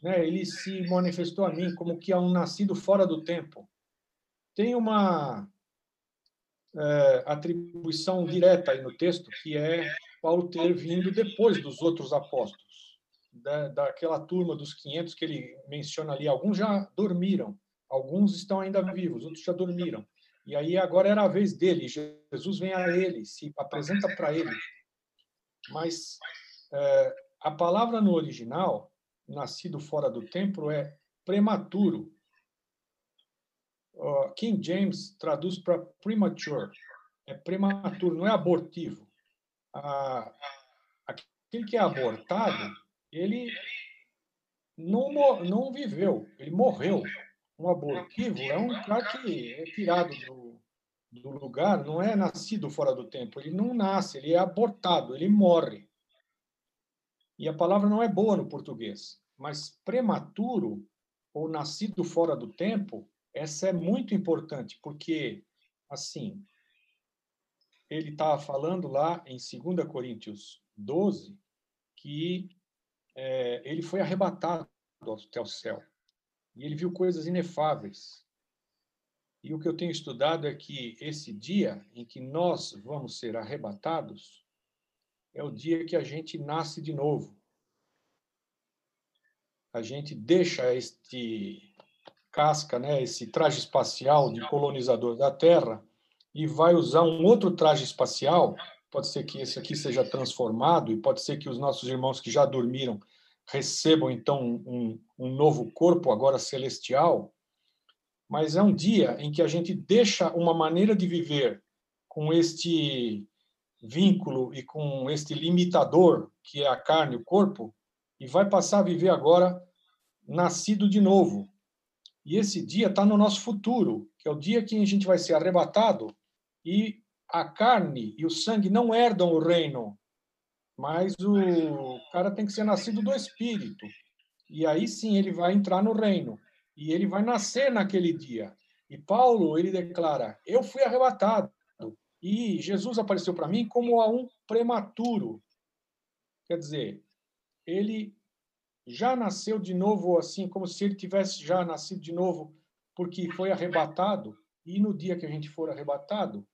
Né? 0.03 0.27
Ele 0.27 0.45
se 0.45 0.83
manifestou 0.89 1.45
a 1.45 1.53
mim 1.53 1.75
como 1.75 1.99
que 1.99 2.13
é 2.13 2.17
um 2.17 2.31
nascido 2.31 2.75
fora 2.75 3.07
do 3.07 3.23
tempo. 3.23 3.69
Tem 4.55 4.75
uma 4.75 5.49
é, 6.75 7.25
atribuição 7.27 8.25
direta 8.25 8.73
aí 8.73 8.83
no 8.83 8.97
texto, 8.97 9.31
que 9.43 9.57
é 9.57 9.95
Paulo 10.21 10.49
ter 10.49 10.73
vindo 10.75 11.11
depois 11.11 11.63
dos 11.63 11.81
outros 11.81 12.13
apóstolos, 12.13 13.01
da, 13.33 13.69
daquela 13.69 14.21
turma 14.21 14.57
dos 14.57 14.75
500 14.75 15.15
que 15.15 15.25
ele 15.25 15.57
menciona 15.69 16.13
ali. 16.13 16.27
Alguns 16.27 16.59
já 16.59 16.91
dormiram, 16.97 17.59
alguns 17.89 18.35
estão 18.37 18.61
ainda 18.61 18.83
vivos, 18.93 19.25
outros 19.25 19.45
já 19.45 19.53
dormiram. 19.53 20.07
E 20.47 20.55
aí 20.55 20.77
agora 20.77 21.09
era 21.09 21.23
a 21.23 21.29
vez 21.29 21.53
dele. 21.53 21.89
Jesus 21.89 22.59
vem 22.59 22.73
a 22.73 22.89
ele, 22.97 23.25
se 23.25 23.53
apresenta 23.59 24.15
para 24.15 24.33
ele. 24.33 24.55
Mas 25.71 26.19
é, 26.73 27.15
a 27.41 27.51
palavra 27.51 28.01
no 28.01 28.13
original, 28.13 28.93
nascido 29.29 29.79
fora 29.79 30.11
do 30.11 30.22
templo, 30.22 30.70
é 30.70 30.97
prematuro. 31.24 32.12
King 34.37 34.62
James 34.62 35.16
traduz 35.18 35.59
para 35.59 35.79
premature. 36.03 36.70
É 37.27 37.35
prematuro, 37.35 38.16
não 38.16 38.27
é 38.27 38.31
abortivo. 38.31 39.07
Aquele 41.07 41.64
que 41.66 41.77
é 41.77 41.81
abortado, 41.81 42.77
ele 43.11 43.51
não, 44.77 45.12
não 45.45 45.72
viveu, 45.72 46.29
ele 46.39 46.51
morreu 46.51 47.03
um 47.59 47.70
abortivo 47.70 48.41
é 48.43 48.57
um 48.57 48.68
cara 48.83 49.05
que 49.05 49.55
é 49.55 49.64
tirado 49.64 50.14
do, 50.27 50.61
do 51.11 51.31
lugar, 51.31 51.83
não 51.85 52.03
é 52.03 52.14
nascido 52.14 52.68
fora 52.68 52.95
do 52.95 53.05
tempo. 53.05 53.41
Ele 53.41 53.51
não 53.51 53.72
nasce, 53.72 54.18
ele 54.18 54.35
é 54.35 54.39
abortado, 54.39 55.14
ele 55.14 55.29
morre. 55.29 55.86
E 57.39 57.49
a 57.49 57.55
palavra 57.55 57.89
não 57.89 58.03
é 58.03 58.09
boa 58.09 58.37
no 58.37 58.49
português, 58.49 59.20
mas 59.37 59.78
prematuro 59.84 60.87
ou 61.34 61.49
nascido 61.49 62.03
fora 62.03 62.34
do 62.34 62.49
tempo, 62.49 63.11
essa 63.34 63.68
é 63.68 63.72
muito 63.72 64.14
importante, 64.14 64.78
porque, 64.82 65.45
assim, 65.91 66.43
ele 67.91 68.12
estava 68.12 68.41
falando 68.41 68.89
lá 68.89 69.22
em 69.26 69.37
2 69.37 69.87
Coríntios 69.87 70.62
12 70.76 71.39
que 71.97 72.49
é, 73.14 73.62
ele 73.70 73.82
foi 73.82 74.01
arrebatado 74.01 74.68
até 75.03 75.41
o 75.41 75.47
céu 75.47 75.82
e 76.55 76.64
ele 76.64 76.74
viu 76.74 76.93
coisas 76.93 77.26
inefáveis. 77.26 78.24
E 79.43 79.53
o 79.53 79.59
que 79.59 79.68
eu 79.68 79.76
tenho 79.76 79.91
estudado 79.91 80.47
é 80.47 80.55
que 80.55 80.97
esse 81.01 81.32
dia 81.32 81.84
em 81.95 82.05
que 82.05 82.20
nós 82.20 82.72
vamos 82.72 83.18
ser 83.18 83.37
arrebatados 83.37 84.46
é 85.37 85.45
o 85.45 85.51
dia 85.51 85.84
que 85.84 85.95
a 85.95 86.03
gente 86.03 86.39
nasce 86.39 86.80
de 86.80 86.95
novo. 86.95 87.37
A 89.72 89.82
gente 89.82 90.14
deixa 90.14 90.74
este 90.74 91.74
casca, 92.32 92.78
né, 92.78 93.03
esse 93.03 93.26
traje 93.26 93.59
espacial 93.59 94.32
de 94.32 94.41
colonizador 94.49 95.14
da 95.14 95.30
Terra 95.30 95.84
e 96.34 96.47
vai 96.47 96.74
usar 96.74 97.03
um 97.03 97.22
outro 97.24 97.51
traje 97.51 97.84
espacial. 97.84 98.57
Pode 98.91 99.09
ser 99.09 99.24
que 99.24 99.39
esse 99.39 99.59
aqui 99.59 99.76
seja 99.76 100.03
transformado 100.03 100.91
e 100.91 100.97
pode 100.97 101.20
ser 101.20 101.37
que 101.37 101.51
os 101.51 101.59
nossos 101.59 101.87
irmãos 101.87 102.18
que 102.18 102.30
já 102.30 102.47
dormiram 102.47 102.99
recebam 103.47 104.11
então 104.11 104.43
um, 104.66 104.99
um 105.18 105.34
novo 105.34 105.70
corpo, 105.72 106.11
agora 106.11 106.39
celestial, 106.39 107.32
mas 108.28 108.57
é 108.57 108.62
um 108.62 108.74
dia 108.74 109.16
em 109.20 109.30
que 109.30 109.43
a 109.43 109.47
gente 109.47 109.74
deixa 109.74 110.30
uma 110.34 110.55
maneira 110.55 110.97
de 110.97 111.07
viver 111.07 111.62
com 112.09 112.32
este 112.32 113.28
vínculo 113.83 114.55
e 114.55 114.62
com 114.62 115.11
este 115.11 115.35
limitador 115.35 116.31
que 116.43 116.62
é 116.62 116.68
a 116.68 116.77
carne, 116.77 117.16
o 117.16 117.24
corpo, 117.24 117.74
e 118.18 118.27
vai 118.27 118.49
passar 118.49 118.81
a 118.81 118.85
viver 118.85 119.11
agora 119.11 119.61
nascido 120.27 120.89
de 120.89 121.01
novo. 121.01 121.49
E 122.24 122.37
esse 122.37 122.64
dia 122.64 122.89
está 122.89 123.05
no 123.05 123.16
nosso 123.16 123.41
futuro, 123.41 124.09
que 124.18 124.29
é 124.29 124.31
o 124.31 124.39
dia 124.39 124.64
que 124.64 124.81
a 124.81 124.85
gente 124.85 125.07
vai 125.07 125.18
ser 125.18 125.35
arrebatado 125.35 126.14
e 126.64 126.97
a 127.29 127.45
carne 127.45 128.14
e 128.18 128.24
o 128.24 128.31
sangue 128.31 128.70
não 128.70 128.95
herdam 128.95 129.33
o 129.33 129.39
reino 129.39 129.99
mas 130.77 131.14
o 131.18 131.99
cara 132.12 132.31
tem 132.31 132.45
que 132.45 132.53
ser 132.53 132.64
nascido 132.64 133.01
do 133.01 133.14
Espírito. 133.14 133.87
E 134.51 134.66
aí 134.66 134.87
sim 134.87 135.16
ele 135.16 135.33
vai 135.33 135.55
entrar 135.55 135.83
no 135.83 135.93
reino. 135.93 136.39
E 136.77 136.93
ele 136.93 137.07
vai 137.07 137.22
nascer 137.22 137.72
naquele 137.72 138.12
dia. 138.12 138.55
E 138.89 138.99
Paulo, 138.99 139.59
ele 139.59 139.70
declara: 139.70 140.39
Eu 140.47 140.62
fui 140.62 140.83
arrebatado. 140.83 141.51
E 142.29 142.61
Jesus 142.61 142.99
apareceu 142.99 143.33
para 143.33 143.47
mim 143.47 143.68
como 143.68 144.01
a 144.01 144.09
um 144.09 144.29
prematuro. 144.49 145.41
Quer 146.45 146.59
dizer, 146.59 147.05
ele 147.64 148.18
já 148.85 149.14
nasceu 149.14 149.61
de 149.61 149.72
novo, 149.72 150.18
assim, 150.18 150.49
como 150.49 150.66
se 150.66 150.85
ele 150.85 150.97
tivesse 150.97 151.41
já 151.41 151.64
nascido 151.64 152.01
de 152.01 152.11
novo, 152.11 152.53
porque 152.97 153.31
foi 153.31 153.53
arrebatado. 153.53 154.37
E 154.64 154.81
no 154.81 154.93
dia 154.93 155.16
que 155.16 155.24
a 155.24 155.31
gente 155.31 155.49
for 155.49 155.70
arrebatado, 155.70 156.45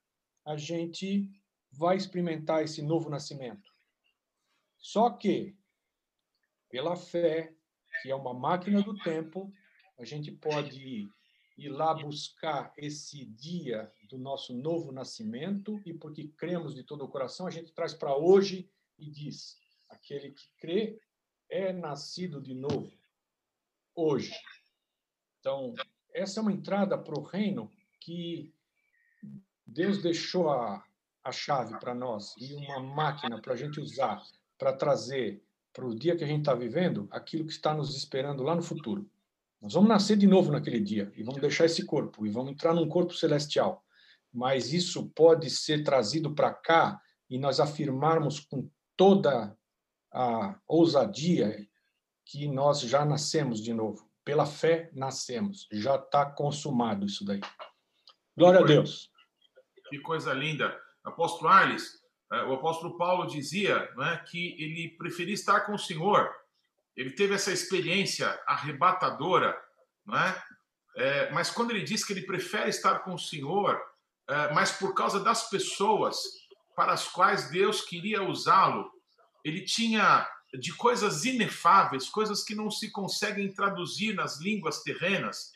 a 0.45 0.59
gente 0.59 1.31
vai 1.71 1.97
experimentar 1.97 2.63
esse 2.63 2.83
novo 2.83 3.09
nascimento. 3.09 3.73
Só 4.77 5.09
que, 5.09 5.57
pela 6.69 6.97
fé, 6.97 7.57
que 8.03 8.11
é 8.11 8.15
uma 8.15 8.35
máquina 8.35 8.83
do 8.83 8.95
tempo, 8.99 9.51
a 9.99 10.05
gente 10.05 10.33
pode 10.33 11.09
ir 11.57 11.69
lá 11.69 11.95
buscar 11.95 12.73
esse 12.77 13.25
dia 13.25 13.93
do 14.09 14.19
nosso 14.19 14.55
novo 14.55 14.93
nascimento 14.93 15.81
e 15.85 15.93
porque 15.93 16.29
cremos 16.29 16.75
de 16.75 16.83
todo 16.83 17.05
o 17.05 17.09
coração, 17.09 17.47
a 17.47 17.51
gente 17.51 17.73
traz 17.73 17.95
para 17.95 18.17
hoje 18.17 18.71
e 18.99 19.11
diz: 19.11 19.59
aquele 19.89 20.31
que 20.31 20.49
crê 20.59 21.01
é 21.49 21.73
nascido 21.73 22.41
de 22.41 22.55
novo 22.55 22.91
hoje. 23.95 24.33
Então, 25.41 25.75
essa 26.13 26.41
é 26.41 26.43
uma 26.43 26.53
entrada 26.53 26.97
para 26.97 27.19
o 27.19 27.23
reino 27.23 27.71
que 28.01 28.55
Deus 29.67 30.03
deixou 30.03 30.51
a, 30.51 30.85
a 31.23 31.33
chave 31.33 31.79
para 31.79 31.95
nós 31.95 32.35
e 32.39 32.55
uma 32.55 32.81
máquina 32.81 33.41
para 33.41 33.55
a 33.55 33.57
gente 33.57 33.81
usar 33.81 34.23
para 34.59 34.73
trazer 34.73 35.43
para 35.73 35.87
o 35.87 35.95
dia 35.95 36.17
que 36.17 36.23
a 36.23 36.27
gente 36.27 36.41
está 36.41 36.55
vivendo 36.55 37.09
aquilo 37.11 37.47
que 37.47 37.53
está 37.53 37.75
nos 37.75 37.97
esperando 37.97 38.43
lá 38.43 38.55
no 38.55 38.63
futuro. 38.63 39.09
Nós 39.63 39.75
vamos 39.75 39.89
nascer 39.89 40.17
de 40.17 40.27
novo 40.27 40.51
naquele 40.51 40.81
dia 40.81 41.13
e 41.15 41.23
vamos 41.23 41.41
deixar 41.41 41.67
esse 41.67 41.87
corpo 41.87 42.27
e 42.27 42.31
vamos 42.31 42.51
entrar 42.51 42.75
num 42.75 42.89
corpo 42.89 43.15
celestial. 43.15 43.85
Mas 44.35 44.73
isso 44.73 45.09
pode 45.11 45.49
ser 45.49 45.85
trazido 45.85 46.35
para 46.35 46.53
cá 46.53 47.01
e 47.31 47.39
nós 47.39 47.61
afirmarmos 47.61 48.41
com 48.41 48.69
toda 48.97 49.57
a 50.13 50.59
ousadia 50.67 51.65
que 52.27 52.49
nós 52.49 52.81
já 52.81 53.05
nascemos 53.05 53.63
de 53.63 53.73
novo. 53.73 54.11
Pela 54.25 54.47
fé 54.47 54.91
nascemos. 54.93 55.69
Já 55.71 55.95
está 55.95 56.27
consumado 56.27 57.07
isso 57.07 57.25
daí. 57.25 57.41
Glória 58.37 58.61
a 58.61 58.65
Deus. 58.65 59.11
Que 59.89 60.01
coisa 60.01 60.33
linda. 60.33 60.77
Apóstolo 61.05 61.49
Arles, 61.49 62.03
é, 62.33 62.43
o 62.45 62.55
apóstolo 62.55 62.97
Paulo 62.97 63.27
dizia 63.27 63.79
né, 63.97 64.25
que 64.29 64.61
ele 64.61 64.97
preferia 64.99 65.35
estar 65.35 65.61
com 65.61 65.75
o 65.75 65.79
Senhor. 65.79 66.29
Ele 66.97 67.11
teve 67.11 67.35
essa 67.35 67.53
experiência 67.53 68.39
arrebatadora, 68.47 69.57
não 70.05 70.19
é? 70.19 70.43
é 70.97 71.31
mas 71.33 71.51
quando 71.51 71.71
ele 71.71 71.83
diz 71.83 72.05
que 72.05 72.13
ele 72.13 72.27
prefere 72.27 72.71
estar 72.71 73.01
com 73.01 73.15
o 73.15 73.19
Senhor, 73.19 73.81
é, 74.29 74.53
mas 74.53 74.73
por 74.73 74.95
causa 74.95 75.21
das 75.21 75.49
pessoas 75.49 76.17
para 76.77 76.93
as 76.93 77.09
quais 77.09 77.51
Deus 77.51 77.83
queria 77.83 78.23
usá-lo, 78.23 78.91
ele 79.45 79.65
tinha 79.65 80.29
de 80.61 80.75
coisas 80.75 81.25
inefáveis, 81.25 82.09
coisas 82.09 82.45
que 82.45 82.55
não 82.55 82.71
se 82.71 82.91
conseguem 82.91 83.53
traduzir 83.53 84.15
nas 84.15 84.41
línguas 84.41 84.83
terrenas. 84.83 85.51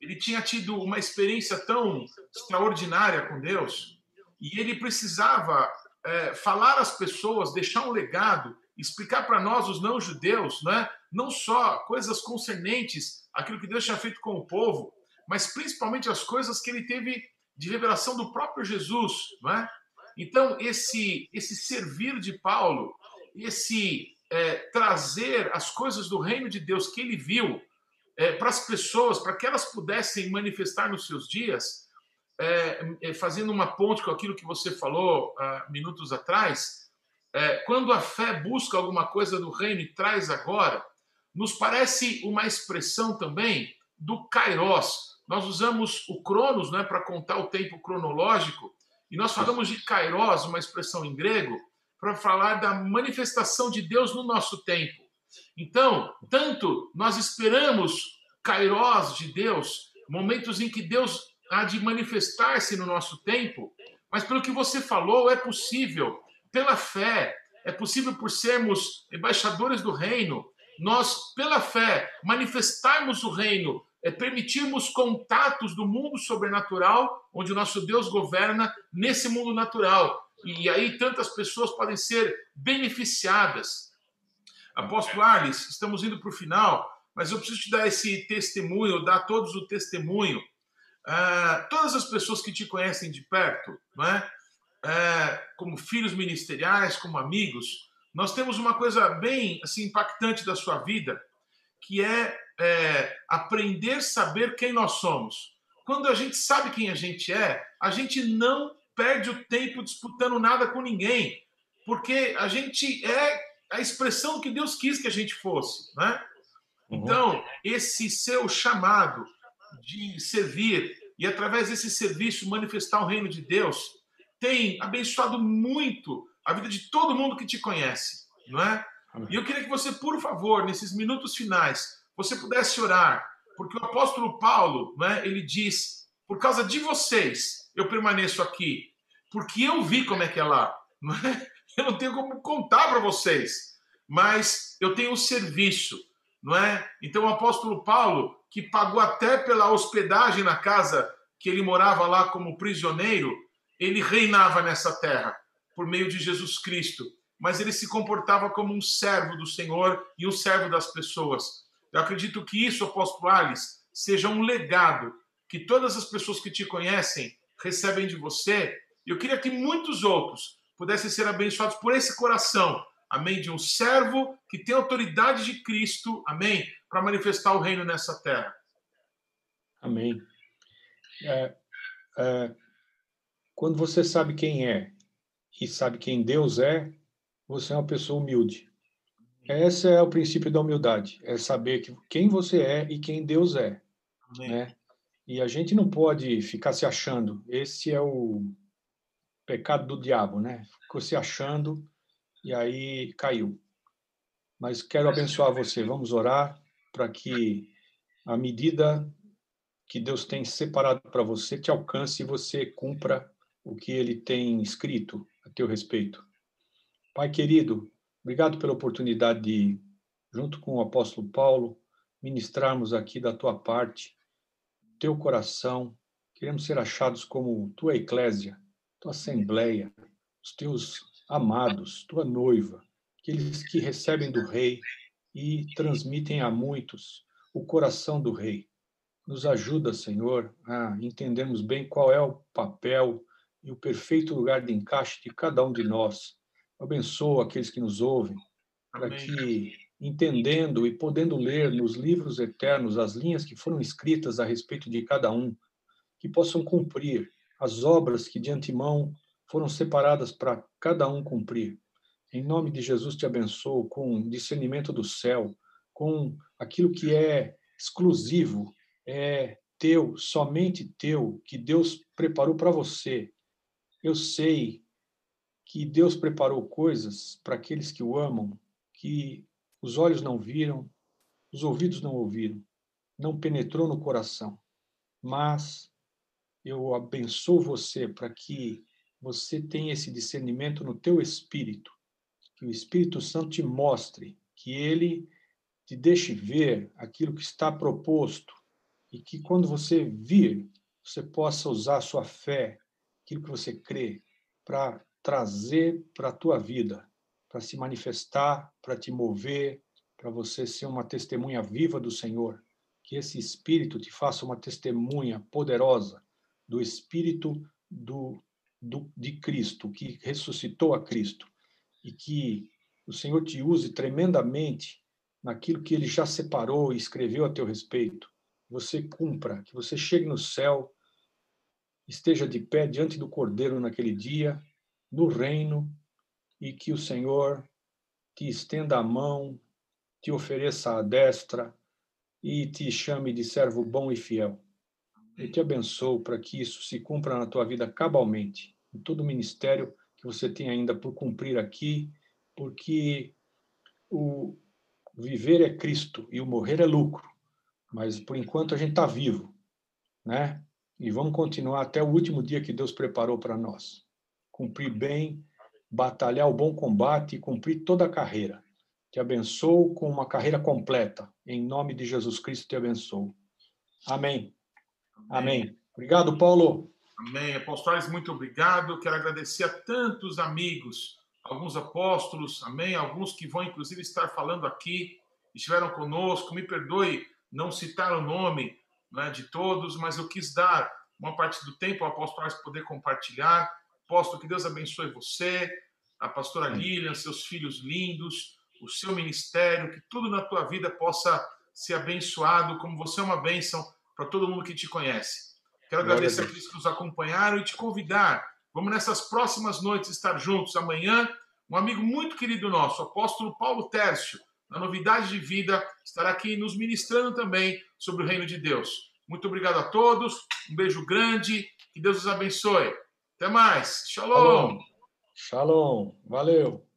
Ele 0.00 0.16
tinha 0.16 0.42
tido 0.42 0.76
uma 0.80 0.98
experiência 0.98 1.58
tão 1.58 2.04
extraordinária 2.34 3.28
com 3.28 3.40
Deus 3.40 3.98
e 4.40 4.58
ele 4.58 4.74
precisava 4.74 5.70
é, 6.04 6.34
falar 6.34 6.78
às 6.78 6.96
pessoas, 6.98 7.54
deixar 7.54 7.86
um 7.86 7.92
legado, 7.92 8.56
explicar 8.76 9.26
para 9.26 9.40
nós, 9.40 9.68
os 9.68 9.82
não-judeus, 9.82 10.62
né, 10.62 10.88
não 11.10 11.30
só 11.30 11.78
coisas 11.80 12.20
concernentes 12.20 13.28
àquilo 13.34 13.60
que 13.60 13.66
Deus 13.66 13.84
tinha 13.84 13.96
feito 13.96 14.20
com 14.20 14.34
o 14.34 14.46
povo, 14.46 14.92
mas 15.28 15.52
principalmente 15.52 16.08
as 16.08 16.24
coisas 16.24 16.60
que 16.60 16.70
ele 16.70 16.86
teve 16.86 17.22
de 17.56 17.70
revelação 17.70 18.16
do 18.16 18.32
próprio 18.32 18.64
Jesus. 18.64 19.12
Né? 19.42 19.68
Então, 20.16 20.56
esse, 20.58 21.28
esse 21.32 21.54
servir 21.54 22.18
de 22.18 22.38
Paulo, 22.38 22.94
esse 23.36 24.08
é, 24.30 24.54
trazer 24.72 25.54
as 25.54 25.70
coisas 25.70 26.08
do 26.08 26.18
reino 26.18 26.48
de 26.48 26.58
Deus 26.58 26.88
que 26.88 27.00
ele 27.00 27.16
viu 27.16 27.60
é, 28.16 28.32
para 28.32 28.48
as 28.48 28.66
pessoas, 28.66 29.18
para 29.18 29.36
que 29.36 29.46
elas 29.46 29.66
pudessem 29.66 30.30
manifestar 30.30 30.90
nos 30.90 31.06
seus 31.06 31.28
dias, 31.28 31.88
é, 32.40 32.96
é, 33.02 33.14
fazendo 33.14 33.52
uma 33.52 33.76
ponte 33.76 34.02
com 34.02 34.10
aquilo 34.10 34.34
que 34.34 34.44
você 34.44 34.70
falou 34.72 35.34
uh, 35.38 35.70
minutos 35.70 36.12
atrás, 36.12 36.81
é, 37.34 37.56
quando 37.66 37.92
a 37.92 38.00
fé 38.00 38.40
busca 38.40 38.76
alguma 38.76 39.06
coisa 39.06 39.40
do 39.40 39.50
reino 39.50 39.80
e 39.80 39.94
traz 39.94 40.28
agora, 40.28 40.84
nos 41.34 41.52
parece 41.52 42.22
uma 42.24 42.46
expressão 42.46 43.16
também 43.16 43.74
do 43.98 44.28
kairos. 44.28 45.12
Nós 45.26 45.44
usamos 45.46 46.06
o 46.08 46.22
cronos 46.22 46.70
né, 46.70 46.82
para 46.82 47.04
contar 47.04 47.38
o 47.38 47.46
tempo 47.46 47.80
cronológico, 47.80 48.74
e 49.10 49.16
nós 49.16 49.32
falamos 49.32 49.68
de 49.68 49.82
kairos, 49.84 50.44
uma 50.44 50.58
expressão 50.58 51.04
em 51.04 51.14
grego, 51.14 51.56
para 51.98 52.14
falar 52.14 52.54
da 52.54 52.74
manifestação 52.74 53.70
de 53.70 53.82
Deus 53.82 54.14
no 54.14 54.24
nosso 54.24 54.64
tempo. 54.64 55.02
Então, 55.56 56.12
tanto 56.28 56.90
nós 56.94 57.16
esperamos 57.16 58.18
kairos 58.42 59.16
de 59.16 59.32
Deus, 59.32 59.92
momentos 60.08 60.60
em 60.60 60.68
que 60.68 60.82
Deus 60.82 61.22
há 61.50 61.64
de 61.64 61.80
manifestar-se 61.80 62.76
no 62.76 62.86
nosso 62.86 63.22
tempo, 63.22 63.72
mas 64.10 64.24
pelo 64.24 64.42
que 64.42 64.50
você 64.50 64.80
falou, 64.80 65.30
é 65.30 65.36
possível, 65.36 66.18
pela 66.52 66.76
fé, 66.76 67.34
é 67.64 67.72
possível 67.72 68.14
por 68.14 68.30
sermos 68.30 69.06
embaixadores 69.12 69.80
do 69.80 69.92
reino, 69.92 70.44
nós, 70.78 71.32
pela 71.34 71.60
fé, 71.60 72.10
manifestarmos 72.22 73.22
o 73.24 73.30
reino, 73.30 73.84
é 74.02 74.10
permitirmos 74.10 74.88
contatos 74.88 75.76
do 75.76 75.86
mundo 75.86 76.18
sobrenatural, 76.18 77.28
onde 77.32 77.52
o 77.52 77.54
nosso 77.54 77.86
Deus 77.86 78.08
governa, 78.08 78.74
nesse 78.92 79.28
mundo 79.28 79.54
natural. 79.54 80.28
E 80.44 80.68
aí 80.68 80.98
tantas 80.98 81.28
pessoas 81.28 81.70
podem 81.72 81.96
ser 81.96 82.36
beneficiadas. 82.54 83.92
Apóstolo 84.74 85.22
Arles, 85.22 85.68
estamos 85.68 86.02
indo 86.02 86.18
para 86.18 86.30
o 86.30 86.32
final, 86.32 86.90
mas 87.14 87.30
eu 87.30 87.38
preciso 87.38 87.60
te 87.60 87.70
dar 87.70 87.86
esse 87.86 88.26
testemunho, 88.26 89.04
dar 89.04 89.16
a 89.16 89.22
todos 89.22 89.54
o 89.54 89.66
testemunho. 89.66 90.40
Uh, 91.06 91.68
todas 91.68 91.94
as 91.94 92.04
pessoas 92.06 92.42
que 92.42 92.52
te 92.52 92.66
conhecem 92.66 93.10
de 93.10 93.22
perto, 93.22 93.76
não 93.96 94.04
é? 94.04 94.30
Uh, 94.84 95.38
como 95.56 95.76
filhos 95.76 96.12
ministeriais, 96.12 96.96
como 96.96 97.16
amigos, 97.16 97.88
nós 98.12 98.34
temos 98.34 98.58
uma 98.58 98.74
coisa 98.74 99.08
bem 99.10 99.60
assim, 99.62 99.84
impactante 99.84 100.44
da 100.44 100.56
sua 100.56 100.78
vida, 100.78 101.20
que 101.80 102.02
é, 102.02 102.38
é 102.60 103.16
aprender 103.28 103.94
a 103.94 104.00
saber 104.00 104.56
quem 104.56 104.72
nós 104.72 104.92
somos. 104.92 105.56
Quando 105.84 106.08
a 106.08 106.14
gente 106.14 106.36
sabe 106.36 106.70
quem 106.70 106.90
a 106.90 106.94
gente 106.94 107.32
é, 107.32 107.64
a 107.80 107.90
gente 107.90 108.22
não 108.24 108.74
perde 108.94 109.30
o 109.30 109.44
tempo 109.44 109.82
disputando 109.82 110.38
nada 110.38 110.66
com 110.66 110.80
ninguém, 110.80 111.42
porque 111.86 112.36
a 112.38 112.48
gente 112.48 113.04
é 113.04 113.52
a 113.70 113.80
expressão 113.80 114.40
que 114.40 114.50
Deus 114.50 114.76
quis 114.76 115.00
que 115.00 115.08
a 115.08 115.12
gente 115.12 115.34
fosse, 115.34 115.96
né? 115.96 116.22
Uhum. 116.90 116.98
Então, 116.98 117.44
esse 117.64 118.10
seu 118.10 118.48
chamado 118.48 119.24
de 119.80 120.20
servir 120.20 120.96
e 121.18 121.26
através 121.26 121.70
desse 121.70 121.90
serviço 121.90 122.48
manifestar 122.48 123.02
o 123.02 123.06
reino 123.06 123.28
de 123.28 123.40
Deus 123.40 124.01
tem 124.42 124.76
abençoado 124.82 125.38
muito 125.38 126.26
a 126.44 126.52
vida 126.52 126.68
de 126.68 126.90
todo 126.90 127.14
mundo 127.14 127.36
que 127.36 127.46
te 127.46 127.60
conhece, 127.60 128.26
não 128.48 128.60
é? 128.60 128.84
E 129.30 129.36
eu 129.36 129.44
queria 129.44 129.62
que 129.62 129.70
você, 129.70 129.92
por 129.92 130.20
favor, 130.20 130.64
nesses 130.64 130.96
minutos 130.96 131.36
finais, 131.36 132.02
você 132.16 132.34
pudesse 132.34 132.80
orar, 132.80 133.24
porque 133.56 133.78
o 133.78 133.84
apóstolo 133.84 134.40
Paulo, 134.40 134.96
não 134.98 135.06
é? 135.06 135.24
Ele 135.24 135.42
diz: 135.42 136.08
por 136.26 136.40
causa 136.40 136.64
de 136.64 136.80
vocês, 136.80 137.70
eu 137.76 137.88
permaneço 137.88 138.42
aqui, 138.42 138.88
porque 139.30 139.62
eu 139.62 139.84
vi 139.84 140.04
como 140.04 140.24
é 140.24 140.28
que 140.28 140.40
é 140.40 140.44
lá, 140.44 140.76
não 141.00 141.14
é? 141.14 141.46
Eu 141.74 141.84
não 141.84 141.96
tenho 141.96 142.12
como 142.12 142.42
contar 142.42 142.88
para 142.90 142.98
vocês, 142.98 143.78
mas 144.06 144.76
eu 144.78 144.94
tenho 144.94 145.10
um 145.10 145.16
serviço, 145.16 145.98
não 146.42 146.54
é? 146.54 146.86
Então 147.02 147.24
o 147.24 147.28
apóstolo 147.28 147.82
Paulo, 147.82 148.36
que 148.50 148.60
pagou 148.60 149.00
até 149.00 149.38
pela 149.38 149.72
hospedagem 149.72 150.44
na 150.44 150.54
casa 150.54 151.10
que 151.40 151.48
ele 151.48 151.62
morava 151.62 152.06
lá 152.06 152.28
como 152.28 152.58
prisioneiro, 152.58 153.34
ele 153.84 154.00
reinava 154.00 154.62
nessa 154.62 154.94
terra 155.00 155.36
por 155.74 155.86
meio 155.86 156.08
de 156.08 156.18
Jesus 156.18 156.58
Cristo, 156.58 157.04
mas 157.38 157.58
ele 157.58 157.72
se 157.72 157.88
comportava 157.88 158.48
como 158.50 158.72
um 158.72 158.80
servo 158.80 159.36
do 159.36 159.46
Senhor 159.46 160.06
e 160.16 160.24
um 160.24 160.30
servo 160.30 160.70
das 160.70 160.92
pessoas. 160.92 161.66
Eu 161.92 162.00
acredito 162.00 162.44
que 162.44 162.64
isso, 162.64 162.84
apóstolo 162.84 163.28
Alice, 163.28 163.80
seja 163.92 164.28
um 164.28 164.42
legado 164.42 165.12
que 165.48 165.66
todas 165.66 165.96
as 165.96 166.04
pessoas 166.04 166.38
que 166.38 166.50
te 166.50 166.64
conhecem 166.64 167.36
recebem 167.60 168.06
de 168.06 168.14
você. 168.14 168.78
Eu 169.04 169.18
queria 169.18 169.38
que 169.38 169.50
muitos 169.50 170.04
outros 170.04 170.60
pudessem 170.78 171.10
ser 171.10 171.26
abençoados 171.26 171.76
por 171.76 171.92
esse 171.92 172.16
coração, 172.16 172.84
amém, 173.10 173.40
de 173.40 173.50
um 173.50 173.58
servo 173.58 174.38
que 174.48 174.58
tem 174.58 174.74
autoridade 174.76 175.44
de 175.44 175.60
Cristo, 175.62 176.22
amém, 176.28 176.72
para 176.88 177.02
manifestar 177.02 177.52
o 177.52 177.60
reino 177.60 177.84
nessa 177.84 178.22
terra. 178.22 178.54
Amém. 179.80 180.22
É, 181.24 181.54
é, 182.18 182.54
quando 183.62 183.76
você 183.76 184.02
sabe 184.02 184.34
quem 184.34 184.66
é 184.66 184.92
e 185.60 185.68
sabe 185.68 185.96
quem 185.96 186.24
Deus 186.24 186.58
é, 186.58 186.92
você 187.46 187.72
é 187.72 187.76
uma 187.76 187.86
pessoa 187.86 188.20
humilde. 188.20 188.68
Esse 189.44 189.86
é 189.88 190.02
o 190.02 190.10
princípio 190.10 190.50
da 190.50 190.60
humildade, 190.60 191.20
é 191.22 191.36
saber 191.36 191.78
que, 191.78 191.96
quem 192.10 192.28
você 192.28 192.60
é 192.60 192.90
e 192.90 192.98
quem 192.98 193.24
Deus 193.24 193.54
é. 193.54 193.80
Né? 194.36 194.74
E 195.28 195.40
a 195.40 195.46
gente 195.46 195.76
não 195.76 195.88
pode 195.88 196.42
ficar 196.42 196.72
se 196.72 196.84
achando. 196.84 197.44
Esse 197.48 197.92
é 197.92 198.00
o 198.00 198.44
pecado 199.46 199.86
do 199.86 200.02
diabo, 200.02 200.40
né? 200.40 200.64
Ficou 200.82 201.00
se 201.00 201.14
achando 201.14 201.88
e 202.42 202.52
aí 202.52 203.12
caiu. 203.12 203.62
Mas 204.58 204.82
quero 204.82 205.08
abençoar 205.08 205.54
você. 205.54 205.84
Vamos 205.84 206.12
orar 206.12 206.60
para 206.90 207.08
que 207.08 207.68
a 208.24 208.36
medida 208.36 209.08
que 209.86 210.00
Deus 210.00 210.24
tem 210.24 210.44
separado 210.44 211.00
para 211.12 211.22
você 211.22 211.56
te 211.56 211.70
alcance 211.70 212.24
e 212.24 212.26
você 212.26 212.66
cumpra 212.66 213.31
o 213.64 213.74
que 213.74 213.92
ele 213.92 214.16
tem 214.16 214.60
escrito 214.62 215.26
a 215.44 215.50
teu 215.50 215.66
respeito. 215.66 216.24
Pai 217.14 217.30
querido, 217.30 217.90
obrigado 218.22 218.58
pela 218.58 218.72
oportunidade 218.72 219.40
de, 219.40 219.80
junto 220.32 220.60
com 220.60 220.76
o 220.76 220.80
apóstolo 220.80 221.28
Paulo, 221.28 221.78
ministrarmos 222.22 222.92
aqui 222.92 223.20
da 223.20 223.32
tua 223.32 223.58
parte, 223.58 224.16
teu 224.98 225.16
coração. 225.16 225.96
Queremos 226.34 226.64
ser 226.64 226.78
achados 226.78 227.24
como 227.24 227.72
tua 227.76 227.96
eclésia, 227.96 228.58
tua 229.00 229.10
assembleia, 229.10 229.92
os 230.42 230.54
teus 230.54 231.00
amados, 231.28 232.04
tua 232.04 232.24
noiva, 232.24 232.82
aqueles 233.18 233.62
que 233.68 233.78
recebem 233.78 234.30
do 234.30 234.44
rei 234.46 234.80
e 235.34 235.66
transmitem 235.74 236.40
a 236.40 236.50
muitos 236.50 237.24
o 237.54 237.64
coração 237.64 238.20
do 238.20 238.32
rei. 238.32 238.68
Nos 239.26 239.46
ajuda, 239.46 239.92
Senhor, 239.92 240.54
a 240.66 240.96
entendermos 241.00 241.60
bem 241.60 241.88
qual 241.88 242.12
é 242.12 242.20
o 242.20 242.42
papel 242.52 243.24
e 243.62 243.70
o 243.70 243.76
perfeito 243.76 244.34
lugar 244.34 244.64
de 244.64 244.72
encaixe 244.72 245.20
de 245.22 245.30
cada 245.30 245.64
um 245.64 245.72
de 245.72 245.84
nós 245.84 246.36
Abençoa 246.82 247.44
aqueles 247.44 247.70
que 247.70 247.78
nos 247.78 248.00
ouvem, 248.00 248.36
para 248.90 249.08
que, 249.08 249.72
entendendo 250.00 250.84
e 250.84 250.92
podendo 250.92 251.36
ler 251.36 251.70
nos 251.70 251.94
livros 251.94 252.40
eternos 252.40 252.98
as 252.98 253.14
linhas 253.14 253.44
que 253.44 253.54
foram 253.54 253.80
escritas 253.80 254.40
a 254.40 254.44
respeito 254.44 254.90
de 254.90 255.02
cada 255.02 255.30
um, 255.30 255.54
que 256.18 256.28
possam 256.28 256.64
cumprir 256.64 257.30
as 257.60 257.84
obras 257.84 258.26
que 258.26 258.40
de 258.40 258.50
antemão 258.50 259.14
foram 259.46 259.68
separadas 259.68 260.32
para 260.32 260.64
cada 260.80 261.06
um 261.06 261.22
cumprir. 261.22 261.78
Em 262.32 262.42
nome 262.42 262.68
de 262.72 262.82
Jesus 262.82 263.14
te 263.14 263.24
abençoo 263.24 263.88
com 263.88 264.28
discernimento 264.28 264.92
do 264.92 265.04
céu, 265.04 265.56
com 265.92 266.36
aquilo 266.58 266.90
que 266.90 267.14
é 267.14 267.54
exclusivo, 267.78 268.74
é 269.06 269.56
teu, 269.78 270.16
somente 270.16 270.92
teu, 270.98 271.40
que 271.44 271.56
Deus 271.56 272.00
preparou 272.16 272.56
para 272.56 272.72
você. 272.72 273.32
Eu 274.02 274.14
sei 274.14 274.84
que 275.64 275.84
Deus 275.84 276.16
preparou 276.16 276.68
coisas 276.68 277.40
para 277.44 277.54
aqueles 277.54 277.92
que 277.92 278.02
o 278.02 278.18
amam, 278.18 278.58
que 278.92 279.46
os 279.80 279.96
olhos 279.96 280.20
não 280.20 280.38
viram, 280.38 280.90
os 281.52 281.62
ouvidos 281.62 282.00
não 282.00 282.14
ouviram, 282.14 282.62
não 283.18 283.38
penetrou 283.38 283.86
no 283.86 284.00
coração. 284.00 284.58
Mas 285.20 285.92
eu 286.64 286.94
abençoo 286.94 287.60
você 287.60 288.08
para 288.08 288.28
que 288.28 288.84
você 289.20 289.62
tenha 289.62 289.92
esse 289.92 290.10
discernimento 290.10 290.82
no 290.82 290.94
teu 290.94 291.20
espírito, 291.20 291.92
que 292.56 292.66
o 292.66 292.70
Espírito 292.70 293.20
Santo 293.20 293.50
te 293.50 293.62
mostre, 293.62 294.36
que 294.54 294.72
ele 294.72 295.28
te 295.86 295.96
deixe 295.96 296.34
ver 296.34 296.92
aquilo 296.96 297.34
que 297.34 297.42
está 297.42 297.70
proposto 297.70 298.52
e 299.10 299.20
que 299.20 299.40
quando 299.40 299.68
você 299.68 300.04
vir, 300.04 300.70
você 301.04 301.22
possa 301.22 301.68
usar 301.68 301.98
a 301.98 302.00
sua 302.00 302.24
fé, 302.24 302.78
aquilo 303.32 303.42
que 303.42 303.50
você 303.50 303.72
crê, 303.72 304.22
para 304.64 305.02
trazer 305.22 306.04
para 306.14 306.28
a 306.28 306.32
tua 306.32 306.58
vida, 306.58 307.08
para 307.48 307.60
se 307.60 307.76
manifestar, 307.76 308.72
para 308.82 308.96
te 308.96 309.10
mover, 309.10 309.82
para 310.16 310.30
você 310.30 310.66
ser 310.66 310.86
uma 310.86 311.04
testemunha 311.04 311.62
viva 311.62 311.98
do 311.98 312.10
Senhor. 312.10 312.62
Que 313.02 313.16
esse 313.16 313.38
Espírito 313.38 313.98
te 313.98 314.10
faça 314.10 314.44
uma 314.44 314.56
testemunha 314.56 315.40
poderosa 315.50 316.22
do 316.68 316.80
Espírito 316.80 317.60
do, 317.90 318.42
do, 318.80 319.10
de 319.16 319.32
Cristo, 319.38 319.90
que 319.90 320.18
ressuscitou 320.22 320.94
a 320.94 321.02
Cristo. 321.02 321.46
E 322.04 322.12
que 322.12 322.70
o 323.06 323.12
Senhor 323.12 323.42
te 323.44 323.62
use 323.62 323.90
tremendamente 323.90 325.02
naquilo 325.42 325.82
que 325.82 325.94
ele 325.94 326.06
já 326.06 326.24
separou 326.24 326.92
e 326.92 326.96
escreveu 326.96 327.44
a 327.44 327.50
teu 327.50 327.64
respeito. 327.64 328.28
Você 328.70 329.02
cumpra, 329.02 329.62
que 329.62 329.74
você 329.74 329.96
chegue 329.96 330.24
no 330.24 330.38
céu 330.38 330.94
esteja 332.12 332.46
de 332.46 332.60
pé 332.60 332.86
diante 332.86 333.18
do 333.18 333.28
Cordeiro 333.28 333.80
naquele 333.80 334.14
dia, 334.14 334.62
no 335.10 335.26
reino, 335.26 335.90
e 336.60 336.72
que 336.72 336.92
o 336.92 336.98
Senhor 336.98 337.66
te 338.34 338.48
estenda 338.48 338.98
a 338.98 339.02
mão, 339.02 339.58
te 340.20 340.30
ofereça 340.30 340.98
a 340.98 341.02
destra 341.02 341.74
e 342.42 342.66
te 342.66 342.90
chame 342.90 343.32
de 343.32 343.42
servo 343.42 343.84
bom 343.84 344.12
e 344.12 344.16
fiel. 344.16 344.62
Eu 345.36 345.50
te 345.50 345.60
abençoo 345.60 346.20
para 346.20 346.38
que 346.38 346.60
isso 346.60 346.82
se 346.82 347.00
cumpra 347.00 347.38
na 347.38 347.46
tua 347.46 347.64
vida 347.64 347.90
cabalmente, 347.90 348.76
em 348.94 348.98
todo 349.00 349.20
o 349.20 349.26
ministério 349.26 349.94
que 350.16 350.24
você 350.24 350.48
tem 350.48 350.68
ainda 350.68 350.94
por 350.94 351.14
cumprir 351.14 351.58
aqui, 351.58 352.12
porque 352.54 353.34
o 354.10 354.56
viver 355.16 355.62
é 355.62 355.74
Cristo 355.74 356.28
e 356.30 356.40
o 356.40 356.46
morrer 356.46 356.80
é 356.80 356.86
lucro. 356.86 357.26
Mas 357.92 358.20
por 358.20 358.36
enquanto 358.36 358.74
a 358.74 358.78
gente 358.78 358.90
está 358.90 359.06
vivo, 359.06 359.54
né? 360.24 360.62
E 361.02 361.10
vamos 361.10 361.32
continuar 361.32 361.80
até 361.80 362.00
o 362.00 362.06
último 362.06 362.40
dia 362.40 362.60
que 362.60 362.72
Deus 362.72 362.92
preparou 362.92 363.36
para 363.36 363.58
nós. 363.58 364.06
Cumprir 364.52 364.88
bem, 364.88 365.44
batalhar 365.90 366.48
o 366.48 366.54
bom 366.54 366.76
combate 366.76 367.34
e 367.34 367.40
cumprir 367.40 367.80
toda 367.80 368.04
a 368.04 368.08
carreira. 368.08 368.62
Te 369.10 369.18
abençoo 369.18 369.92
com 369.94 370.08
uma 370.08 370.24
carreira 370.24 370.60
completa. 370.60 371.28
Em 371.44 371.60
nome 371.60 371.92
de 371.92 372.04
Jesus 372.04 372.38
Cristo 372.38 372.68
te 372.68 372.76
abençoo. 372.76 373.34
Amém. 374.06 374.54
Amém. 375.28 375.62
Amém. 375.62 375.78
Obrigado, 375.92 376.38
Paulo. 376.38 376.88
Amém. 377.18 377.56
Apóstolos, 377.56 378.06
muito 378.08 378.30
obrigado. 378.30 379.00
Quero 379.00 379.16
agradecer 379.16 379.64
a 379.64 379.68
tantos 379.68 380.38
amigos, 380.38 381.18
alguns 381.42 381.76
apóstolos, 381.76 382.62
amém, 382.62 382.94
alguns 382.94 383.32
que 383.32 383.48
vão 383.48 383.64
inclusive 383.64 384.02
estar 384.02 384.28
falando 384.28 384.68
aqui, 384.68 385.18
estiveram 385.52 385.90
conosco. 385.90 386.54
Me 386.54 386.62
perdoe 386.62 387.26
não 387.50 387.72
citar 387.72 388.16
o 388.16 388.22
nome 388.22 388.80
né, 389.12 389.30
de 389.30 389.44
todos, 389.44 389.96
mas 389.96 390.18
eu 390.18 390.28
quis 390.28 390.54
dar 390.54 390.90
uma 391.18 391.36
parte 391.36 391.64
do 391.64 391.76
tempo 391.76 392.04
ao 392.04 392.10
apóstolo 392.10 392.48
para 392.48 392.62
poder 392.62 392.82
compartilhar. 392.82 393.70
Apóstolo, 394.06 394.40
que 394.40 394.48
Deus 394.48 394.66
abençoe 394.66 395.12
você, 395.12 395.70
a 396.18 396.28
pastora 396.28 396.68
Lilian, 396.68 397.14
seus 397.14 397.44
filhos 397.44 397.82
lindos, 397.84 398.56
o 398.80 398.88
seu 398.88 399.14
ministério, 399.14 399.92
que 399.92 400.00
tudo 400.08 400.28
na 400.28 400.42
tua 400.42 400.64
vida 400.64 400.90
possa 400.90 401.44
ser 401.72 401.94
abençoado, 401.94 402.78
como 402.78 402.98
você 402.98 403.20
é 403.20 403.24
uma 403.24 403.40
bênção 403.40 403.84
para 404.16 404.26
todo 404.26 404.48
mundo 404.48 404.64
que 404.64 404.74
te 404.74 404.88
conhece. 404.88 405.52
Quero 405.88 406.02
Glória 406.02 406.18
agradecer 406.18 406.42
a 406.42 406.44
aqueles 406.44 406.68
que 406.68 406.74
nos 406.74 406.86
acompanharam 406.86 407.58
e 407.58 407.64
te 407.64 407.76
convidar. 407.76 408.44
Vamos 408.74 408.92
nessas 408.92 409.22
próximas 409.28 409.82
noites 409.82 410.10
estar 410.10 410.38
juntos. 410.38 410.74
Amanhã, 410.74 411.28
um 411.68 411.76
amigo 411.76 412.02
muito 412.02 412.36
querido 412.36 412.68
nosso, 412.68 413.02
o 413.02 413.06
apóstolo 413.06 413.56
Paulo 413.56 413.88
Tércio, 413.88 414.38
na 414.68 414.78
Novidade 414.78 415.28
de 415.28 415.38
Vida, 415.38 415.86
estará 416.04 416.30
aqui 416.30 416.56
nos 416.56 416.76
ministrando 416.76 417.34
também 417.34 417.80
sobre 418.02 418.24
o 418.24 418.26
reino 418.26 418.44
de 418.44 418.58
Deus. 418.58 419.12
Muito 419.28 419.46
obrigado 419.46 419.78
a 419.78 419.84
todos, 419.84 420.44
um 420.68 420.74
beijo 420.74 421.06
grande, 421.06 421.68
que 421.94 422.02
Deus 422.02 422.18
os 422.18 422.26
abençoe. 422.26 422.92
Até 423.36 423.48
mais. 423.48 424.04
Shalom. 424.08 424.78
Shalom. 425.32 426.12
Valeu. 426.26 426.91